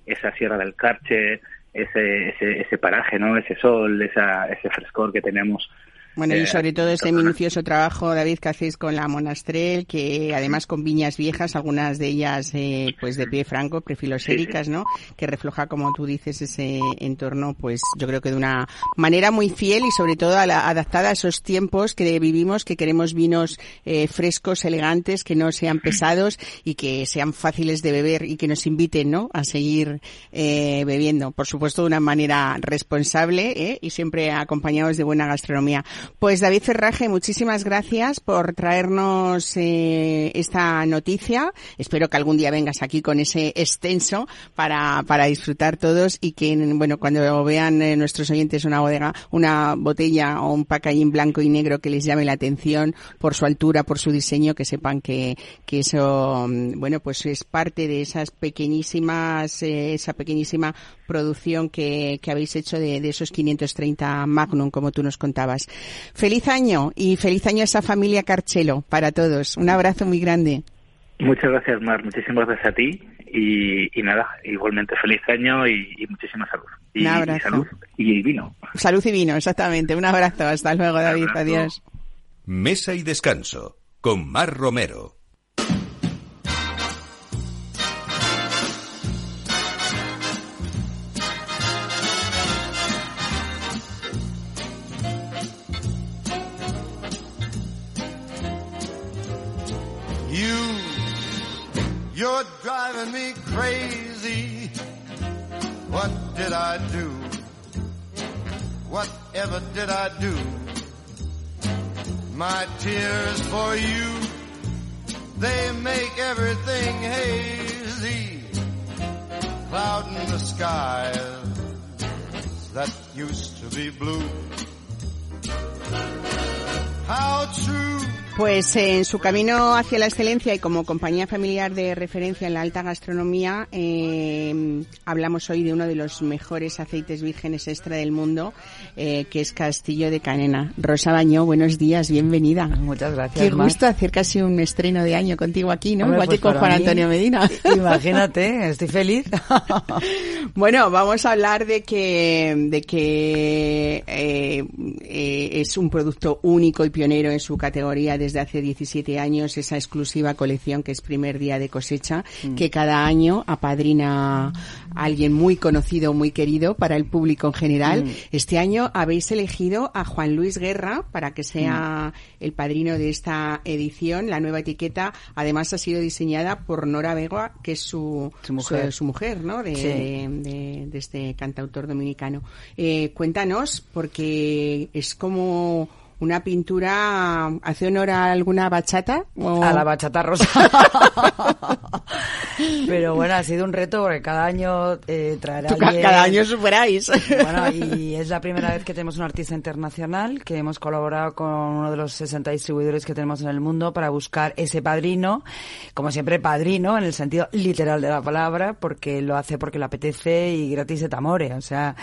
esa 0.07 0.33
sierra 0.33 0.57
del 0.59 0.75
Carche, 0.75 1.41
ese, 1.73 2.31
ese, 2.31 2.61
ese 2.63 2.79
paraje, 2.79 3.19
¿no? 3.19 3.37
Ese 3.37 3.57
sol, 3.57 4.01
esa, 4.03 4.47
ese 4.47 4.69
frescor 4.71 5.13
que 5.13 5.23
tenemos 5.23 5.71
bueno, 6.17 6.37
y 6.37 6.41
eh, 6.41 6.47
sobre 6.47 6.73
todo 6.73 6.89
ese 6.89 7.13
minucioso 7.13 7.63
trabajo, 7.63 8.13
David, 8.15 8.39
que 8.41 8.49
hacéis 8.49 8.77
con 8.77 8.97
la 8.97 9.07
Monastrel, 9.07 9.87
que 9.87 10.35
además 10.35 10.67
con 10.67 10.83
viñas 10.83 11.17
viejas, 11.17 11.55
algunas 11.55 11.99
de 11.99 12.09
ellas 12.09 12.51
eh, 12.53 12.97
pues 13.01 13.17
de 13.17 13.29
pie 13.29 13.45
franco, 13.45 13.81
prefiloséricas, 13.81 14.69
¿no? 14.69 14.85
Que 15.17 15.29
refleja, 15.29 15.69
como 15.69 15.93
tú 15.93 16.07
dices, 16.07 16.43
ese 16.43 16.81
entorno, 16.99 17.55
pues 17.55 17.81
yo 17.97 18.09
creo 18.09 18.21
que 18.21 18.31
de 18.31 18.37
una 18.37 18.69
manera 18.97 19.31
muy 19.31 19.51
fiel 19.51 19.85
y 19.85 19.91
sobre 19.93 20.17
todo 20.17 20.37
adaptada 20.37 21.11
a 21.11 21.13
esos 21.13 21.43
tiempos 21.43 21.95
que 21.95 22.19
vivimos, 22.19 22.65
que 22.65 22.77
queremos 22.77 23.15
vinos 23.15 23.59
eh, 23.85 24.09
frescos, 24.09 24.65
elegantes, 24.65 25.23
que 25.23 25.37
no 25.37 25.53
sean 25.53 25.79
pesados 25.79 26.39
y 26.65 26.75
que 26.75 27.07
sean 27.07 27.33
fáciles 27.33 27.83
de 27.83 27.93
beber 27.93 28.25
y 28.25 28.37
que 28.37 28.49
nos 28.49 28.67
inviten, 28.67 29.11
¿no? 29.11 29.31
A 29.33 29.45
seguir 29.45 30.01
bebiendo. 30.33 31.31
Por 31.31 31.47
supuesto, 31.47 31.83
de 31.83 31.87
una 31.87 32.01
manera 32.01 32.57
responsable 32.61 33.79
y 33.81 33.91
siempre 33.91 34.33
acompañados 34.33 34.97
de 34.97 35.05
buena 35.05 35.27
gastronomía. 35.27 35.85
Pues 36.19 36.41
David 36.41 36.63
Ferraje, 36.63 37.09
muchísimas 37.09 37.65
gracias 37.65 38.21
por 38.21 38.53
traernos 38.53 39.57
eh, 39.57 40.31
esta 40.35 40.85
noticia. 40.85 41.53
Espero 41.79 42.11
que 42.11 42.17
algún 42.17 42.37
día 42.37 42.51
vengas 42.51 42.83
aquí 42.83 43.01
con 43.01 43.21
ese 43.21 43.53
extenso 43.57 44.29
para, 44.55 45.03
para 45.07 45.27
disfrutar 45.27 45.77
todos 45.77 46.19
y 46.21 46.33
que, 46.33 46.55
bueno, 46.75 46.99
cuando 46.99 47.43
vean 47.45 47.81
eh, 47.81 47.97
nuestros 47.97 48.31
oyentes 48.31 48.65
una 48.67 48.81
bodega, 48.81 49.15
una 49.31 49.75
botella 49.77 50.43
o 50.43 50.53
un 50.53 50.67
packaging 50.67 51.11
blanco 51.11 51.41
y 51.41 51.49
negro 51.49 51.79
que 51.79 51.91
les 51.91 52.05
llame 52.05 52.25
la 52.25 52.33
atención 52.33 52.95
por 53.19 53.35
su 53.35 53.47
altura, 53.47 53.83
por 53.83 53.99
su 53.99 54.11
diseño, 54.11 54.55
que 54.55 54.65
sepan 54.65 55.01
que, 55.01 55.37
que 55.65 55.81
eso, 55.81 56.47
mm, 56.49 56.79
bueno, 56.79 57.01
pues 57.01 57.25
es 57.27 57.45
parte 57.45 57.89
de 57.89 58.03
esas 58.03 58.31
pequeñísimas, 58.31 59.63
eh, 59.63 59.95
esa 59.95 60.13
pequeñísima 60.13 60.75
producción 61.07 61.69
que, 61.69 62.21
que 62.23 62.31
habéis 62.31 62.55
hecho 62.55 62.79
de, 62.79 63.01
de 63.01 63.09
esos 63.09 63.33
530 63.33 64.27
Magnum, 64.27 64.71
como 64.71 64.93
tú 64.93 65.03
nos 65.03 65.19
contabas. 65.19 65.67
Feliz 66.15 66.49
año 66.49 66.93
y 66.95 67.17
feliz 67.17 67.47
año 67.47 67.61
a 67.61 67.65
esa 67.65 67.83
familia 67.83 68.23
Carchelo 68.23 68.83
para 68.89 69.13
todos. 69.13 69.57
Un 69.57 69.71
abrazo 69.71 70.07
muy 70.07 70.21
grande. 70.21 70.63
Muchas 71.19 71.51
gracias, 71.51 71.81
Mar. 71.83 72.03
Muchísimas 72.05 72.47
gracias 72.47 72.67
a 72.67 72.73
ti. 72.73 73.03
Y, 73.33 74.03
nada, 74.03 74.27
igualmente 74.45 74.95
feliz 75.01 75.21
año 75.29 75.67
y, 75.67 76.07
muchísima 76.09 76.49
salud. 76.51 76.65
Y, 76.95 77.03
Un 77.03 77.07
abrazo. 77.07 77.39
Y 77.39 77.41
salud 77.41 77.67
y 77.97 78.23
vino. 78.23 78.57
Salud 78.75 79.07
y 79.07 79.13
vino, 79.13 79.37
exactamente. 79.37 79.95
Un 79.95 80.05
abrazo. 80.05 80.47
Hasta 80.47 80.75
luego, 80.75 80.99
David. 80.99 81.29
Adiós. 81.35 81.83
Mesa 82.47 82.95
y 82.95 83.03
descanso 83.03 83.77
con 84.01 84.29
Mar 84.31 84.57
Romero. 84.57 85.20
You're 102.21 102.45
driving 102.63 103.13
me 103.15 103.33
crazy. 103.47 104.71
What 105.89 106.11
did 106.37 106.53
I 106.53 106.77
do? 106.93 107.09
Whatever 108.91 109.63
did 109.73 109.89
I 109.89 110.11
do? 110.21 110.37
My 112.35 112.67
tears 112.81 113.41
for 113.49 113.75
you, 113.75 114.21
they 115.39 115.73
make 115.81 116.19
everything 116.19 116.95
hazy. 117.17 118.43
Clouding 119.71 120.27
the 120.29 120.39
skies 120.41 121.19
that 122.75 122.93
used 123.15 123.63
to 123.63 123.75
be 123.75 123.89
blue. 123.89 124.29
How 127.07 127.51
true 127.65 128.01
Pues 128.41 128.75
en 128.77 129.05
su 129.05 129.19
camino 129.19 129.77
hacia 129.77 129.99
la 129.99 130.07
excelencia 130.07 130.55
y 130.55 130.59
como 130.59 130.85
compañía 130.85 131.27
familiar 131.27 131.75
de 131.75 131.95
referencia 131.95 132.47
en 132.47 132.55
la 132.55 132.63
alta 132.63 132.81
gastronomía, 132.81 133.69
eh, 133.71 134.83
hablamos 135.05 135.51
hoy 135.51 135.63
de 135.63 135.75
uno 135.75 135.87
de 135.87 135.95
los 135.95 136.23
mejores 136.23 136.81
aceites 136.81 137.21
vírgenes 137.21 137.69
extra 137.69 137.97
del 137.97 138.13
mundo, 138.13 138.55
eh, 138.97 139.27
que 139.27 139.43
es 139.43 139.53
Castillo 139.53 140.11
de 140.11 140.21
Canena. 140.21 140.73
Rosa 140.79 141.13
Bañó, 141.13 141.45
buenos 141.45 141.77
días, 141.77 142.11
bienvenida. 142.11 142.67
Muchas 142.67 143.15
gracias. 143.15 143.45
Qué 143.45 143.55
gusto 143.55 143.87
hacer 143.87 144.11
casi 144.11 144.41
un 144.41 144.59
estreno 144.59 145.05
de 145.05 145.17
año 145.17 145.37
contigo 145.37 145.71
aquí, 145.71 145.95
¿no? 145.95 146.07
Igual 146.07 146.27
pues 146.29 146.39
que 146.39 146.41
con 146.41 146.57
Juan 146.57 146.73
Antonio 146.73 147.09
Medina. 147.09 147.47
Imagínate, 147.77 148.71
estoy 148.71 148.89
feliz. 148.89 149.27
bueno, 150.55 150.91
vamos 150.91 151.27
a 151.27 151.33
hablar 151.33 151.67
de 151.67 151.83
que, 151.83 152.55
de 152.71 152.81
que 152.81 154.03
eh, 154.07 155.61
es 155.61 155.77
un 155.77 155.91
producto 155.91 156.41
único 156.43 156.87
y 156.87 156.91
pionero 156.91 157.31
en 157.31 157.39
su 157.39 157.59
categoría 157.59 158.17
desde 158.31 158.41
hace 158.41 158.63
17 158.63 159.19
años 159.19 159.59
esa 159.59 159.75
exclusiva 159.75 160.35
colección 160.35 160.85
que 160.85 160.93
es 160.93 161.01
Primer 161.01 161.41
Día 161.41 161.59
de 161.59 161.69
Cosecha, 161.69 162.25
mm. 162.45 162.55
que 162.55 162.71
cada 162.71 163.05
año 163.05 163.43
apadrina 163.49 164.47
a 164.49 164.53
alguien 164.95 165.33
muy 165.33 165.57
conocido, 165.57 166.15
muy 166.15 166.31
querido 166.31 166.75
para 166.75 166.95
el 166.95 167.07
público 167.07 167.49
en 167.49 167.53
general. 167.53 168.05
Mm. 168.05 168.11
Este 168.31 168.59
año 168.59 168.93
habéis 168.95 169.33
elegido 169.33 169.91
a 169.95 170.05
Juan 170.05 170.37
Luis 170.37 170.59
Guerra 170.59 171.05
para 171.11 171.33
que 171.35 171.43
sea 171.43 172.13
mm. 172.15 172.45
el 172.45 172.53
padrino 172.53 172.99
de 172.99 173.11
esta 173.11 173.63
edición. 173.65 174.31
La 174.31 174.39
nueva 174.39 174.61
etiqueta 174.61 175.13
además 175.35 175.73
ha 175.73 175.79
sido 175.79 176.01
diseñada 176.01 176.61
por 176.61 176.87
Nora 176.87 177.15
Vega, 177.15 177.55
que 177.65 177.73
es 177.73 177.81
su, 177.81 178.33
su 178.43 178.53
mujer, 178.53 178.93
su, 178.93 179.05
mujer 179.05 179.43
¿no? 179.43 179.65
De, 179.65 179.73
de, 179.75 180.87
de, 180.87 180.99
este 180.99 181.35
cantautor 181.35 181.89
dominicano. 181.89 182.45
Eh, 182.77 183.11
cuéntanos, 183.13 183.81
porque 183.81 184.89
es 184.93 185.17
como 185.17 185.89
una 186.21 186.45
pintura 186.45 187.47
hace 187.63 187.87
honor 187.89 188.11
a 188.11 188.31
alguna 188.31 188.69
bachata 188.69 189.25
a 189.37 189.73
la 189.73 189.85
bachata 189.85 190.23
rosa. 190.23 190.47
Pero 192.87 193.15
bueno 193.15 193.35
ha 193.35 193.43
sido 193.43 193.65
un 193.65 193.73
reto 193.73 194.03
porque 194.03 194.21
cada 194.21 194.45
año 194.45 194.99
eh, 195.07 195.39
traerá 195.41 195.75
cada 195.77 196.23
año 196.23 196.45
superáis. 196.45 197.11
Bueno 197.43 197.71
y 197.71 198.15
es 198.15 198.29
la 198.29 198.41
primera 198.41 198.71
vez 198.73 198.85
que 198.85 198.93
tenemos 198.93 199.17
un 199.17 199.23
artista 199.23 199.55
internacional 199.55 200.45
que 200.45 200.59
hemos 200.59 200.79
colaborado 200.79 201.35
con 201.35 201.49
uno 201.49 201.91
de 201.91 201.97
los 201.97 202.13
60 202.13 202.51
distribuidores 202.51 203.07
que 203.07 203.15
tenemos 203.15 203.41
en 203.41 203.49
el 203.49 203.61
mundo 203.61 203.93
para 203.95 204.11
buscar 204.11 204.53
ese 204.57 204.83
padrino 204.83 205.43
como 205.95 206.11
siempre 206.11 206.39
padrino 206.39 206.99
en 206.99 207.05
el 207.05 207.15
sentido 207.15 207.49
literal 207.53 208.03
de 208.03 208.11
la 208.11 208.21
palabra 208.21 208.75
porque 208.75 209.23
lo 209.23 209.37
hace 209.37 209.57
porque 209.57 209.79
le 209.79 209.87
apetece 209.87 210.51
y 210.51 210.71
gratis 210.71 211.01
de 211.01 211.09
tamore 211.09 211.55
o 211.55 211.61
sea. 211.63 211.97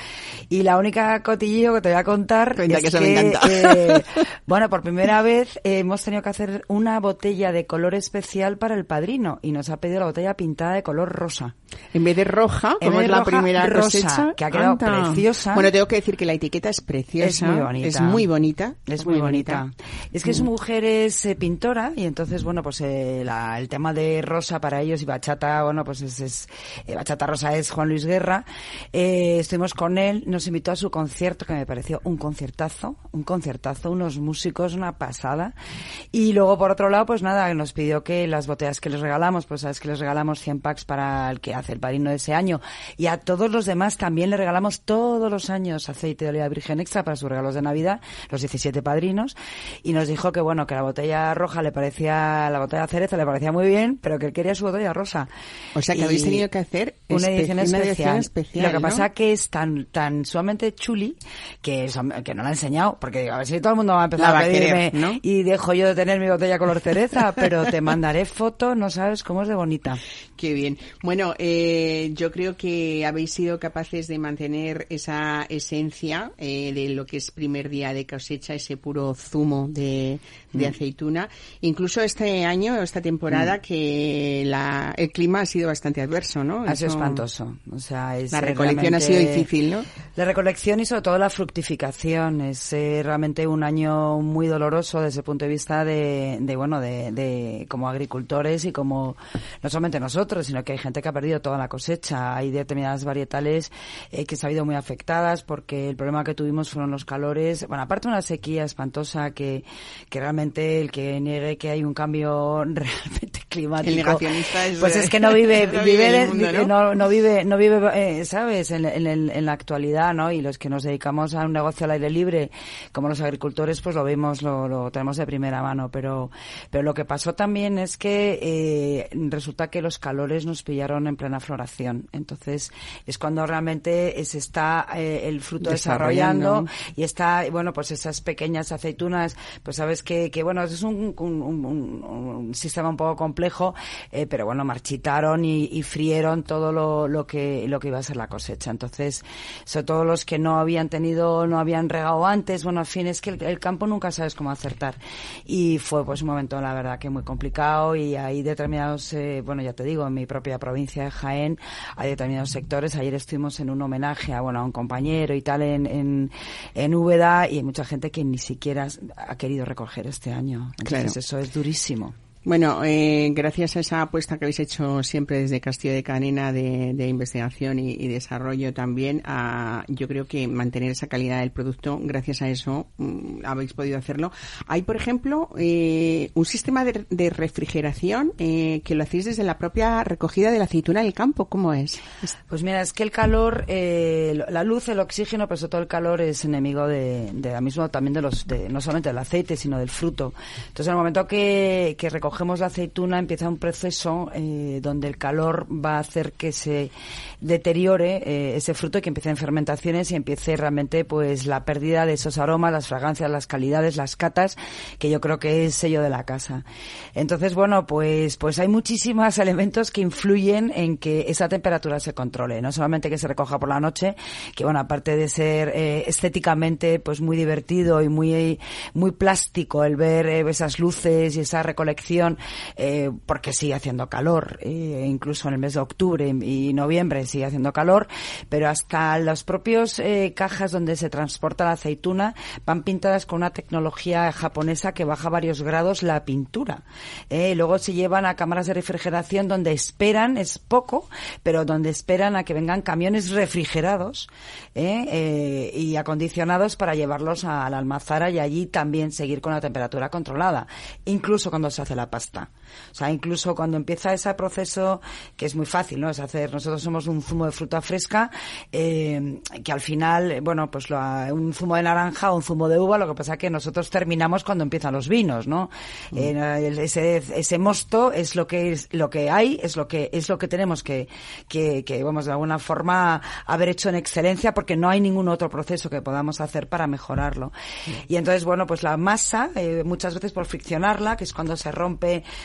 Y 0.49 0.63
la 0.63 0.77
única 0.77 1.21
cotillillo 1.21 1.75
que 1.75 1.81
te 1.81 1.89
voy 1.89 1.97
a 1.97 2.03
contar 2.03 2.55
es 2.59 2.91
que, 2.91 2.99
me 2.99 3.19
encanta. 3.19 3.47
Eh, 3.49 4.03
bueno, 4.45 4.69
por 4.69 4.81
primera 4.81 5.21
vez 5.21 5.57
eh, 5.63 5.79
hemos 5.79 6.03
tenido 6.03 6.21
que 6.21 6.29
hacer 6.29 6.65
una 6.67 6.99
botella 6.99 7.51
de 7.51 7.65
color 7.65 7.95
especial 7.95 8.57
para 8.57 8.75
el 8.75 8.85
padrino 8.85 9.39
y 9.41 9.51
nos 9.51 9.69
ha 9.69 9.77
pedido 9.77 10.01
la 10.01 10.07
botella 10.07 10.35
pintada 10.35 10.73
de 10.73 10.83
color 10.83 11.09
rosa. 11.09 11.55
En 11.93 12.03
vez 12.03 12.15
de 12.15 12.23
roja, 12.23 12.77
como 12.81 13.01
es 13.01 13.09
la 13.09 13.23
primera 13.23 13.65
rosa, 13.65 14.33
que 14.35 14.45
ha 14.45 14.51
quedado 14.51 14.77
preciosa. 14.77 15.53
Bueno, 15.53 15.71
tengo 15.71 15.87
que 15.87 15.97
decir 15.97 16.17
que 16.17 16.25
la 16.25 16.33
etiqueta 16.33 16.69
es 16.69 16.81
preciosa. 16.81 17.27
Es 17.27 17.41
muy 17.41 17.61
bonita. 17.61 17.87
Es 17.87 18.01
muy 18.01 18.27
bonita. 18.27 18.75
Es 18.85 19.05
muy, 19.05 19.19
bonita. 19.19 19.71
Es 20.13 20.23
que 20.23 20.33
su 20.33 20.43
mm. 20.43 20.47
mujer 20.47 20.83
es 20.85 21.25
eh, 21.25 21.35
pintora 21.35 21.91
y 21.95 22.05
entonces, 22.05 22.43
bueno, 22.43 22.63
pues 22.63 22.81
eh, 22.81 23.21
el 23.21 23.69
tema 23.69 23.93
de 23.93 24.21
rosa 24.21 24.59
para 24.59 24.81
ellos 24.81 25.01
y 25.01 25.05
bachata, 25.05 25.63
bueno, 25.63 25.83
pues 25.83 26.01
es, 26.01 26.47
bachata 26.87 27.27
rosa 27.27 27.55
es 27.55 27.69
Juan 27.69 27.89
Luis 27.89 28.05
Guerra. 28.05 28.45
estuvimos 28.91 29.73
con 29.73 29.97
él, 29.97 30.23
nos 30.25 30.47
invitó 30.47 30.71
a 30.71 30.75
su 30.75 30.89
concierto 30.89 31.45
que 31.45 31.53
me 31.53 31.65
pareció 31.65 32.01
un 32.03 32.17
conciertazo, 32.17 32.95
un 33.11 33.23
conciertazo, 33.23 33.91
unos 33.97 34.17
músicos, 34.19 34.73
una 34.73 34.97
pasada. 34.97 35.53
Y 36.11 36.33
luego, 36.33 36.57
por 36.57 36.71
otro 36.71 36.89
lado, 36.89 37.05
pues 37.05 37.21
nada, 37.21 37.53
nos 37.53 37.73
pidió 37.73 38.03
que 38.03 38.27
las 38.27 38.47
botellas 38.47 38.79
que 38.79 38.89
les 38.89 39.01
regalamos, 39.01 39.45
pues 39.45 39.61
sabes 39.61 39.79
que 39.79 39.89
les 39.89 39.99
regalamos 39.99 40.39
100 40.39 40.61
packs 40.61 40.85
para 40.85 41.29
el 41.29 41.41
que 41.41 41.53
hace 41.53 41.73
el 41.73 41.79
padrino 41.79 42.09
de 42.09 42.15
ese 42.15 42.33
año. 42.33 42.61
Y 42.95 43.07
a 43.07 43.17
todos 43.17 43.51
los 43.51 43.65
demás 43.65 43.97
también 43.97 44.29
le 44.29 44.37
regalamos 44.37 44.81
todos 44.81 45.29
los 45.29 45.49
años 45.49 45.89
aceite 45.89 46.25
de 46.25 46.29
oliva 46.29 46.47
virgen 46.47 46.79
extra 46.79 47.03
para 47.03 47.15
sus 47.15 47.29
regalos 47.29 47.55
de 47.55 47.61
Navidad, 47.61 48.01
los 48.29 48.41
17 48.41 48.81
padrinos. 48.81 49.35
Y 49.83 49.93
nos 49.93 50.07
dijo 50.07 50.31
que, 50.31 50.41
bueno, 50.41 50.65
que 50.67 50.75
la 50.75 50.81
botella 50.81 51.33
roja 51.33 51.61
le 51.61 51.71
parecía, 51.71 52.49
la 52.49 52.59
botella 52.59 52.87
cereza 52.87 53.17
le 53.17 53.25
parecía 53.25 53.51
muy 53.51 53.67
bien, 53.67 53.97
pero 54.01 54.19
que 54.19 54.27
él 54.27 54.33
quería 54.33 54.55
su 54.55 54.65
botella 54.65 54.93
rosa. 54.93 55.27
O 55.75 55.81
sea, 55.81 55.95
que 55.95 56.03
habéis 56.03 56.23
tenido 56.23 56.49
que 56.49 56.59
hacer 56.59 56.95
una 57.09 57.27
edición, 57.27 57.59
especial. 57.59 58.17
especial. 58.17 58.65
Lo 58.65 58.71
que 58.71 58.81
pasa 58.81 59.09
que 59.09 59.31
es 59.31 59.49
tan, 59.49 59.85
tan 59.85 60.25
sumamente 60.25 60.73
chuli 60.73 61.17
que, 61.61 61.89
que 62.23 62.33
no 62.33 62.43
la 62.43 62.49
ha 62.49 62.51
enseñado, 62.51 62.97
porque 62.99 63.29
a 63.29 63.37
ver 63.37 63.47
si 63.47 63.59
todo 63.59 63.73
el 63.73 63.77
mundo 63.77 63.86
va 63.95 64.01
a 64.01 64.05
empezar 64.05 64.35
a 64.35 64.39
pedirme 64.39 65.19
y 65.21 65.43
dejo 65.43 65.73
yo 65.73 65.87
de 65.87 65.95
tener 65.95 66.19
mi 66.19 66.29
botella 66.29 66.59
color 66.59 66.79
cereza, 66.79 67.33
pero 67.33 67.65
te 67.65 67.81
mandaré 67.81 68.25
foto, 68.25 68.75
no 68.75 68.89
sabes 68.89 69.23
cómo 69.23 69.43
es 69.43 69.47
de 69.47 69.55
bonita. 69.55 69.97
Qué 70.37 70.53
bien. 70.53 70.77
Bueno, 71.03 71.33
eh, 71.39 72.11
yo 72.13 72.31
creo 72.31 72.55
que 72.55 73.05
habéis 73.05 73.33
sido 73.33 73.59
capaces 73.59 74.07
de 74.07 74.19
mantener 74.19 74.85
esa 74.89 75.45
esencia 75.49 76.31
eh, 76.37 76.71
de 76.73 76.89
lo 76.89 77.05
que 77.05 77.17
es 77.17 77.31
primer 77.31 77.69
día 77.69 77.91
de 77.93 78.05
cosecha, 78.05 78.53
ese 78.53 78.77
puro 78.77 79.13
zumo 79.15 79.67
de, 79.69 80.19
de 80.53 80.67
Mm. 80.67 80.69
aceituna. 80.69 81.29
Incluso 81.61 82.01
este 82.01 82.45
año, 82.45 82.81
esta 82.81 83.01
temporada, 83.01 83.59
que 83.61 84.43
la, 84.45 84.93
el 84.95 85.11
clima 85.11 85.41
ha 85.41 85.45
sido 85.45 85.67
bastante 85.67 86.01
adverso, 86.01 86.43
¿no? 86.43 86.63
Ha 86.63 86.75
sido 86.75 86.87
Eso- 86.89 86.97
espantoso. 86.97 87.57
O 87.71 87.79
sea, 87.79 88.17
es 88.19 88.31
La 88.31 88.41
recolección 88.41 88.93
ha 88.93 88.99
sido 88.99 89.19
difícil, 89.19 89.71
¿no? 89.71 89.83
La 90.15 90.25
recolección 90.25 90.79
y 90.79 90.85
sobre 90.85 91.01
todo 91.01 91.17
la 91.17 91.29
fructificación 91.31 92.41
es 92.41 92.71
eh, 92.73 93.01
realmente 93.03 93.45
un 93.47 93.63
año 93.63 94.19
muy 94.21 94.47
doloroso 94.47 95.01
desde 95.01 95.19
el 95.19 95.23
punto 95.23 95.45
de 95.45 95.49
vista 95.51 95.83
de, 95.83 96.37
de, 96.39 96.55
bueno, 96.55 96.79
de, 96.79 97.11
de 97.11 97.65
como 97.67 97.89
agricultores 97.89 98.63
y 98.65 98.71
como 98.71 99.15
no 99.63 99.69
solamente 99.69 99.99
nosotros, 99.99 100.26
sino 100.43 100.63
que 100.63 100.73
hay 100.73 100.77
gente 100.77 101.01
que 101.01 101.09
ha 101.09 101.13
perdido 101.13 101.41
toda 101.41 101.57
la 101.57 101.67
cosecha. 101.67 102.35
Hay 102.35 102.51
determinadas 102.51 103.03
varietales 103.05 103.71
eh, 104.11 104.25
que 104.25 104.35
se 104.35 104.45
han 104.47 104.53
ido 104.53 104.65
muy 104.65 104.75
afectadas 104.75 105.43
porque 105.43 105.89
el 105.89 105.95
problema 105.95 106.23
que 106.23 106.33
tuvimos 106.35 106.69
fueron 106.69 106.91
los 106.91 107.05
calores. 107.05 107.67
Bueno, 107.67 107.83
aparte 107.83 108.07
una 108.07 108.21
sequía 108.21 108.63
espantosa 108.63 109.31
que, 109.31 109.63
que 110.09 110.19
realmente 110.19 110.81
el 110.81 110.91
que 110.91 111.19
niegue 111.19 111.57
que 111.57 111.69
hay 111.69 111.83
un 111.83 111.93
cambio 111.93 112.63
realmente 112.65 113.41
climático. 113.49 113.89
El 113.89 113.95
negacionista 113.97 114.65
es- 114.67 114.79
Pues 114.79 114.95
es 114.95 115.09
que 115.09 115.19
no 115.19 115.33
vive, 115.33 115.67
no 115.73 115.83
vive, 115.83 115.91
vive 116.07 116.21
el 116.23 116.27
mundo, 116.29 116.51
¿no? 116.51 116.65
no, 116.67 116.95
no 116.95 117.09
vive, 117.09 117.45
no 117.45 117.57
vive, 117.57 117.79
eh, 118.19 118.25
sabes, 118.25 118.71
en, 118.71 118.85
en, 118.85 119.07
en 119.29 119.45
la 119.45 119.51
actualidad, 119.53 120.13
¿no? 120.13 120.31
Y 120.31 120.41
los 120.41 120.57
que 120.57 120.69
nos 120.69 120.83
dedicamos 120.83 121.33
a 121.35 121.45
un 121.45 121.53
negocio 121.53 121.85
al 121.85 121.91
aire 121.91 122.09
libre, 122.09 122.51
como 122.91 123.07
los 123.09 123.21
agricultores, 123.21 123.81
pues 123.81 123.95
lo 123.95 124.03
vemos, 124.03 124.41
lo, 124.41 124.67
lo 124.67 124.91
tenemos 124.91 125.17
de 125.17 125.25
primera 125.25 125.61
mano. 125.61 125.89
Pero, 125.89 126.31
pero 126.69 126.83
lo 126.83 126.93
que 126.93 127.05
pasó 127.05 127.33
también 127.35 127.77
es 127.77 127.97
que 127.97 128.39
eh, 128.41 129.09
resulta 129.29 129.69
que 129.69 129.81
los 129.81 129.99
calores 129.99 130.16
nos 130.25 130.63
pillaron 130.63 131.05
en 131.07 131.15
plena 131.17 131.39
floración. 131.39 132.07
Entonces 132.11 132.71
es 133.05 133.17
cuando 133.17 133.45
realmente 133.45 134.23
se 134.25 134.37
está 134.39 134.87
eh, 134.95 135.27
el 135.27 135.41
fruto 135.41 135.69
Desarrollando. 135.69 136.63
desarrollando 136.63 136.71
y 136.95 137.03
está, 137.03 137.43
bueno, 137.51 137.73
pues 137.73 137.91
esas 137.91 138.21
pequeñas 138.21 138.71
aceitunas, 138.71 139.35
pues 139.63 139.75
sabes 139.75 140.01
que, 140.01 140.31
que 140.31 140.43
bueno, 140.43 140.63
es 140.63 140.81
un, 140.83 141.13
un- 141.17 141.41
un- 141.41 141.65
un- 141.65 142.03
un 142.03 142.55
sistema 142.55 142.89
un 142.89 142.97
poco 142.97 143.15
complejo, 143.15 143.75
eh, 144.11 144.25
pero 144.27 144.45
bueno, 144.45 144.63
marchitaron 144.65 145.43
y, 145.45 145.65
y 145.65 145.83
frieron 145.83 146.43
todo 146.43 146.71
lo, 146.71 147.07
lo 147.07 147.27
que, 147.27 147.67
lo 147.67 147.79
que 147.79 147.89
iba 147.89 147.99
a 147.99 148.03
ser 148.03 148.17
la 148.17 148.27
cosecha. 148.27 148.71
Entonces, 148.71 149.23
sobre 149.65 149.83
todo 149.85 150.03
los 150.05 150.25
que 150.25 150.39
no 150.39 150.59
habían 150.59 150.89
tenido, 150.89 151.45
no 151.47 151.59
habían 151.59 151.89
regado 151.89 152.25
antes, 152.25 152.63
bueno, 152.63 152.79
al 152.79 152.85
fin 152.85 153.07
es 153.07 153.21
que 153.21 153.31
el, 153.31 153.43
el 153.43 153.59
campo 153.59 153.85
nunca 153.87 154.11
sabes 154.11 154.35
cómo 154.35 154.51
acertar. 154.51 154.95
Y 155.45 155.77
fue 155.79 156.05
pues 156.05 156.21
un 156.21 156.27
momento, 156.29 156.59
la 156.61 156.73
verdad, 156.73 156.99
que 156.99 157.09
muy 157.09 157.23
complicado 157.23 157.95
y 157.95 158.15
hay 158.15 158.41
determinados, 158.43 159.11
eh, 159.13 159.41
bueno, 159.45 159.61
ya 159.61 159.73
te 159.73 159.83
digo, 159.83 160.06
en 160.07 160.13
mi 160.13 160.25
propia 160.25 160.57
provincia 160.59 161.03
de 161.05 161.11
Jaén 161.11 161.57
hay 161.95 162.09
determinados 162.09 162.49
sectores. 162.51 162.95
Ayer 162.95 163.13
estuvimos 163.13 163.59
en 163.59 163.69
un 163.69 163.81
homenaje 163.81 164.33
a, 164.33 164.41
bueno, 164.41 164.59
a 164.59 164.63
un 164.63 164.71
compañero 164.71 165.33
y 165.35 165.41
tal 165.41 165.61
en, 165.61 165.85
en, 165.85 166.31
en 166.73 166.95
Úbeda 166.95 167.49
y 167.49 167.57
hay 167.57 167.63
mucha 167.63 167.85
gente 167.85 168.11
que 168.11 168.23
ni 168.23 168.37
siquiera 168.37 168.87
ha 169.15 169.35
querido 169.37 169.65
recoger 169.65 170.07
este 170.07 170.31
año. 170.31 170.71
Entonces 170.79 170.87
Claro. 171.13 171.19
eso 171.19 171.37
es 171.39 171.53
durísimo. 171.53 172.13
Bueno, 172.47 172.81
eh, 172.85 173.29
gracias 173.33 173.75
a 173.75 173.81
esa 173.81 174.01
apuesta 174.01 174.37
que 174.37 174.45
habéis 174.45 174.61
hecho 174.61 175.03
siempre 175.03 175.41
desde 175.41 175.59
Castillo 175.59 175.93
de 175.93 176.01
Canena 176.01 176.53
de, 176.53 177.05
investigación 177.05 177.77
y, 177.77 178.07
desarrollo 178.07 178.73
también, 178.73 179.21
a, 179.25 179.83
yo 179.89 180.07
creo 180.07 180.27
que 180.27 180.47
mantener 180.47 180.91
esa 180.91 181.07
calidad 181.07 181.41
del 181.41 181.51
producto, 181.51 181.99
gracias 182.01 182.41
a 182.41 182.47
eso 182.47 182.87
mm, 182.99 183.43
habéis 183.43 183.73
podido 183.73 183.97
hacerlo. 183.97 184.31
Hay, 184.65 184.83
por 184.83 184.95
ejemplo, 184.95 185.49
eh, 185.57 186.31
un 186.35 186.45
sistema 186.45 186.85
de, 186.85 187.03
de 187.09 187.29
refrigeración 187.31 188.31
eh, 188.37 188.79
que 188.85 188.95
lo 188.95 189.03
hacéis 189.03 189.25
desde 189.25 189.43
la 189.43 189.57
propia 189.57 190.05
recogida 190.05 190.49
de 190.49 190.57
la 190.57 190.63
aceituna 190.63 191.03
del 191.03 191.13
campo. 191.13 191.49
¿Cómo 191.49 191.73
es? 191.73 191.99
Pues 192.47 192.63
mira, 192.63 192.79
es 192.79 192.93
que 192.93 193.03
el 193.03 193.11
calor, 193.11 193.65
eh, 193.67 194.41
la 194.47 194.63
luz, 194.63 194.87
el 194.87 195.01
oxígeno, 195.01 195.49
pero 195.49 195.57
sobre 195.57 195.71
todo 195.71 195.81
el 195.81 195.87
calor 195.89 196.21
es 196.21 196.45
enemigo 196.45 196.87
de, 196.87 197.29
de 197.33 197.51
la 197.51 197.59
misma, 197.59 197.89
también 197.89 198.13
de 198.13 198.21
los, 198.21 198.47
de, 198.47 198.69
no 198.69 198.79
solamente 198.79 199.09
del 199.09 199.17
aceite, 199.17 199.57
sino 199.57 199.77
del 199.77 199.89
fruto. 199.89 200.33
Entonces, 200.69 200.87
en 200.87 200.91
el 200.91 200.97
momento 200.97 201.27
que, 201.27 201.97
que 201.99 202.09
recogemos 202.09 202.36
la 202.45 202.67
aceituna, 202.67 203.19
empieza 203.19 203.49
un 203.49 203.57
proceso 203.57 204.29
eh, 204.33 204.79
donde 204.81 205.07
el 205.07 205.17
calor 205.17 205.67
va 205.69 205.97
a 205.97 205.99
hacer 205.99 206.33
que 206.33 206.51
se 206.51 206.91
deteriore 207.41 208.17
eh, 208.25 208.55
ese 208.55 208.73
fruto 208.73 208.97
y 208.97 209.01
que 209.01 209.09
empiecen 209.09 209.37
fermentaciones 209.37 210.11
y 210.11 210.15
empiece 210.15 210.55
realmente 210.55 211.05
pues 211.05 211.45
la 211.45 211.65
pérdida 211.65 212.05
de 212.05 212.13
esos 212.13 212.37
aromas, 212.37 212.71
las 212.71 212.87
fragancias, 212.87 213.29
las 213.29 213.47
calidades, 213.47 213.95
las 213.95 214.15
catas, 214.15 214.57
que 214.99 215.09
yo 215.09 215.21
creo 215.21 215.39
que 215.39 215.65
es 215.65 215.75
sello 215.75 216.01
de 216.01 216.09
la 216.09 216.23
casa. 216.23 216.63
Entonces, 217.13 217.55
bueno, 217.55 217.85
pues, 217.85 218.37
pues 218.37 218.59
hay 218.59 218.67
muchísimos 218.67 219.37
elementos 219.39 219.91
que 219.91 220.01
influyen 220.01 220.71
en 220.75 220.97
que 220.97 221.25
esa 221.27 221.49
temperatura 221.49 221.99
se 221.99 222.13
controle. 222.13 222.61
No 222.61 222.71
solamente 222.71 223.09
que 223.09 223.17
se 223.17 223.27
recoja 223.27 223.59
por 223.59 223.69
la 223.69 223.79
noche, 223.79 224.15
que 224.55 224.63
bueno, 224.63 224.79
aparte 224.79 225.15
de 225.15 225.27
ser 225.27 225.71
eh, 225.75 226.03
estéticamente 226.07 226.99
pues 226.99 227.21
muy 227.21 227.37
divertido 227.37 228.01
y 228.01 228.09
muy, 228.09 228.59
muy 228.93 229.11
plástico 229.11 229.83
el 229.83 229.95
ver 229.95 230.27
eh, 230.27 230.49
esas 230.49 230.79
luces 230.79 231.35
y 231.35 231.41
esa 231.41 231.63
recolección, 231.63 232.16
eh, 232.75 233.11
porque 233.25 233.53
sigue 233.53 233.73
haciendo 233.73 234.09
calor, 234.09 234.59
eh, 234.61 235.05
incluso 235.07 235.47
en 235.47 235.55
el 235.55 235.59
mes 235.59 235.73
de 235.73 235.79
octubre 235.79 236.27
y 236.27 236.73
noviembre 236.73 237.25
sigue 237.25 237.45
haciendo 237.45 237.73
calor, 237.73 238.07
pero 238.49 238.69
hasta 238.69 239.17
los 239.19 239.43
propios 239.43 239.99
eh, 239.99 240.33
cajas 240.35 240.71
donde 240.71 240.95
se 240.95 241.09
transporta 241.09 241.65
la 241.65 241.71
aceituna 241.71 242.35
van 242.65 242.83
pintadas 242.83 243.25
con 243.25 243.37
una 243.37 243.51
tecnología 243.51 244.31
japonesa 244.31 244.93
que 244.93 245.05
baja 245.05 245.29
varios 245.29 245.61
grados 245.61 246.03
la 246.03 246.25
pintura. 246.25 246.83
Eh, 247.29 247.55
luego 247.55 247.77
se 247.77 247.93
llevan 247.93 248.25
a 248.25 248.35
cámaras 248.35 248.67
de 248.67 248.73
refrigeración 248.73 249.47
donde 249.47 249.71
esperan, 249.71 250.37
es 250.37 250.57
poco, 250.59 251.09
pero 251.43 251.65
donde 251.65 251.89
esperan 251.89 252.35
a 252.35 252.43
que 252.43 252.53
vengan 252.53 252.81
camiones 252.81 253.31
refrigerados 253.31 254.29
eh, 254.75 255.05
eh, 255.09 255.71
y 255.77 255.95
acondicionados 255.95 256.75
para 256.75 256.95
llevarlos 256.95 257.43
a 257.45 257.69
la 257.69 257.77
almazara 257.77 258.29
y 258.29 258.39
allí 258.39 258.65
también 258.67 259.11
seguir 259.11 259.41
con 259.41 259.53
la 259.53 259.61
temperatura 259.61 260.09
controlada, 260.09 260.67
incluso 261.05 261.49
cuando 261.49 261.69
se 261.69 261.81
hace 261.81 261.95
la 261.95 262.06
pasta. 262.09 262.49
O 262.91 262.95
sea, 262.95 263.09
incluso 263.11 263.55
cuando 263.55 263.77
empieza 263.77 264.13
ese 264.13 264.33
proceso, 264.33 265.01
que 265.35 265.45
es 265.45 265.55
muy 265.55 265.65
fácil, 265.65 265.99
¿no? 266.01 266.09
Es 266.09 266.19
hacer, 266.19 266.53
nosotros 266.53 266.81
somos 266.81 267.07
un 267.07 267.21
zumo 267.21 267.45
de 267.45 267.51
fruta 267.51 267.81
fresca, 267.81 268.29
eh, 268.71 269.41
que 269.63 269.71
al 269.71 269.81
final, 269.81 270.31
eh, 270.31 270.39
bueno, 270.41 270.69
pues 270.69 270.89
lo- 270.89 270.97
un 271.33 271.53
zumo 271.53 271.75
de 271.75 271.83
naranja 271.83 272.31
o 272.31 272.35
un 272.35 272.43
zumo 272.43 272.67
de 272.69 272.79
uva, 272.79 272.97
lo 272.97 273.07
que 273.07 273.15
pasa 273.15 273.33
es 273.33 273.39
que 273.39 273.49
nosotros 273.49 273.89
terminamos 273.89 274.43
cuando 274.43 274.63
empiezan 274.63 274.93
los 274.93 275.07
vinos, 275.07 275.47
¿no? 275.47 275.69
Eh, 276.15 276.31
el- 276.67 276.79
ese, 276.79 277.17
ese 277.17 277.57
mosto 277.57 278.11
es 278.11 278.35
lo 278.35 278.47
que 278.47 278.71
es, 278.71 278.87
lo 278.91 279.09
que 279.09 279.29
hay, 279.29 279.59
es 279.63 279.75
lo 279.77 279.87
que, 279.87 280.09
es 280.13 280.29
lo 280.29 280.37
que 280.37 280.47
tenemos 280.47 280.83
que, 280.83 281.07
que, 281.47 281.83
que, 281.85 282.03
vamos, 282.03 282.25
de 282.25 282.31
alguna 282.31 282.59
forma 282.59 283.21
haber 283.45 283.69
hecho 283.69 283.89
en 283.89 283.95
excelencia 283.95 284.53
porque 284.53 284.75
no 284.75 284.89
hay 284.89 284.99
ningún 284.99 285.27
otro 285.29 285.49
proceso 285.49 285.89
que 285.89 286.01
podamos 286.01 286.41
hacer 286.41 286.67
para 286.69 286.87
mejorarlo. 286.87 287.51
Y 288.07 288.15
entonces, 288.17 288.43
bueno, 288.45 288.65
pues 288.67 288.83
la 288.83 288.97
masa, 288.97 289.49
eh, 289.55 289.83
muchas 289.85 290.13
veces 290.13 290.31
por 290.31 290.45
friccionarla, 290.45 291.15
que 291.17 291.23
es 291.23 291.33
cuando 291.33 291.55
se 291.55 291.71
rompe 291.71 291.96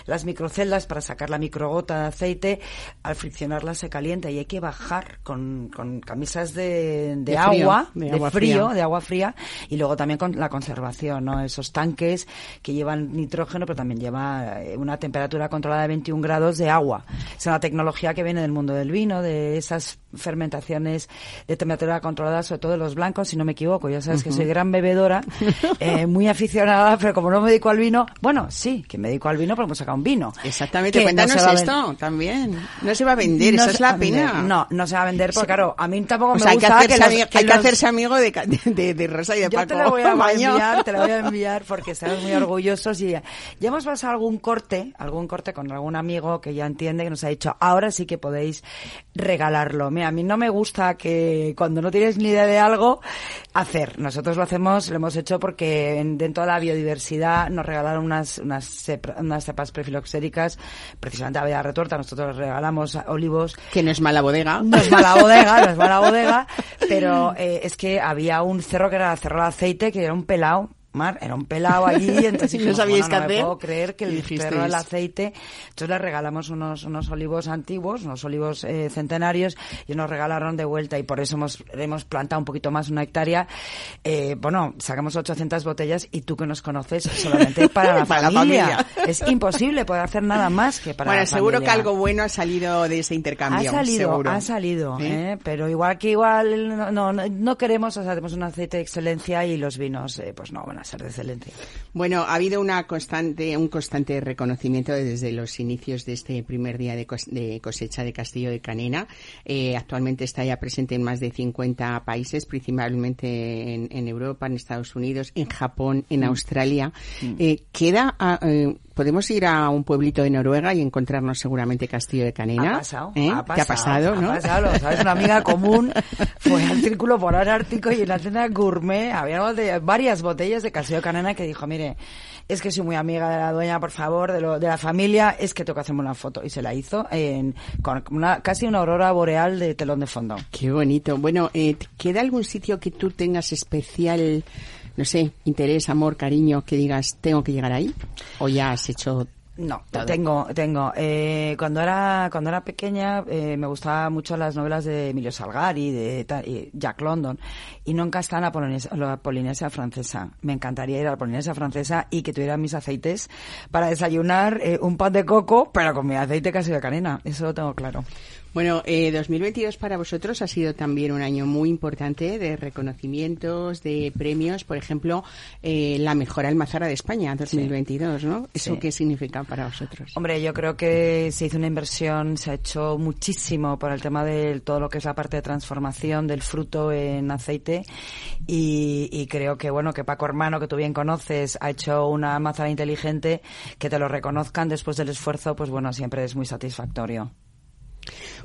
las 0.07 0.24
microceldas 0.24 0.86
para 0.86 1.00
sacar 1.00 1.30
la 1.30 1.38
microgota 1.38 2.03
de 2.03 2.07
aceite, 2.09 2.61
al 3.03 3.14
friccionarla 3.16 3.74
se 3.74 3.88
calienta 3.88 4.30
y 4.30 4.38
hay 4.38 4.44
que 4.44 4.61
bajar 4.61 5.18
con, 5.22 5.70
con 5.74 6.00
camisas 6.00 6.55
de, 6.55 7.16
de 7.16 7.32
De 7.32 7.36
agua, 7.36 7.90
de 7.94 8.07
de, 8.07 8.12
agua 8.12 8.30
frío, 8.30 8.66
fría. 8.66 8.74
de 8.74 8.82
agua 8.82 9.00
fría, 9.00 9.34
y 9.68 9.76
luego 9.76 9.96
también 9.96 10.18
con 10.18 10.38
la 10.38 10.48
conservación, 10.48 11.24
¿no? 11.24 11.40
Esos 11.40 11.72
tanques 11.72 12.26
que 12.62 12.72
llevan 12.72 13.12
nitrógeno, 13.12 13.66
pero 13.66 13.76
también 13.76 14.00
lleva 14.00 14.62
eh, 14.62 14.76
una 14.76 14.96
temperatura 14.98 15.48
controlada 15.48 15.82
de 15.82 15.88
21 15.88 16.22
grados 16.22 16.59
de 16.59 16.70
agua. 16.70 17.05
Es 17.36 17.46
una 17.46 17.61
tecnología 17.61 18.14
que 18.14 18.22
viene 18.22 18.40
del 18.40 18.53
mundo 18.53 18.74
del 18.74 18.90
vino, 18.90 19.22
de 19.22 19.57
esas 19.57 19.98
fermentaciones 20.14 21.09
de 21.46 21.57
temperatura 21.57 22.00
controlada, 22.00 22.42
sobre 22.42 22.59
todo 22.61 22.72
de 22.72 22.78
los 22.78 22.94
blancos, 22.94 23.28
si 23.28 23.36
no 23.36 23.44
me 23.44 23.53
equivoco. 23.53 23.88
Ya 23.88 24.00
sabes 24.00 24.22
que 24.22 24.32
soy 24.32 24.44
gran 24.44 24.70
bebedora, 24.70 25.22
eh, 25.80 26.07
muy 26.07 26.28
aficionada, 26.28 26.96
pero 26.98 27.14
como 27.14 27.30
no 27.30 27.40
me 27.40 27.50
dedico 27.50 27.70
al 27.70 27.78
vino, 27.78 28.07
bueno, 28.20 28.46
sí, 28.50 28.84
que 28.88 28.98
me 28.98 29.09
dedico 29.09 29.28
al 29.28 29.36
vino, 29.36 29.41
porque 29.49 29.66
hemos 29.66 29.78
sacado 29.78 29.97
un 29.97 30.03
vino. 30.05 30.32
Exactamente, 30.45 30.99
Que 30.99 31.05
no 31.05 31.07
cuéntanos 31.12 31.43
a 31.45 31.53
esto 31.53 31.95
también. 31.99 32.59
No 32.82 32.95
se 32.95 33.05
va 33.05 33.12
a 33.12 33.14
vender, 33.16 33.55
No 33.55 33.62
esa 33.62 33.70
es 33.72 33.80
la 33.80 33.97
pena. 33.97 34.43
No, 34.43 34.66
no 34.70 34.86
se 34.86 34.95
va 34.95 35.03
a 35.03 35.07
vender 35.07 35.32
porque, 35.32 35.47
claro, 35.47 35.74
a 35.78 35.88
mí 35.88 36.01
tampoco 36.03 36.32
O 36.32 36.34
me 36.34 36.40
sea, 36.40 36.51
hay 36.53 36.59
que 36.59 36.66
gusta 36.66 36.78
hacerse, 36.78 36.99
los- 36.99 37.09
ami- 37.09 37.28
que 37.28 37.38
hay 37.38 37.45
que 37.45 37.51
los- 37.51 37.59
hacerse 37.59 37.86
amigo 37.86 38.16
de, 38.16 38.30
de, 38.64 38.95
de 38.95 39.07
Rosa 39.07 39.36
y 39.36 39.40
de 39.40 39.45
yo 39.51 39.59
Paco. 39.59 39.66
te 39.68 39.74
lo 39.76 39.90
voy 39.90 40.03
a 40.03 40.14
Maño. 40.16 40.51
enviar, 40.51 40.84
te 40.84 40.93
lo 40.93 41.01
voy 41.01 41.11
a 41.11 41.18
enviar 41.18 41.62
porque 41.64 41.90
estamos 41.93 42.22
muy 42.22 42.32
orgullosos 42.32 43.01
y 43.01 43.11
ya, 43.11 43.22
ya 43.61 43.68
hemos 43.68 43.84
pasado 43.84 44.12
algún 44.12 44.38
corte, 44.38 44.93
algún 44.99 45.26
corte 45.28 45.53
con 45.53 45.70
algún 45.72 45.97
amigo 45.97 46.40
que 46.40 46.55
ya 46.55 46.66
entiende 46.66 47.05
que 47.05 47.11
nos 47.11 47.24
ha 47.24 47.28
dicho, 47.28 47.57
ahora 47.61 47.90
sí 47.90 48.07
que 48.07 48.18
podéis 48.18 48.62
regalarlo. 49.14 49.90
Mira, 49.90 50.09
a 50.09 50.12
mí 50.12 50.22
no 50.22 50.36
me 50.36 50.49
gusta 50.49 50.95
que 50.97 51.55
cuando 51.57 51.82
no 51.82 51.90
tienes 51.90 52.16
ni 52.18 52.30
idea 52.30 52.47
de 52.47 52.59
algo, 52.59 53.01
hacer. 53.55 53.99
Nosotros 53.99 54.36
lo 54.36 54.43
hacemos, 54.43 54.88
lo 54.88 54.97
hemos 54.97 55.16
hecho 55.16 55.38
porque 55.38 55.99
en- 55.99 56.16
dentro 56.18 56.43
de 56.45 56.49
la 56.49 56.59
biodiversidad 56.59 57.49
nos 57.51 57.66
regalaron 57.66 58.05
unas, 58.05 58.38
unas, 58.38 58.64
cepra- 58.88 59.20
unas 59.33 59.45
cepas 59.45 59.72
prefiloxéricas, 59.72 60.59
precisamente 61.01 61.39
a 61.39 61.45
Bella 61.45 61.62
Retorta, 61.62 61.97
nosotros 61.97 62.37
regalamos 62.37 62.97
olivos 63.07 63.57
Que 63.72 63.83
no 63.83 63.91
es 63.91 64.01
mala 64.01 64.20
bodega. 64.20 64.62
no 64.62 64.76
es 64.76 64.91
mala 64.91 65.14
bodega, 65.14 65.61
no 65.64 65.70
es 65.70 65.76
mala 65.76 65.99
bodega, 66.07 66.47
pero 66.89 67.35
eh, 67.37 67.61
es 67.64 67.76
que 67.76 68.01
había 68.01 68.43
un 68.43 68.62
cerro 68.62 68.91
que 68.91 68.97
era 68.97 69.16
cerro 69.16 69.41
de 69.43 69.49
aceite, 69.49 69.91
que 69.93 70.05
era 70.05 70.12
un 70.12 70.24
pelao 70.24 70.70
Mar, 70.93 71.18
era 71.20 71.34
un 71.34 71.45
pelado 71.47 71.86
allí, 71.86 72.09
entonces 72.26 72.53
No 72.55 72.59
dijimos, 72.59 72.76
sabíais 72.76 73.09
bueno, 73.09 73.20
no 73.20 73.22
qué 73.22 73.28
me 73.28 73.34
hacer. 73.34 73.45
puedo 73.45 73.59
creer 73.59 73.97
que 73.97 74.05
el 74.05 74.22
perro 74.22 74.64
el 74.64 74.74
aceite. 74.74 75.32
Entonces 75.70 75.88
le 75.88 75.99
regalamos 75.99 76.51
unos, 76.51 76.84
unos 76.84 77.11
olivos 77.11 77.49
antiguos, 77.49 78.03
unos 78.05 78.24
olivos 78.24 78.64
eh, 78.64 78.88
centenarios, 78.90 79.57
y 79.86 79.95
nos 79.95 80.09
regalaron 80.11 80.57
de 80.57 80.64
vuelta, 80.64 80.99
y 80.99 81.03
por 81.03 81.20
eso 81.20 81.36
hemos, 81.36 81.62
hemos 81.72 82.05
plantado 82.05 82.38
un 82.40 82.45
poquito 82.45 82.70
más 82.70 82.88
una 82.90 83.03
hectárea. 83.03 83.47
Eh, 84.05 84.36
bueno, 84.38 84.74
sacamos 84.78 85.16
800 85.16 85.64
botellas, 85.64 86.09
y 86.11 86.22
tú 86.22 86.36
que 86.36 86.47
nos 86.47 86.62
conoces, 86.62 87.05
solamente 87.05 87.68
para 87.70 87.95
la, 88.01 88.05
Para 88.05 88.22
la 88.22 88.30
familia. 88.30 88.64
familia. 88.78 88.86
Es 89.07 89.22
imposible 89.28 89.84
poder 89.84 90.03
hacer 90.03 90.22
nada 90.22 90.51
más 90.51 90.80
que 90.80 90.95
para 90.95 91.09
bueno, 91.09 91.20
la 91.22 91.26
seguro 91.26 91.61
que 91.61 91.66
familia. 91.66 91.72
algo 91.72 91.97
bueno 91.97 92.22
ha 92.24 92.28
salido 92.28 92.88
de 92.88 92.99
ese 92.99 93.14
intercambio. 93.14 93.70
Ha 93.70 93.72
salido, 93.72 94.11
seguro. 94.11 94.30
ha 94.30 94.40
salido, 94.40 94.99
¿Sí? 94.99 95.07
¿eh? 95.07 95.38
pero 95.43 95.68
igual 95.68 95.99
que 95.99 96.11
igual 96.11 96.76
no, 96.76 96.90
no, 96.90 97.12
no 97.12 97.59
queremos, 97.59 97.97
o 97.97 98.03
sea, 98.03 98.11
tenemos 98.12 98.32
un 98.32 98.43
aceite 98.43 98.76
de 98.78 98.82
excelencia 98.82 99.45
y 99.47 99.57
los 99.57 99.78
vinos, 99.78 100.18
eh, 100.18 100.32
pues 100.34 100.53
no 100.53 100.64
a 100.82 100.82
ser 100.85 101.03
de 101.03 101.09
excelencia. 101.09 101.53
Bueno, 101.93 102.22
ha 102.22 102.35
habido 102.35 102.61
una 102.61 102.87
constante, 102.87 103.57
un 103.57 103.68
constante 103.68 104.20
reconocimiento 104.20 104.93
desde 104.93 105.33
los 105.33 105.59
inicios 105.61 106.05
de 106.05 106.12
este 106.14 106.43
primer 106.43 106.78
día 106.78 106.97
de, 106.97 107.07
cos- 107.07 107.30
de 107.30 107.61
cosecha 107.61 108.05
de 108.05 108.12
Castillo 108.12 108.51
de 108.51 108.61
Canena. 108.61 109.07
Eh, 109.45 109.76
actualmente 109.76 110.24
está 110.24 110.45
ya 110.45 110.59
presente 110.59 110.95
en 110.95 111.03
más 111.03 111.20
de 111.20 111.30
50 111.30 112.05
países, 112.05 112.47
principalmente 112.47 113.74
en, 113.74 113.89
en 113.91 114.09
Europa, 114.09 114.47
en 114.47 114.55
Estados 114.55 114.95
Unidos, 114.97 115.33
en 115.35 115.47
Japón, 115.49 116.05
en 116.11 116.24
Australia. 116.24 116.93
Eh, 117.39 117.62
queda, 117.72 118.14
ah, 118.18 118.39
eh, 118.43 118.76
podemos 118.95 119.30
ir 119.30 119.47
a 119.47 119.68
un 119.68 119.84
pueblito 119.84 120.22
de 120.22 120.30
Noruega 120.30 120.72
y 120.74 120.80
encontrarnos 120.80 121.38
seguramente 121.38 121.88
Castillo 121.88 122.24
de 122.24 122.32
Canena. 122.32 122.74
Ha 122.74 122.78
pasado, 122.78 123.12
¿Eh? 123.14 123.30
ha 123.32 123.45
¿Te 123.45 123.61
ha 123.61 123.64
pasado, 123.64 124.14
no? 124.16 124.30
Ha 124.30 124.34
pasado, 124.36 124.72
lo 124.72 124.78
sabes, 124.78 125.01
una 125.01 125.12
amiga 125.12 125.43
común 125.43 125.93
fue 126.38 126.62
al 126.64 126.80
Círculo 126.80 127.18
Polar 127.18 127.49
Ártico 127.49 127.90
y 127.90 128.03
en 128.03 128.09
la 128.09 128.18
tienda 128.18 128.47
gourmet 128.49 129.12
había 129.12 129.40
botella- 129.40 129.78
varias 129.80 130.22
botellas 130.22 130.62
de 130.62 130.72
calcio 130.72 130.97
de 130.97 131.03
canena 131.03 131.34
que 131.34 131.45
dijo, 131.45 131.66
mire, 131.66 131.97
es 132.49 132.61
que 132.61 132.70
soy 132.70 132.84
muy 132.84 132.97
amiga 132.97 133.30
de 133.30 133.36
la 133.38 133.53
dueña, 133.53 133.78
por 133.80 133.90
favor, 133.93 134.32
de, 134.32 134.40
lo, 134.40 134.59
de 134.59 134.66
la 134.66 134.76
familia, 134.76 135.30
es 135.38 135.55
que 135.55 135.64
tengo 135.64 135.74
que 135.76 135.80
hacerme 135.82 136.01
una 136.01 136.14
foto. 136.14 136.43
Y 136.45 136.51
se 136.51 136.61
la 136.61 136.74
hizo 136.74 137.07
en, 137.11 137.55
con 137.82 138.03
una, 138.11 138.40
casi 138.40 138.66
una 138.66 138.78
aurora 138.80 139.12
boreal 139.12 139.59
de 139.59 139.74
telón 139.74 140.01
de 140.01 140.07
fondo. 140.07 140.36
Qué 140.51 140.70
bonito. 140.72 141.16
Bueno, 141.16 141.51
eh, 141.55 141.76
¿queda 141.97 142.20
algún 142.20 142.45
sitio 142.45 142.78
que 142.80 142.90
tú 142.90 143.11
tengas 143.11 143.53
especial, 143.53 144.43
no 144.97 145.05
sé, 145.05 145.32
interés, 145.45 145.88
amor, 145.88 146.16
cariño, 146.16 146.64
que 146.64 146.76
digas, 146.76 147.16
tengo 147.20 147.43
que 147.43 147.53
llegar 147.53 147.72
ahí? 147.72 147.93
¿O 148.38 148.49
ya 148.49 148.72
has 148.72 148.88
hecho 148.88 149.26
No, 149.57 149.82
Todo. 149.90 150.07
tengo, 150.07 150.47
tengo. 150.55 150.93
Eh, 150.97 151.55
cuando 151.59 151.80
era 151.80 152.28
cuando 152.32 152.49
era 152.49 152.64
pequeña 152.64 153.22
eh, 153.28 153.57
me 153.59 153.66
gustaban 153.66 154.12
mucho 154.12 154.36
las 154.36 154.57
novelas 154.57 154.84
de 154.84 155.11
Emilio 155.11 155.30
Salgari, 155.30 155.90
de 155.90 156.26
y 156.47 156.70
Jack 156.72 157.01
London, 157.03 157.38
y 157.84 157.93
nunca 157.93 158.20
está 158.20 158.36
en 158.36 158.43
la 158.43 158.53
Polinesia, 158.53 158.90
la 158.97 159.18
Polinesia 159.18 159.68
francesa. 159.68 160.30
Me 160.40 160.55
encantaría 160.55 161.01
ir 161.01 161.07
a 161.07 161.11
la 161.11 161.16
Polinesia 161.18 161.55
francesa 161.55 162.07
y 162.11 162.22
que 162.22 162.32
tuviera 162.32 162.57
mis 162.57 162.74
aceites 162.74 163.28
para 163.70 163.88
desayunar 163.88 164.59
eh, 164.62 164.78
un 164.80 164.97
pan 164.97 165.12
de 165.12 165.24
coco, 165.24 165.70
pero 165.72 165.93
con 165.93 166.07
mi 166.07 166.14
aceite 166.14 166.51
casi 166.51 166.70
de 166.70 166.80
canena. 166.80 167.20
Eso 167.24 167.45
lo 167.45 167.55
tengo 167.55 167.74
claro. 167.74 168.05
Bueno, 168.55 168.82
eh, 168.84 169.11
2022 169.11 169.78
para 169.78 169.96
vosotros 169.96 170.42
ha 170.42 170.46
sido 170.46 170.74
también 170.74 171.12
un 171.12 171.22
año 171.22 171.46
muy 171.46 171.70
importante 171.70 172.38
de 172.38 172.57
reconocimientos, 172.57 173.82
de 173.82 174.12
premios. 174.16 174.64
Por 174.64 174.76
ejemplo, 174.76 175.24
eh, 175.62 175.96
la 175.98 176.14
mejor 176.14 176.44
almazara 176.44 176.86
de 176.86 176.92
España 176.92 177.34
2022, 177.34 178.24
¿no? 178.24 178.48
¿Eso 178.53 178.74
Sí. 178.74 178.80
qué 178.80 178.92
significa 178.92 179.42
para 179.44 179.64
vosotros? 179.66 180.12
Hombre, 180.16 180.42
yo 180.42 180.53
creo 180.53 180.76
que 180.76 181.30
se 181.32 181.46
hizo 181.46 181.57
una 181.57 181.66
inversión, 181.66 182.36
se 182.36 182.50
ha 182.50 182.55
hecho 182.55 182.98
muchísimo 182.98 183.78
por 183.78 183.90
el 183.90 184.03
tema 184.03 184.22
de 184.22 184.61
todo 184.61 184.80
lo 184.80 184.90
que 184.90 184.98
es 184.98 185.05
la 185.07 185.14
parte 185.14 185.36
de 185.38 185.42
transformación 185.42 186.26
del 186.26 186.42
fruto 186.42 186.92
en 186.92 187.30
aceite 187.30 187.84
y, 188.46 189.09
y 189.11 189.26
creo 189.28 189.57
que 189.57 189.70
bueno 189.70 189.94
que 189.94 190.05
Paco 190.05 190.26
Hermano, 190.26 190.61
que 190.61 190.68
tú 190.68 190.76
bien 190.76 190.92
conoces, 190.92 191.57
ha 191.62 191.70
hecho 191.70 192.07
una 192.07 192.36
almazara 192.36 192.68
inteligente 192.68 193.40
que 193.78 193.88
te 193.88 193.98
lo 193.98 194.09
reconozcan 194.09 194.68
después 194.68 194.98
del 194.98 195.09
esfuerzo, 195.09 195.57
pues 195.57 195.70
bueno, 195.70 195.90
siempre 195.94 196.22
es 196.24 196.36
muy 196.36 196.44
satisfactorio. 196.44 197.30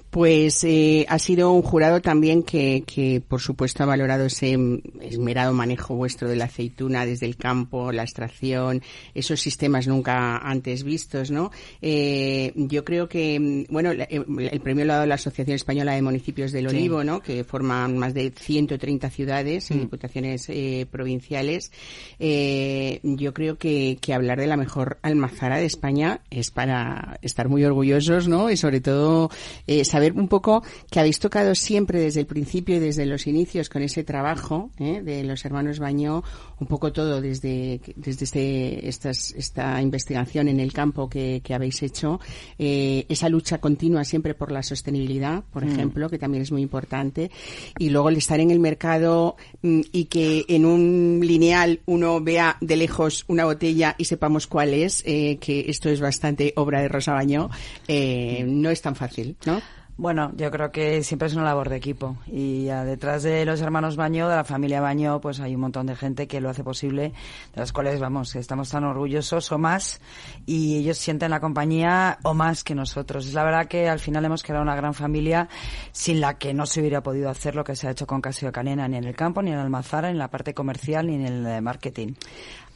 Pues 0.10 0.64
eh, 0.64 1.05
ha 1.10 1.20
sido 1.20 1.51
un 1.51 1.62
jurado 1.62 2.01
también 2.01 2.41
que, 2.41 2.84
que, 2.88 3.22
por 3.22 3.41
supuesto, 3.41 3.84
ha 3.84 3.86
valorado 3.86 4.26
ese 4.26 4.58
mm, 4.58 4.82
esmerado 5.01 5.53
manejo 5.53 5.95
vuestro 5.95 6.30
de 6.30 6.38
la 6.38 6.45
aceituna 6.45 7.05
desde 7.05 7.26
el 7.26 7.36
campo, 7.36 7.91
la 7.91 8.03
extracción, 8.03 8.82
esos 9.14 9.41
sistemas 9.41 9.86
nunca 9.86 10.38
antes 10.38 10.84
vistos, 10.84 11.30
¿no? 11.30 11.51
Eh, 11.82 12.53
yo 12.55 12.86
creo 12.86 13.10
que, 13.10 13.38
mm, 13.39 13.66
bueno, 13.72 13.91
eh, 13.91 14.08
el 14.10 14.62
premio 14.62 14.86
lo 14.86 14.93
ha 14.93 14.95
dado 14.95 15.08
la 15.08 15.16
Asociación 15.16 15.55
Española 15.55 15.93
de 15.93 16.01
Municipios 16.01 16.53
del 16.53 16.70
Sí. 16.70 16.78
Olivo, 16.78 17.03
¿no? 17.03 17.20
Que 17.20 17.43
forman 17.43 17.97
más 17.97 18.14
de 18.14 18.32
130 18.32 19.10
ciudades 19.10 19.70
y 19.72 19.74
diputaciones 19.76 20.45
eh, 20.47 20.88
provinciales. 20.89 21.72
Eh, 22.18 23.01
yo 23.03 23.34
creo 23.34 23.58
que, 23.58 23.97
que 23.99 24.14
hablar 24.14 24.39
de 24.39 24.47
la 24.47 24.55
mejor 24.58 24.99
almazara 25.01 25.58
de 25.58 25.66
España 25.66 26.22
es 26.32 26.49
para 26.49 27.20
estar 27.22 27.49
muy 27.49 27.66
orgullosos, 27.66 28.28
¿no? 28.30 28.49
Y 28.49 28.55
sobre 28.58 28.80
todo 28.80 29.30
eh, 29.68 29.86
saber 29.86 30.14
un 30.14 30.28
poco 30.28 30.64
que 30.89 31.00
habéis 31.00 31.20
tocado 31.20 31.56
siempre 31.56 32.00
desde 32.00 32.22
el 32.22 32.26
principio 32.26 32.76
y 32.76 32.80
desde 32.80 33.06
los 33.06 33.28
inicios 33.28 33.70
con 33.70 33.82
ese 33.82 34.04
trabajo 34.04 34.70
¿eh? 34.80 35.02
de 35.02 35.24
los 35.24 35.45
hermanos 35.45 35.80
Bañó, 35.80 36.24
un 36.60 36.68
poco 36.68 36.91
todo 36.91 37.22
desde, 37.22 37.82
desde 37.95 38.24
este, 38.26 38.88
estas, 38.88 39.32
esta 39.32 39.82
investigación 39.82 40.47
en 40.47 40.60
el 40.60 40.74
campo 40.74 41.10
que, 41.10 41.41
que 41.43 41.53
habéis 41.53 41.84
hecho, 41.84 42.20
eh, 42.58 43.05
esa 43.10 43.30
lucha 43.30 43.60
continua 43.60 44.03
siempre 44.03 44.34
por 44.34 44.51
la 44.51 44.64
sostenibilidad, 44.64 45.43
por 45.51 45.64
ejemplo, 45.64 46.10
que 46.10 46.18
también 46.18 46.43
es 46.43 46.51
muy 46.51 46.62
importante, 46.62 47.32
y 47.78 47.89
luego 47.89 48.10
el 48.10 48.18
estar 48.18 48.39
en 48.39 48.51
el 48.51 48.60
mercado 48.60 49.36
mm, 49.62 49.82
y 49.91 50.05
que 50.05 50.45
en 50.47 50.66
un 50.66 51.20
lineal 51.24 51.82
uno 51.86 52.22
vea 52.22 52.58
de 52.62 52.76
lejos 52.76 53.26
una 53.28 53.45
botella 53.45 53.95
y 53.97 54.05
sepamos 54.05 54.47
cuál 54.47 54.74
es, 54.74 55.03
eh, 55.05 55.38
que 55.39 55.66
esto 55.68 55.89
es 55.89 55.99
bastante 55.99 56.53
obra 56.55 56.82
de 56.82 56.88
Rosa 56.88 57.14
Bañó, 57.14 57.49
eh, 57.88 58.45
no 58.47 58.70
es 58.70 58.82
tan 58.82 58.95
fácil, 58.95 59.36
¿no? 59.45 59.62
Bueno, 59.98 60.32
yo 60.36 60.52
creo 60.52 60.72
que 60.72 61.02
siempre 61.02 61.28
es 61.28 61.34
una 61.34 61.43
labor 61.45 61.70
de 61.70 61.78
equipo 61.78 62.18
y 62.28 62.66
detrás 62.66 63.24
de 63.24 63.43
los 63.45 63.62
hermanos 63.62 63.95
Baño, 63.95 64.30
de 64.30 64.36
la 64.36 64.43
familia 64.43 64.80
Baño, 64.80 65.20
pues 65.20 65.39
hay 65.39 65.56
un 65.56 65.62
montón 65.62 65.88
de 65.88 65.95
gente 65.95 66.28
que 66.28 66.39
lo 66.39 66.52
hace 66.52 66.64
posible, 66.64 67.14
de 67.56 67.60
las 67.60 67.74
cuales, 67.74 68.00
vamos, 68.00 68.36
estamos 68.36 68.70
tan 68.70 68.84
orgullosos 68.84 69.52
o 69.52 69.58
más 69.58 70.00
y 70.45 70.78
ellos 70.78 71.00
sienten 71.00 71.32
la 71.32 71.39
compañía 71.39 72.20
o 72.22 72.36
más 72.36 72.64
que 72.64 72.76
nosotros. 72.76 73.26
Es 73.26 73.34
la 73.34 73.43
verdad 73.43 73.66
que 73.66 73.89
al 73.89 73.98
final 73.98 74.24
hemos 74.24 74.43
creado 74.43 74.62
una 74.62 74.76
gran 74.76 74.93
familia 74.93 75.50
sin 75.91 76.22
la 76.22 76.38
que 76.38 76.54
no 76.54 76.68
se 76.68 76.82
hubiera 76.82 77.02
podido 77.02 77.32
hacer 77.32 77.56
lo 77.56 77.64
que 77.64 77.76
se 77.76 77.88
ha 77.88 77.91
hecho 77.91 78.06
con 78.06 78.22
Casio 78.22 78.52
Canena, 78.52 78.88
ni 78.88 78.98
en 78.98 79.04
el 79.06 79.16
campo, 79.16 79.41
ni 79.41 79.52
en 79.52 79.58
Almazara, 79.58 80.10
ni 80.10 80.12
en 80.12 80.20
la 80.20 80.30
parte 80.30 80.54
comercial, 80.54 81.08
ni 81.08 81.16
en 81.16 81.26
el 81.26 81.48
eh, 81.48 81.60
marketing. 81.60 82.14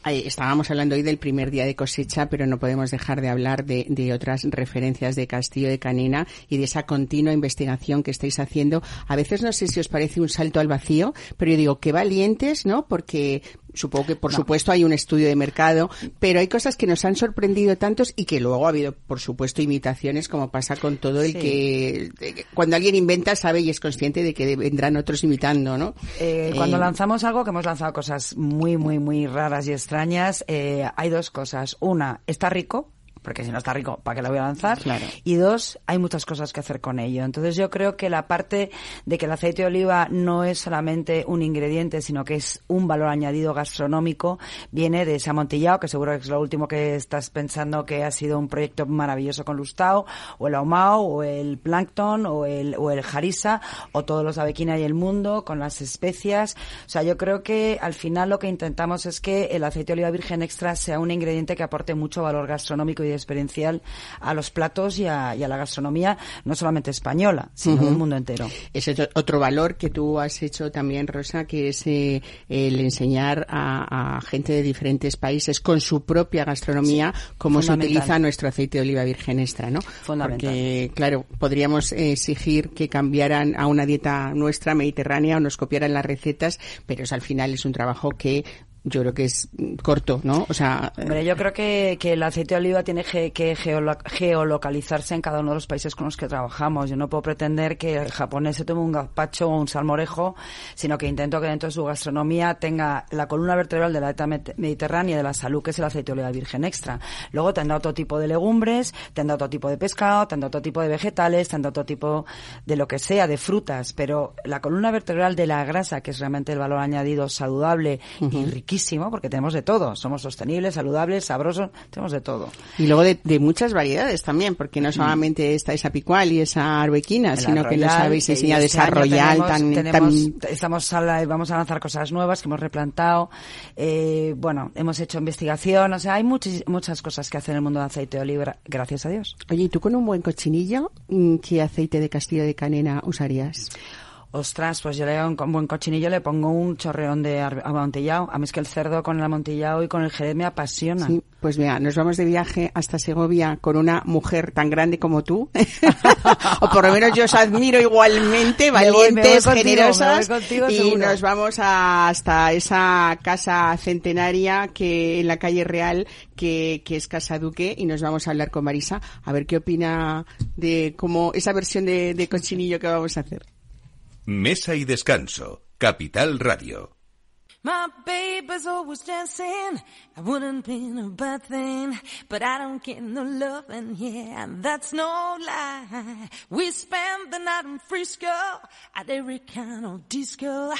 Estábamos 0.04 0.68
hablando 0.70 0.96
hoy 0.96 1.02
del 1.02 1.18
primer 1.18 1.50
día 1.52 1.64
de 1.64 1.76
cosecha, 1.76 2.28
pero 2.28 2.46
no 2.46 2.58
podemos 2.58 2.90
dejar 2.90 3.20
de 3.20 3.28
hablar 3.28 3.64
de, 3.64 3.86
de 3.88 4.12
otras 4.12 4.42
referencias 4.44 5.14
de 5.14 5.28
Castillo 5.28 5.68
de 5.68 5.78
Canena 5.78 6.26
y 6.48 6.58
de 6.58 6.64
esa 6.64 6.86
continua 6.86 7.32
investigación 7.32 8.02
que 8.02 8.10
estáis 8.10 8.40
haciendo. 8.40 8.82
A 9.06 9.14
veces 9.14 9.42
no 9.42 9.52
sé 9.52 9.68
si 9.68 9.78
os 9.78 9.88
parece 9.88 10.20
un 10.20 10.28
salto 10.28 10.58
al 10.58 10.66
vacío, 10.66 11.14
pero 11.36 11.52
yo 11.52 11.56
digo, 11.56 11.78
qué 11.78 11.92
valientes, 11.92 12.66
¿no? 12.66 12.86
Porque 12.88 13.42
supongo 13.74 14.06
que, 14.06 14.16
por 14.16 14.32
supuesto, 14.32 14.72
hay 14.72 14.84
un 14.84 14.92
estudio 14.92 15.28
de 15.28 15.36
mercado, 15.36 15.90
pero 16.18 16.40
hay 16.40 16.48
cosas 16.48 16.76
que 16.76 16.86
nos 16.86 17.04
han 17.04 17.16
sorprendido 17.16 17.76
tantos 17.76 18.12
y 18.16 18.24
que 18.24 18.40
luego 18.40 18.66
ha 18.66 18.70
habido, 18.70 18.92
por 18.92 19.20
supuesto, 19.20 19.62
imitaciones, 19.62 20.28
como 20.28 20.50
pasa 20.50 20.76
con 20.76 20.96
todo 20.98 21.22
el 21.22 21.32
Sí. 21.32 21.38
que, 21.38 22.44
cuando 22.54 22.76
alguien 22.76 22.94
inventa, 22.94 23.34
sabe 23.36 23.60
y 23.60 23.70
es 23.70 23.80
consciente 23.80 24.22
de 24.22 24.34
que 24.34 24.56
vendrán 24.56 24.96
otros 24.96 25.24
imitando, 25.24 25.78
¿no? 25.78 25.94
Eh, 26.20 26.52
cuando 26.56 26.76
Eh, 26.76 26.80
lanzamos 26.80 27.24
algo, 27.24 27.44
que 27.44 27.50
hemos 27.50 27.64
lanzado 27.64 27.92
cosas 27.92 28.36
muy, 28.36 28.76
muy, 28.76 28.98
muy 28.98 29.26
raras 29.26 29.66
y 29.68 29.72
extrañas, 29.72 30.44
eh, 30.48 30.88
hay 30.96 31.08
dos 31.10 31.30
cosas. 31.30 31.76
Una, 31.80 32.20
está 32.26 32.48
rico, 32.50 32.90
porque 33.22 33.44
si 33.44 33.50
no 33.50 33.58
está 33.58 33.72
rico, 33.72 34.00
¿para 34.02 34.16
qué 34.16 34.22
lo 34.22 34.28
voy 34.28 34.38
a 34.38 34.42
lanzar? 34.42 34.78
Claro. 34.78 35.04
Y 35.24 35.36
dos, 35.36 35.78
hay 35.86 35.98
muchas 35.98 36.26
cosas 36.26 36.52
que 36.52 36.60
hacer 36.60 36.80
con 36.80 36.98
ello. 36.98 37.24
Entonces 37.24 37.56
yo 37.56 37.70
creo 37.70 37.96
que 37.96 38.10
la 38.10 38.26
parte 38.26 38.70
de 39.06 39.18
que 39.18 39.26
el 39.26 39.32
aceite 39.32 39.62
de 39.62 39.66
oliva 39.66 40.08
no 40.10 40.44
es 40.44 40.58
solamente 40.58 41.24
un 41.26 41.42
ingrediente, 41.42 42.02
sino 42.02 42.24
que 42.24 42.34
es 42.34 42.62
un 42.66 42.88
valor 42.88 43.08
añadido 43.08 43.54
gastronómico, 43.54 44.38
viene 44.70 45.04
de 45.04 45.16
ese 45.16 45.30
amontillado, 45.30 45.80
que 45.80 45.88
seguro 45.88 46.12
que 46.12 46.18
es 46.18 46.28
lo 46.28 46.40
último 46.40 46.68
que 46.68 46.96
estás 46.96 47.30
pensando 47.30 47.86
que 47.86 48.04
ha 48.04 48.10
sido 48.10 48.38
un 48.38 48.48
proyecto 48.48 48.86
maravilloso 48.86 49.44
con 49.44 49.56
Lustau, 49.56 50.04
o 50.38 50.48
el 50.48 50.54
ahumao, 50.54 51.00
o 51.02 51.22
el 51.22 51.58
plancton, 51.58 52.26
o 52.26 52.44
el, 52.44 52.74
o 52.76 52.90
el 52.90 53.02
harissa, 53.12 53.60
o 53.92 54.04
todos 54.04 54.24
los 54.24 54.38
avequina 54.38 54.78
y 54.78 54.82
el 54.82 54.94
mundo, 54.94 55.44
con 55.44 55.58
las 55.58 55.80
especias. 55.80 56.56
O 56.86 56.88
sea, 56.88 57.02
yo 57.02 57.16
creo 57.16 57.42
que 57.42 57.78
al 57.80 57.94
final 57.94 58.30
lo 58.30 58.38
que 58.38 58.48
intentamos 58.48 59.06
es 59.06 59.20
que 59.20 59.46
el 59.52 59.64
aceite 59.64 59.92
de 59.92 59.94
oliva 59.94 60.10
virgen 60.10 60.42
extra 60.42 60.74
sea 60.76 60.98
un 60.98 61.10
ingrediente 61.10 61.56
que 61.56 61.62
aporte 61.62 61.94
mucho 61.94 62.22
valor 62.22 62.46
gastronómico 62.46 63.04
y 63.04 63.11
experiencial 63.14 63.82
a 64.20 64.34
los 64.34 64.50
platos 64.50 64.98
y 64.98 65.06
a, 65.06 65.34
y 65.36 65.42
a 65.42 65.48
la 65.48 65.56
gastronomía, 65.56 66.18
no 66.44 66.54
solamente 66.54 66.90
española, 66.90 67.50
sino 67.54 67.84
del 67.84 67.96
mundo 67.96 68.16
entero. 68.16 68.48
Ese 68.72 68.92
es 68.92 69.08
otro 69.14 69.38
valor 69.38 69.76
que 69.76 69.90
tú 69.90 70.18
has 70.18 70.42
hecho 70.42 70.70
también, 70.70 71.06
Rosa, 71.06 71.44
que 71.44 71.68
es 71.68 71.86
eh, 71.86 72.22
el 72.48 72.80
enseñar 72.80 73.46
a, 73.48 74.16
a 74.16 74.20
gente 74.20 74.52
de 74.52 74.62
diferentes 74.62 75.16
países 75.16 75.60
con 75.60 75.80
su 75.80 76.04
propia 76.04 76.44
gastronomía 76.44 77.12
cómo 77.38 77.62
se 77.62 77.72
utiliza 77.72 78.18
nuestro 78.18 78.48
aceite 78.48 78.78
de 78.78 78.82
oliva 78.82 79.04
virgen 79.04 79.38
extra, 79.38 79.70
¿no? 79.70 79.80
Fundamental. 79.80 80.48
Porque, 80.48 80.90
claro, 80.94 81.26
podríamos 81.38 81.92
exigir 81.92 82.70
que 82.70 82.88
cambiaran 82.88 83.54
a 83.56 83.66
una 83.66 83.86
dieta 83.86 84.32
nuestra 84.34 84.74
mediterránea 84.74 85.36
o 85.36 85.40
nos 85.40 85.56
copiaran 85.56 85.94
las 85.94 86.04
recetas, 86.04 86.58
pero 86.86 87.04
es, 87.04 87.12
al 87.12 87.22
final 87.22 87.54
es 87.54 87.64
un 87.64 87.72
trabajo 87.72 88.10
que 88.10 88.44
yo 88.84 89.00
creo 89.02 89.14
que 89.14 89.24
es 89.24 89.48
mm, 89.56 89.74
corto, 89.76 90.20
¿no? 90.24 90.46
O 90.48 90.54
sea, 90.54 90.92
Hombre, 90.98 91.24
yo 91.24 91.36
creo 91.36 91.52
que, 91.52 91.96
que 92.00 92.14
el 92.14 92.22
aceite 92.22 92.54
de 92.54 92.60
oliva 92.60 92.82
tiene 92.82 93.04
que 93.04 93.54
geolo- 93.56 93.96
geolocalizarse 94.04 95.14
en 95.14 95.22
cada 95.22 95.40
uno 95.40 95.50
de 95.50 95.54
los 95.56 95.66
países 95.66 95.94
con 95.94 96.06
los 96.06 96.16
que 96.16 96.26
trabajamos. 96.28 96.90
Yo 96.90 96.96
no 96.96 97.08
puedo 97.08 97.22
pretender 97.22 97.78
que 97.78 97.96
el 97.96 98.10
japonés 98.10 98.56
se 98.56 98.64
tome 98.64 98.80
un 98.80 98.92
gazpacho 98.92 99.48
o 99.48 99.56
un 99.60 99.68
salmorejo, 99.68 100.34
sino 100.74 100.98
que 100.98 101.06
intento 101.06 101.40
que 101.40 101.46
dentro 101.46 101.68
de 101.68 101.72
su 101.72 101.84
gastronomía 101.84 102.54
tenga 102.54 103.06
la 103.10 103.28
columna 103.28 103.54
vertebral 103.54 103.92
de 103.92 104.00
la 104.00 104.08
dieta 104.08 104.26
med- 104.26 104.54
mediterránea 104.56 105.14
y 105.14 105.16
de 105.16 105.22
la 105.22 105.34
salud, 105.34 105.62
que 105.62 105.70
es 105.70 105.78
el 105.78 105.84
aceite 105.84 106.06
de 106.06 106.12
oliva 106.14 106.30
virgen 106.32 106.64
extra. 106.64 106.98
Luego 107.32 107.54
tendrá 107.54 107.76
otro 107.76 107.94
tipo 107.94 108.18
de 108.18 108.28
legumbres, 108.28 108.94
tendrá 109.14 109.34
otro 109.36 109.48
tipo 109.48 109.68
de 109.68 109.76
pescado, 109.78 110.26
tendrá 110.26 110.48
otro 110.48 110.62
tipo 110.62 110.80
de 110.80 110.88
vegetales, 110.88 111.48
tendrá 111.48 111.70
otro 111.70 111.84
tipo 111.84 112.26
de 112.66 112.76
lo 112.76 112.88
que 112.88 112.98
sea, 112.98 113.26
de 113.26 113.36
frutas, 113.36 113.92
pero 113.92 114.34
la 114.44 114.60
columna 114.60 114.90
vertebral 114.90 115.36
de 115.36 115.46
la 115.46 115.64
grasa, 115.64 116.00
que 116.00 116.10
es 116.10 116.18
realmente 116.18 116.52
el 116.52 116.58
valor 116.58 116.78
añadido 116.78 117.28
saludable 117.28 118.00
y 118.20 118.62
riquísimo, 118.72 119.10
porque 119.10 119.28
tenemos 119.28 119.52
de 119.54 119.62
todo. 119.62 119.94
Somos 119.96 120.22
sostenibles, 120.22 120.74
saludables, 120.74 121.24
sabrosos, 121.24 121.70
tenemos 121.90 122.12
de 122.12 122.20
todo. 122.20 122.48
y 122.78 122.86
luego 122.86 123.02
de, 123.02 123.18
de 123.22 123.38
muchas 123.38 123.72
variedades 123.72 124.22
también, 124.22 124.54
porque 124.54 124.80
no 124.80 124.90
solamente 124.92 125.54
está 125.54 125.72
esa 125.72 125.90
picual 125.90 126.32
y 126.32 126.40
esa 126.40 126.82
arbequina, 126.82 127.32
El 127.32 127.38
sino 127.38 127.64
que 127.68 127.76
nos 127.76 127.92
habéis 127.92 128.28
enseñado 128.28 128.62
este 128.62 128.78
esa 128.78 128.86
royal 128.90 129.38
tan, 129.46 129.72
tenemos- 129.74 130.38
tan 130.38 130.50
estamos 130.52 130.92
a 130.92 131.00
la- 131.00 131.26
vamos 131.26 131.50
a 131.50 131.56
lanzar 131.56 131.80
cosas 131.80 132.10
nuevas 132.12 132.40
que 132.42 132.48
hemos 132.48 132.60
replantado 132.60 133.30
eh, 133.76 134.34
bueno 134.36 134.70
hemos 134.74 134.98
hecho 135.00 135.18
investigación 135.18 135.92
o 135.92 135.98
sea 135.98 136.14
hay 136.14 136.22
muchis- 136.24 136.62
muchas 136.66 137.02
cosas 137.02 137.28
que 137.30 137.36
hacer 137.38 137.52
en 137.52 137.56
el 137.56 137.62
mundo 137.62 137.80
de 137.80 137.86
aceite 137.86 138.16
de 138.16 138.22
oliva 138.22 138.56
gracias 138.64 139.06
a 139.06 139.08
Dios 139.08 139.36
Oye, 139.50 139.64
¿y 139.64 139.68
tú 139.68 139.80
con 139.80 139.94
un 139.94 140.04
buen 140.04 140.22
cochinillo, 140.22 140.90
mm, 141.08 141.36
qué 141.36 141.62
aceite 141.62 142.00
de 142.00 142.08
castillo 142.08 142.42
de 142.44 142.54
canela 142.54 143.02
usarías? 143.04 143.68
Ostras 144.32 144.80
pues 144.82 144.96
yo 144.96 145.06
le 145.06 145.16
hago 145.18 145.34
un 145.44 145.52
buen 145.52 145.66
cochinillo 145.66 146.08
le 146.10 146.20
pongo 146.20 146.48
un 146.50 146.76
chorreón 146.76 147.22
de 147.22 147.40
amontillado 147.40 148.28
a 148.32 148.38
mí 148.38 148.44
es 148.44 148.52
que 148.52 148.60
el 148.60 148.66
cerdo 148.66 149.02
con 149.02 149.18
el 149.18 149.24
amontillado 149.24 149.82
y 149.82 149.88
con 149.88 150.02
el 150.02 150.10
jerez 150.10 150.34
me 150.34 150.44
apasiona 150.44 151.06
Sí, 151.06 151.22
pues 151.40 151.58
mira, 151.58 151.78
nos 151.80 151.94
vamos 151.96 152.16
de 152.16 152.24
viaje 152.24 152.70
hasta 152.74 152.98
Segovia 152.98 153.58
con 153.60 153.76
una 153.76 154.02
mujer 154.06 154.52
tan 154.52 154.70
grande 154.70 155.00
como 155.00 155.24
tú. 155.24 155.50
o 156.60 156.70
por 156.70 156.86
lo 156.86 156.92
menos 156.92 157.12
yo 157.16 157.24
os 157.24 157.34
admiro 157.34 157.80
igualmente, 157.80 158.70
Me 158.70 158.78
voy- 158.78 158.82
me 158.82 158.90
voy 158.92 159.00
valientes, 159.14 159.44
contigo, 159.44 159.64
generosas. 159.68 160.28
contigo 160.28 160.70
y 160.70 160.94
nos 160.94 161.20
vamos 161.20 161.58
a- 161.58 162.08
hasta 162.08 162.52
esa 162.52 163.18
casa 163.22 163.76
centenaria 163.76 164.68
que 164.68 165.18
en 165.18 165.26
la 165.26 165.36
calle 165.38 165.64
Real, 165.64 166.06
que, 166.36 166.82
que 166.84 166.94
es 166.96 167.08
Casa 167.08 167.40
Duque, 167.40 167.74
y 167.76 167.86
nos 167.86 168.00
vamos 168.02 168.28
a 168.28 168.30
hablar 168.30 168.52
con 168.52 168.62
Marisa 168.62 169.00
a 169.24 169.32
ver 169.32 169.44
qué 169.44 169.56
opina 169.56 170.24
de 170.56 170.94
cómo 170.96 171.32
esa 171.34 171.52
versión 171.52 171.84
de, 171.86 172.14
de 172.14 172.28
cochinillo 172.28 172.78
que 172.78 172.86
vamos 172.86 173.16
a 173.16 173.20
hacer. 173.20 173.42
Mesa 174.24 174.76
y 174.76 174.84
descanso. 174.84 175.62
Capital 175.78 176.38
Radio. 176.38 176.96
My 177.64 177.88
baby's 178.04 178.66
always 178.66 179.00
dancing. 179.00 179.80
I 180.16 180.20
wouldn't 180.20 180.64
be 180.64 180.96
a 180.98 181.08
bad 181.10 181.42
thing, 181.42 181.98
but 182.28 182.42
I 182.42 182.58
don't 182.58 182.82
get 182.82 183.02
no 183.02 183.22
loving, 183.22 183.96
yeah, 183.98 184.46
that's 184.48 184.92
no 184.92 185.36
lie. 185.44 186.28
We 186.50 186.70
spend 186.70 187.32
the 187.32 187.38
night 187.38 187.64
in 187.64 187.78
Frisco 187.80 188.26
at 188.94 189.08
every 189.08 189.40
kind 189.40 189.86
of 189.86 190.08
disco. 190.08 190.72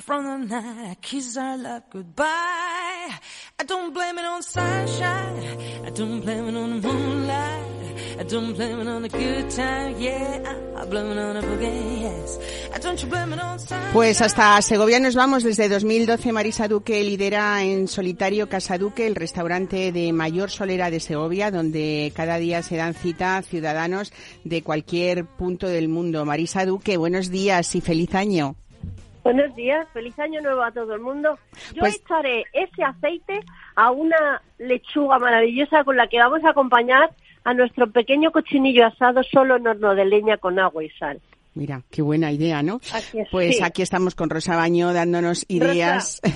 From 0.00 0.48
the 0.48 0.54
night 0.54 0.90
I 0.90 0.94
kiss 1.00 1.36
our 1.36 1.56
love 1.56 1.84
goodbye. 1.90 2.24
I 2.24 3.64
don't 3.66 3.92
blame 3.94 4.18
it 4.18 4.24
on 4.24 4.42
sunshine. 4.42 5.84
I 5.84 5.90
don't 5.90 6.20
blame 6.20 6.48
it 6.48 6.56
on 6.56 6.80
the 6.80 6.88
moonlight. 6.88 7.79
I 8.18 8.24
don't 8.24 8.54
blame 8.54 8.80
it 8.80 8.88
on 8.88 9.02
the 9.02 9.08
good 9.08 9.48
time, 9.50 9.94
yeah. 9.98 10.42
I 10.76 10.84
blame 10.86 11.12
it 11.12 11.18
on 11.18 11.34
the 11.40 11.46
boogie, 11.46 12.00
yes. 12.02 12.38
I 12.74 12.78
don't 12.78 13.00
you 13.02 13.08
blame 13.08 13.32
it 13.32 13.40
on 13.40 13.58
sunshine. 13.58 13.92
Pues 13.92 14.20
hasta 14.20 14.60
Segovia 14.62 15.00
nos 15.00 15.14
vamos. 15.14 15.42
Desde 15.42 15.68
2012 15.68 16.32
Marisa 16.32 16.68
Duque 16.68 17.02
lidera 17.02 17.62
en 17.62 17.88
solitario 17.88 18.48
Casa 18.48 18.78
Duque, 18.78 19.06
el 19.06 19.14
restaurante 19.14 19.92
de 19.92 20.12
mayor 20.12 20.50
solera 20.50 20.90
de 20.90 21.00
Segovia, 21.00 21.50
donde 21.50 22.12
cada 22.14 22.36
día 22.38 22.62
se 22.62 22.76
dan 22.76 22.94
cita 22.94 23.40
ciudadanos 23.42 24.12
de 24.44 24.62
cualquier 24.62 25.24
punto 25.24 25.66
del 25.66 25.88
mundo. 25.88 26.24
Marisa 26.24 26.64
Duque, 26.66 26.96
buenos 26.96 27.30
días 27.30 27.74
y 27.74 27.80
feliz 27.80 28.14
año. 28.14 28.54
Buenos 29.22 29.54
días, 29.54 29.86
feliz 29.92 30.18
año 30.18 30.40
nuevo 30.40 30.62
a 30.62 30.72
todo 30.72 30.94
el 30.94 31.00
mundo. 31.00 31.38
Yo 31.74 31.80
Pues- 31.80 31.96
echaré 31.96 32.44
ese 32.54 32.82
aceite 32.82 33.40
a 33.76 33.90
una 33.90 34.40
lechuga 34.58 35.18
maravillosa 35.18 35.84
con 35.84 35.96
la 35.96 36.06
que 36.08 36.18
vamos 36.18 36.42
a 36.44 36.50
acompañar 36.50 37.10
a 37.44 37.54
nuestro 37.54 37.90
pequeño 37.90 38.30
cochinillo 38.32 38.86
asado 38.86 39.22
solo 39.22 39.56
en 39.56 39.66
horno 39.66 39.94
de 39.94 40.04
leña 40.04 40.36
con 40.38 40.58
agua 40.58 40.84
y 40.84 40.90
sal. 40.90 41.20
Mira, 41.52 41.82
qué 41.90 42.00
buena 42.00 42.30
idea, 42.30 42.62
¿no? 42.62 42.76
Así 42.94 43.18
es, 43.18 43.28
Pues 43.32 43.56
sí. 43.56 43.62
aquí 43.62 43.82
estamos 43.82 44.14
con 44.14 44.30
Rosa 44.30 44.54
Baño 44.54 44.92
dándonos 44.92 45.44
ideas. 45.48 46.20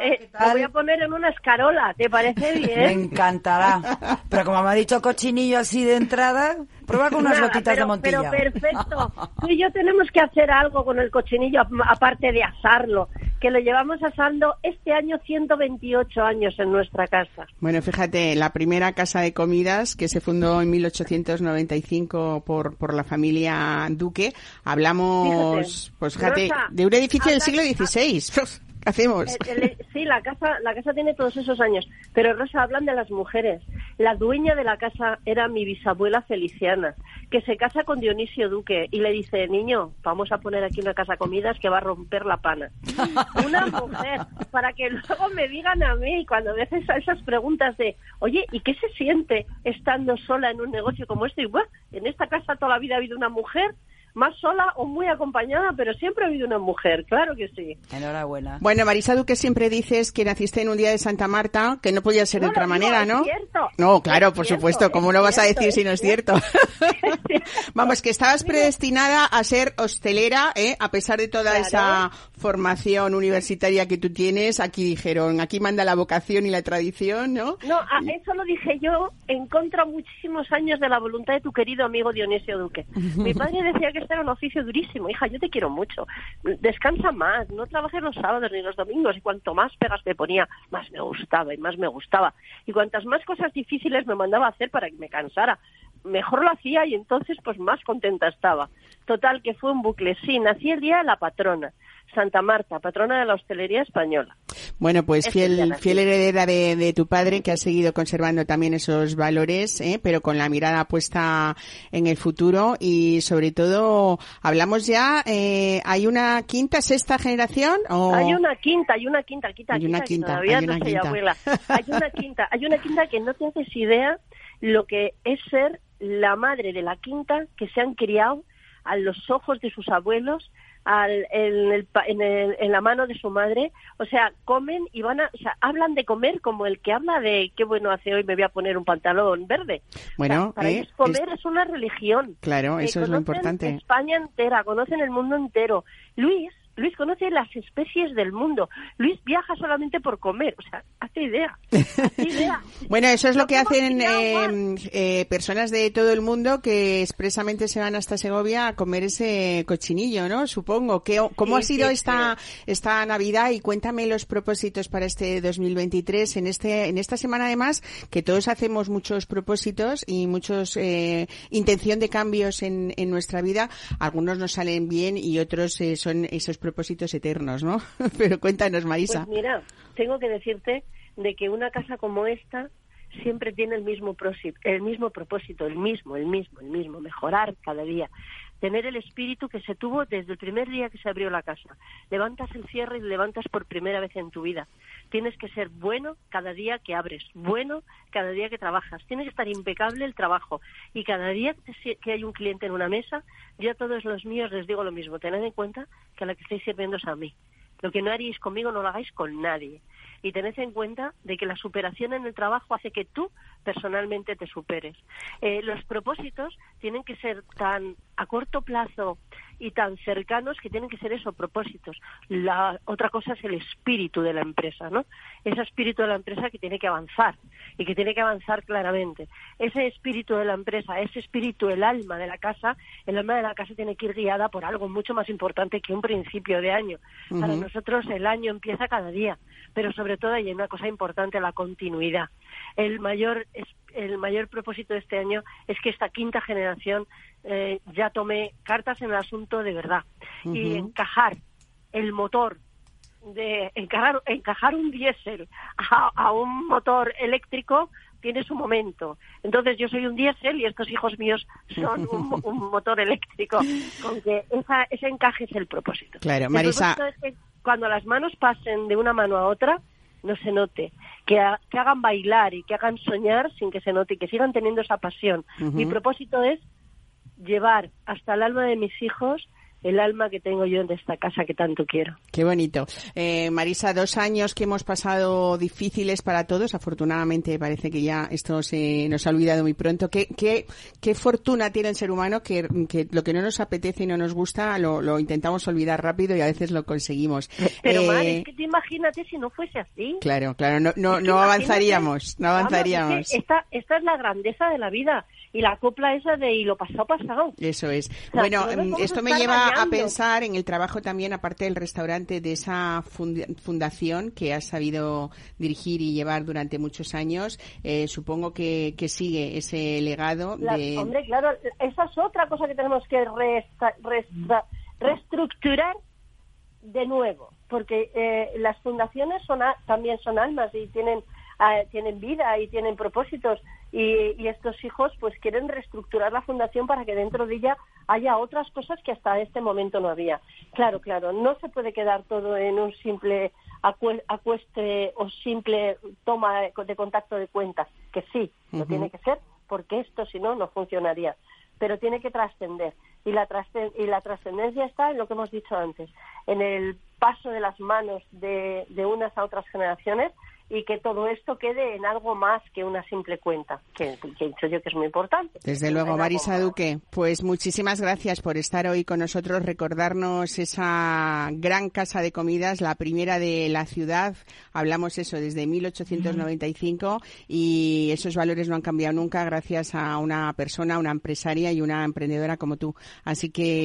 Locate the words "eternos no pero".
177.14-178.38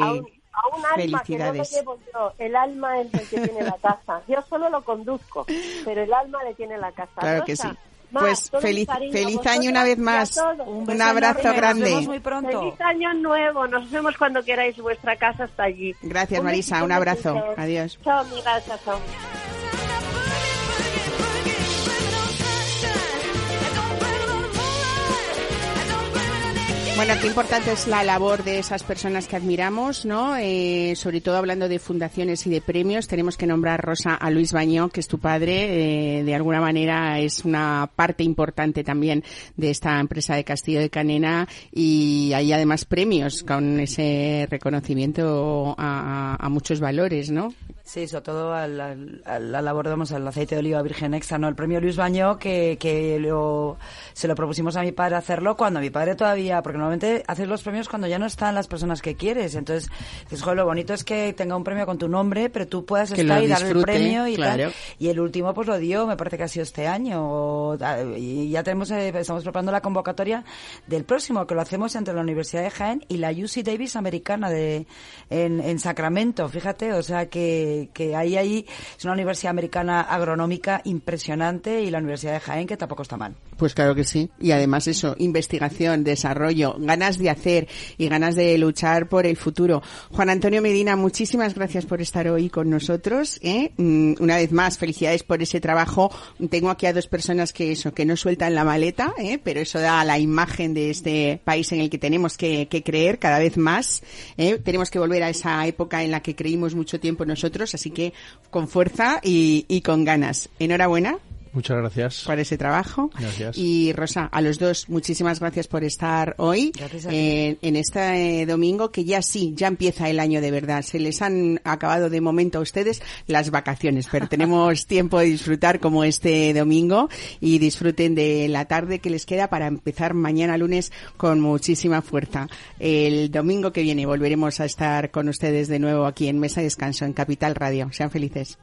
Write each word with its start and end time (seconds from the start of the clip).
a 0.54 0.76
un 0.76 0.86
alma 0.86 1.24
que 1.24 1.38
no 1.38 1.54
lo 1.54 1.64
llevo 1.64 2.00
yo, 2.14 2.34
el 2.38 2.56
alma 2.56 3.00
es 3.02 3.14
el 3.14 3.28
que 3.28 3.40
tiene 3.48 3.64
la 3.64 3.78
casa. 3.82 4.22
Yo 4.28 4.42
solo 4.48 4.70
lo 4.70 4.84
conduzco, 4.84 5.46
pero 5.84 6.02
el 6.04 6.14
alma 6.14 6.44
le 6.44 6.54
tiene 6.54 6.78
la 6.78 6.92
casa. 6.92 7.12
Claro 7.20 7.44
que 7.46 7.54
Rosa, 7.54 7.72
sí. 7.72 7.78
Mar, 8.12 8.26
Pues 8.26 8.54
mi 8.54 8.62
feliz, 8.62 8.88
feliz 9.12 9.48
año 9.48 9.72
una 9.72 9.84
vez 9.84 9.98
más. 9.98 10.38
Un 10.68 10.88
Un, 10.88 11.02
abrazo 11.02 11.40
enorme, 11.40 11.58
grande. 11.58 11.82
Nos 11.82 11.90
vemos 11.90 12.06
muy 12.06 12.20
pronto. 12.20 12.60
Feliz 12.60 12.82
año 12.82 13.14
nuevo. 13.16 13.66
Nos 13.68 13.90
vemos 13.90 14.16
cuando 14.18 14.44
queráis. 14.44 14.78
Vuestra 14.78 15.16
casa 15.16 15.46
está 15.46 15.64
allí. 15.64 15.96
Gracias, 16.04 16.40
Un 16.40 16.46
Marisa. 16.46 16.84
Un 16.84 16.92
abrazo. 16.92 17.44
Adiós. 17.58 17.98
Chao, 18.04 18.20
amigas. 18.20 18.66
Chao, 18.68 18.78
chao. 18.86 19.63
Bueno, 26.96 27.16
qué 27.20 27.26
importante 27.28 27.72
es 27.72 27.88
la 27.88 28.04
labor 28.04 28.44
de 28.44 28.60
esas 28.60 28.84
personas 28.84 29.28
que 29.28 29.36
admiramos, 29.36 30.06
¿no? 30.06 30.38
Eh, 30.38 30.94
sobre 30.96 31.22
todo 31.22 31.38
hablando 31.38 31.68
de 31.68 31.80
fundaciones 31.80 32.46
y 32.46 32.52
de 32.52 32.62
premios, 32.62 33.08
tenemos 33.08 33.36
que 33.36 33.48
nombrar, 33.48 33.84
Rosa, 33.84 34.14
a 34.14 34.30
Luis 34.30 34.54
Bañó, 34.54 34.90
que 34.90 35.00
es 35.00 35.08
tu 35.08 35.18
padre. 35.18 36.20
eh, 36.20 36.24
de 36.24 36.36
alguna 36.36 36.62
manera 36.62 37.20
es 37.20 37.46
una 37.46 37.90
parte 37.96 38.24
importante 38.24 38.84
también 38.84 39.24
de 39.58 39.72
esta 39.72 40.00
empresa 40.00 40.36
de 40.36 40.44
Castillo 40.44 40.80
de 40.80 40.92
Canena 40.92 41.48
y 41.72 42.32
hay 42.34 42.54
además 42.54 42.86
premios 42.86 43.44
con 43.44 43.80
ese 43.80 44.48
reconocimiento 44.50 45.76
a, 45.78 46.48
muchos 46.50 46.80
valores, 46.80 47.32
¿no? 47.32 47.54
Sí, 47.84 48.08
sobre 48.08 48.24
todo 48.24 48.54
a 48.54 48.68
la 48.68 49.62
labor, 49.62 49.88
al 49.88 50.28
aceite 50.28 50.56
de 50.56 50.60
oliva 50.60 50.82
virgen 50.84 51.16
extra, 51.16 51.40
¿no? 51.40 51.50
El 51.50 51.56
premio 51.56 51.82
Luis 51.82 51.98
Bañó, 51.98 52.38
que, 52.38 52.78
que 52.80 53.20
lo, 53.20 53.78
se 54.14 54.28
lo 54.28 54.36
propusimos 54.36 54.76
a 54.78 54.84
mi 54.84 54.92
padre 54.92 55.16
hacerlo 55.16 55.58
cuando 55.58 55.80
mi 55.80 55.90
padre 55.90 56.16
todavía, 56.16 56.62
porque 56.62 56.78
normalmente 56.84 57.24
haces 57.28 57.48
los 57.48 57.64
premios 57.64 57.90
cuando 57.90 58.08
ya 58.08 58.20
no 58.20 58.26
están 58.26 58.54
las 58.56 58.68
personas 58.68 59.02
que 59.02 59.16
quieres. 59.16 59.56
Entonces, 59.56 59.90
dices, 60.24 60.42
"Jo, 60.42 60.54
lo 60.56 60.66
bonito 60.66 60.94
es 60.94 61.04
que 61.04 61.34
tenga 61.34 61.56
un 61.56 61.64
premio 61.64 61.86
con 61.86 61.98
tu 61.98 62.08
nombre, 62.08 62.50
pero 62.50 62.68
tú 62.68 62.86
puedas 62.86 63.12
Que 63.12 63.22
estar 63.22 63.42
y 63.44 63.48
dar 63.48 63.64
el 63.64 63.82
premio 63.82 64.28
y 64.28 64.36
claro. 64.36 64.64
tal. 64.66 64.74
Y 65.00 65.10
el 65.10 65.20
último, 65.20 65.54
pues 65.54 65.68
lo 65.68 65.78
dio, 65.78 66.06
me 66.08 66.18
parece 66.18 66.38
que 66.38 66.44
ha 66.44 66.48
sido 66.48 66.64
este 66.64 66.88
año. 66.88 67.22
o- 67.24 67.78
y 68.18 68.50
ya 68.50 68.64
tenemos, 68.64 68.92
eh, 68.92 69.10
estamos 69.18 69.44
preparando 69.44 69.72
la 69.72 69.82
convocatoria 69.82 70.44
del 70.88 71.04
próximo, 71.06 71.46
que 71.48 71.56
lo 71.56 71.62
hacemos 71.62 71.96
entre 71.96 72.14
la 72.14 72.22
Universidad 72.22 72.64
de 72.64 72.70
Jaén 72.72 73.06
y 73.08 73.18
la 73.18 73.32
UC 73.32 73.64
Davis 73.64 73.96
americana 73.96 74.50
de, 74.50 74.86
en, 75.30 75.60
en 75.60 75.80
Sacramento. 75.80 76.48
Fíjate, 76.50 76.94
o 76.94 77.02
sea 77.04 77.30
que, 77.30 77.90
que 77.94 78.16
ahí, 78.16 78.38
ahí 78.38 78.66
es 78.98 79.04
una 79.06 79.14
universidad 79.14 79.52
americana 79.52 80.02
agronómica 80.02 80.82
impresionante 80.84 81.82
y 81.82 81.90
la 81.90 82.00
Universidad 82.00 82.34
de 82.34 82.40
Jaén 82.40 82.68
que 82.68 82.78
tampoco 82.78 83.04
está 83.04 83.18
mal. 83.18 83.36
Pues 83.64 83.76
claro 83.76 83.96
que 83.96 84.04
sí. 84.04 84.30
Y 84.42 84.52
además 84.52 84.90
eso, 84.90 85.16
investigación, 85.20 86.04
desarrollo, 86.04 86.76
ganas 86.80 87.18
de 87.18 87.30
hacer 87.30 87.70
y 87.98 88.10
ganas 88.10 88.36
de 88.36 88.58
luchar 88.58 89.08
por 89.08 89.26
el 89.26 89.38
futuro. 89.38 89.82
Juan 90.12 90.30
Antonio 90.30 90.62
Medina, 90.62 90.98
muchísimas 90.98 91.56
gracias 91.56 91.86
por 91.86 92.02
estar 92.02 92.28
hoy 92.28 92.50
con 92.50 92.70
nosotros. 92.70 93.40
¿eh? 93.42 93.72
Mm, 93.78 94.16
Una 94.20 94.36
vez 94.36 94.52
más, 94.52 94.78
felicidades 94.78 95.24
por 95.24 95.42
ese 95.42 95.62
trabajo. 95.62 96.12
Tengo 96.50 96.72
aquí 96.72 96.88
a 96.88 96.92
dos 96.92 97.08
personas 97.08 97.54
que 97.54 97.72
eso, 97.72 97.94
que 97.94 98.06
no 98.06 98.18
sueltan 98.18 98.54
la 98.54 98.66
maleta, 98.66 99.14
¿eh? 99.18 99.40
pero 99.42 99.62
eso 99.62 99.80
da 99.80 100.04
la 100.04 100.20
imagen 100.20 100.74
de 100.74 100.90
este 100.90 101.40
país 101.46 101.72
en 101.72 101.80
el 101.80 101.90
que 101.90 101.98
tenemos 101.98 102.36
que, 102.36 102.68
que 102.68 102.84
creer 102.84 103.18
cada 103.18 103.40
vez 103.40 103.56
más. 103.56 104.04
¿eh? 104.36 104.60
Tenemos 104.62 104.92
que 104.92 105.00
volver 105.00 105.24
a 105.24 105.30
esa 105.30 105.66
época 105.66 106.04
en 106.04 106.12
la 106.12 106.20
que 106.20 106.36
creímos 106.36 106.76
mucho 106.76 107.00
tiempo 107.00 107.24
nosotros, 107.24 107.74
así 107.74 107.92
que 107.92 108.12
con 108.50 108.68
fuerza 108.68 109.22
y, 109.24 109.64
y 109.70 109.80
con 109.80 110.04
ganas. 110.04 110.50
Enhorabuena 110.60 111.18
Muchas 111.54 111.78
gracias. 111.78 112.24
por 112.26 112.40
ese 112.40 112.58
trabajo. 112.58 113.10
Gracias. 113.18 113.58
Y 113.58 113.94
Rosa, 113.94 114.26
a 114.26 114.42
los 114.42 114.60
dos, 114.60 114.90
muchísimas 114.90 115.40
gracias 115.40 115.68
por 115.68 115.84
estar 115.84 116.36
hoy 116.38 116.72
Gracias 116.76 117.06
a 117.06 117.10
ti. 117.10 117.16
eh, 117.16 117.58
en 117.62 117.76
este 117.76 118.42
eh, 118.42 118.46
domingo 118.46 118.92
que 118.92 119.06
ya 119.06 119.22
sí, 119.22 119.54
ya 119.56 119.68
empieza 119.68 120.10
el 120.10 120.20
año 120.20 120.42
de 120.42 120.52
verdad. 120.52 120.82
Se 120.82 121.00
les 121.00 121.22
han 121.22 121.62
acabado 121.64 122.10
de 122.10 122.22
momento 122.22 122.58
a 122.58 122.62
ustedes 122.62 123.02
las 123.28 123.52
vacaciones, 123.52 124.08
pero 124.12 124.28
tenemos 124.28 124.86
tiempo 124.88 125.20
de 125.20 125.26
disfrutar 125.26 125.80
como 125.80 126.04
este 126.04 126.54
domingo 126.54 127.10
y 127.40 127.60
disfruten 127.60 128.16
de 128.16 128.48
la 128.50 128.66
tarde 128.66 129.00
que 129.00 129.10
les 129.10 129.26
queda 129.26 129.48
para 129.50 129.68
empezar 129.68 130.14
mañana 130.14 130.58
lunes 130.58 130.92
con 131.18 131.40
muchísima 131.40 132.02
fuerza. 132.02 132.48
El 132.80 133.32
domingo 133.32 133.72
que 133.72 133.84
viene 133.84 134.06
volveremos 134.06 134.60
a 134.60 134.66
estar 134.66 135.12
con 135.12 135.30
ustedes 135.30 135.68
de 135.68 135.80
nuevo 135.80 136.06
aquí 136.06 136.28
en 136.28 136.40
Mesa 136.40 136.62
de 136.62 136.66
Descanso 136.66 137.06
en 137.06 137.14
Capital 137.14 137.56
Radio. 137.56 137.90
Sean 137.92 138.10
felices. 138.10 138.58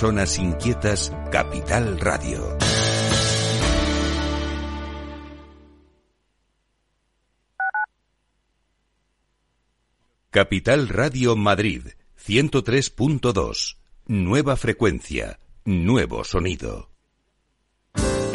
Personas 0.00 0.38
inquietas, 0.38 1.12
Capital 1.32 1.98
Radio. 1.98 2.56
Capital 10.30 10.86
Radio 10.88 11.34
Madrid, 11.34 11.82
103.2. 12.16 13.76
Nueva 14.06 14.54
frecuencia, 14.54 15.40
nuevo 15.64 16.22
sonido. 16.22 16.97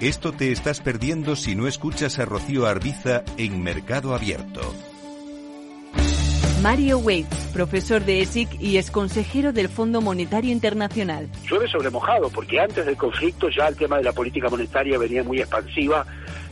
Esto 0.00 0.32
te 0.32 0.52
estás 0.52 0.80
perdiendo 0.80 1.36
si 1.36 1.54
no 1.54 1.66
escuchas 1.66 2.18
a 2.18 2.26
Rocío 2.26 2.66
Arbiza 2.66 3.24
en 3.38 3.62
Mercado 3.62 4.14
Abierto. 4.14 4.60
Mario 6.62 6.98
Waits, 6.98 7.50
profesor 7.52 8.04
de 8.04 8.20
ESIC 8.20 8.60
y 8.60 8.76
ex 8.76 8.90
consejero 8.90 9.52
del 9.52 9.68
Fondo 9.68 10.00
Monetario 10.00 10.52
Internacional. 10.52 11.28
llueve 11.48 11.68
sobre 11.68 11.90
mojado, 11.90 12.28
porque 12.28 12.60
antes 12.60 12.84
del 12.84 12.96
conflicto 12.96 13.48
ya 13.48 13.68
el 13.68 13.76
tema 13.76 13.96
de 13.98 14.04
la 14.04 14.12
política 14.12 14.48
monetaria 14.50 14.98
venía 14.98 15.22
muy 15.22 15.38
expansiva, 15.38 16.04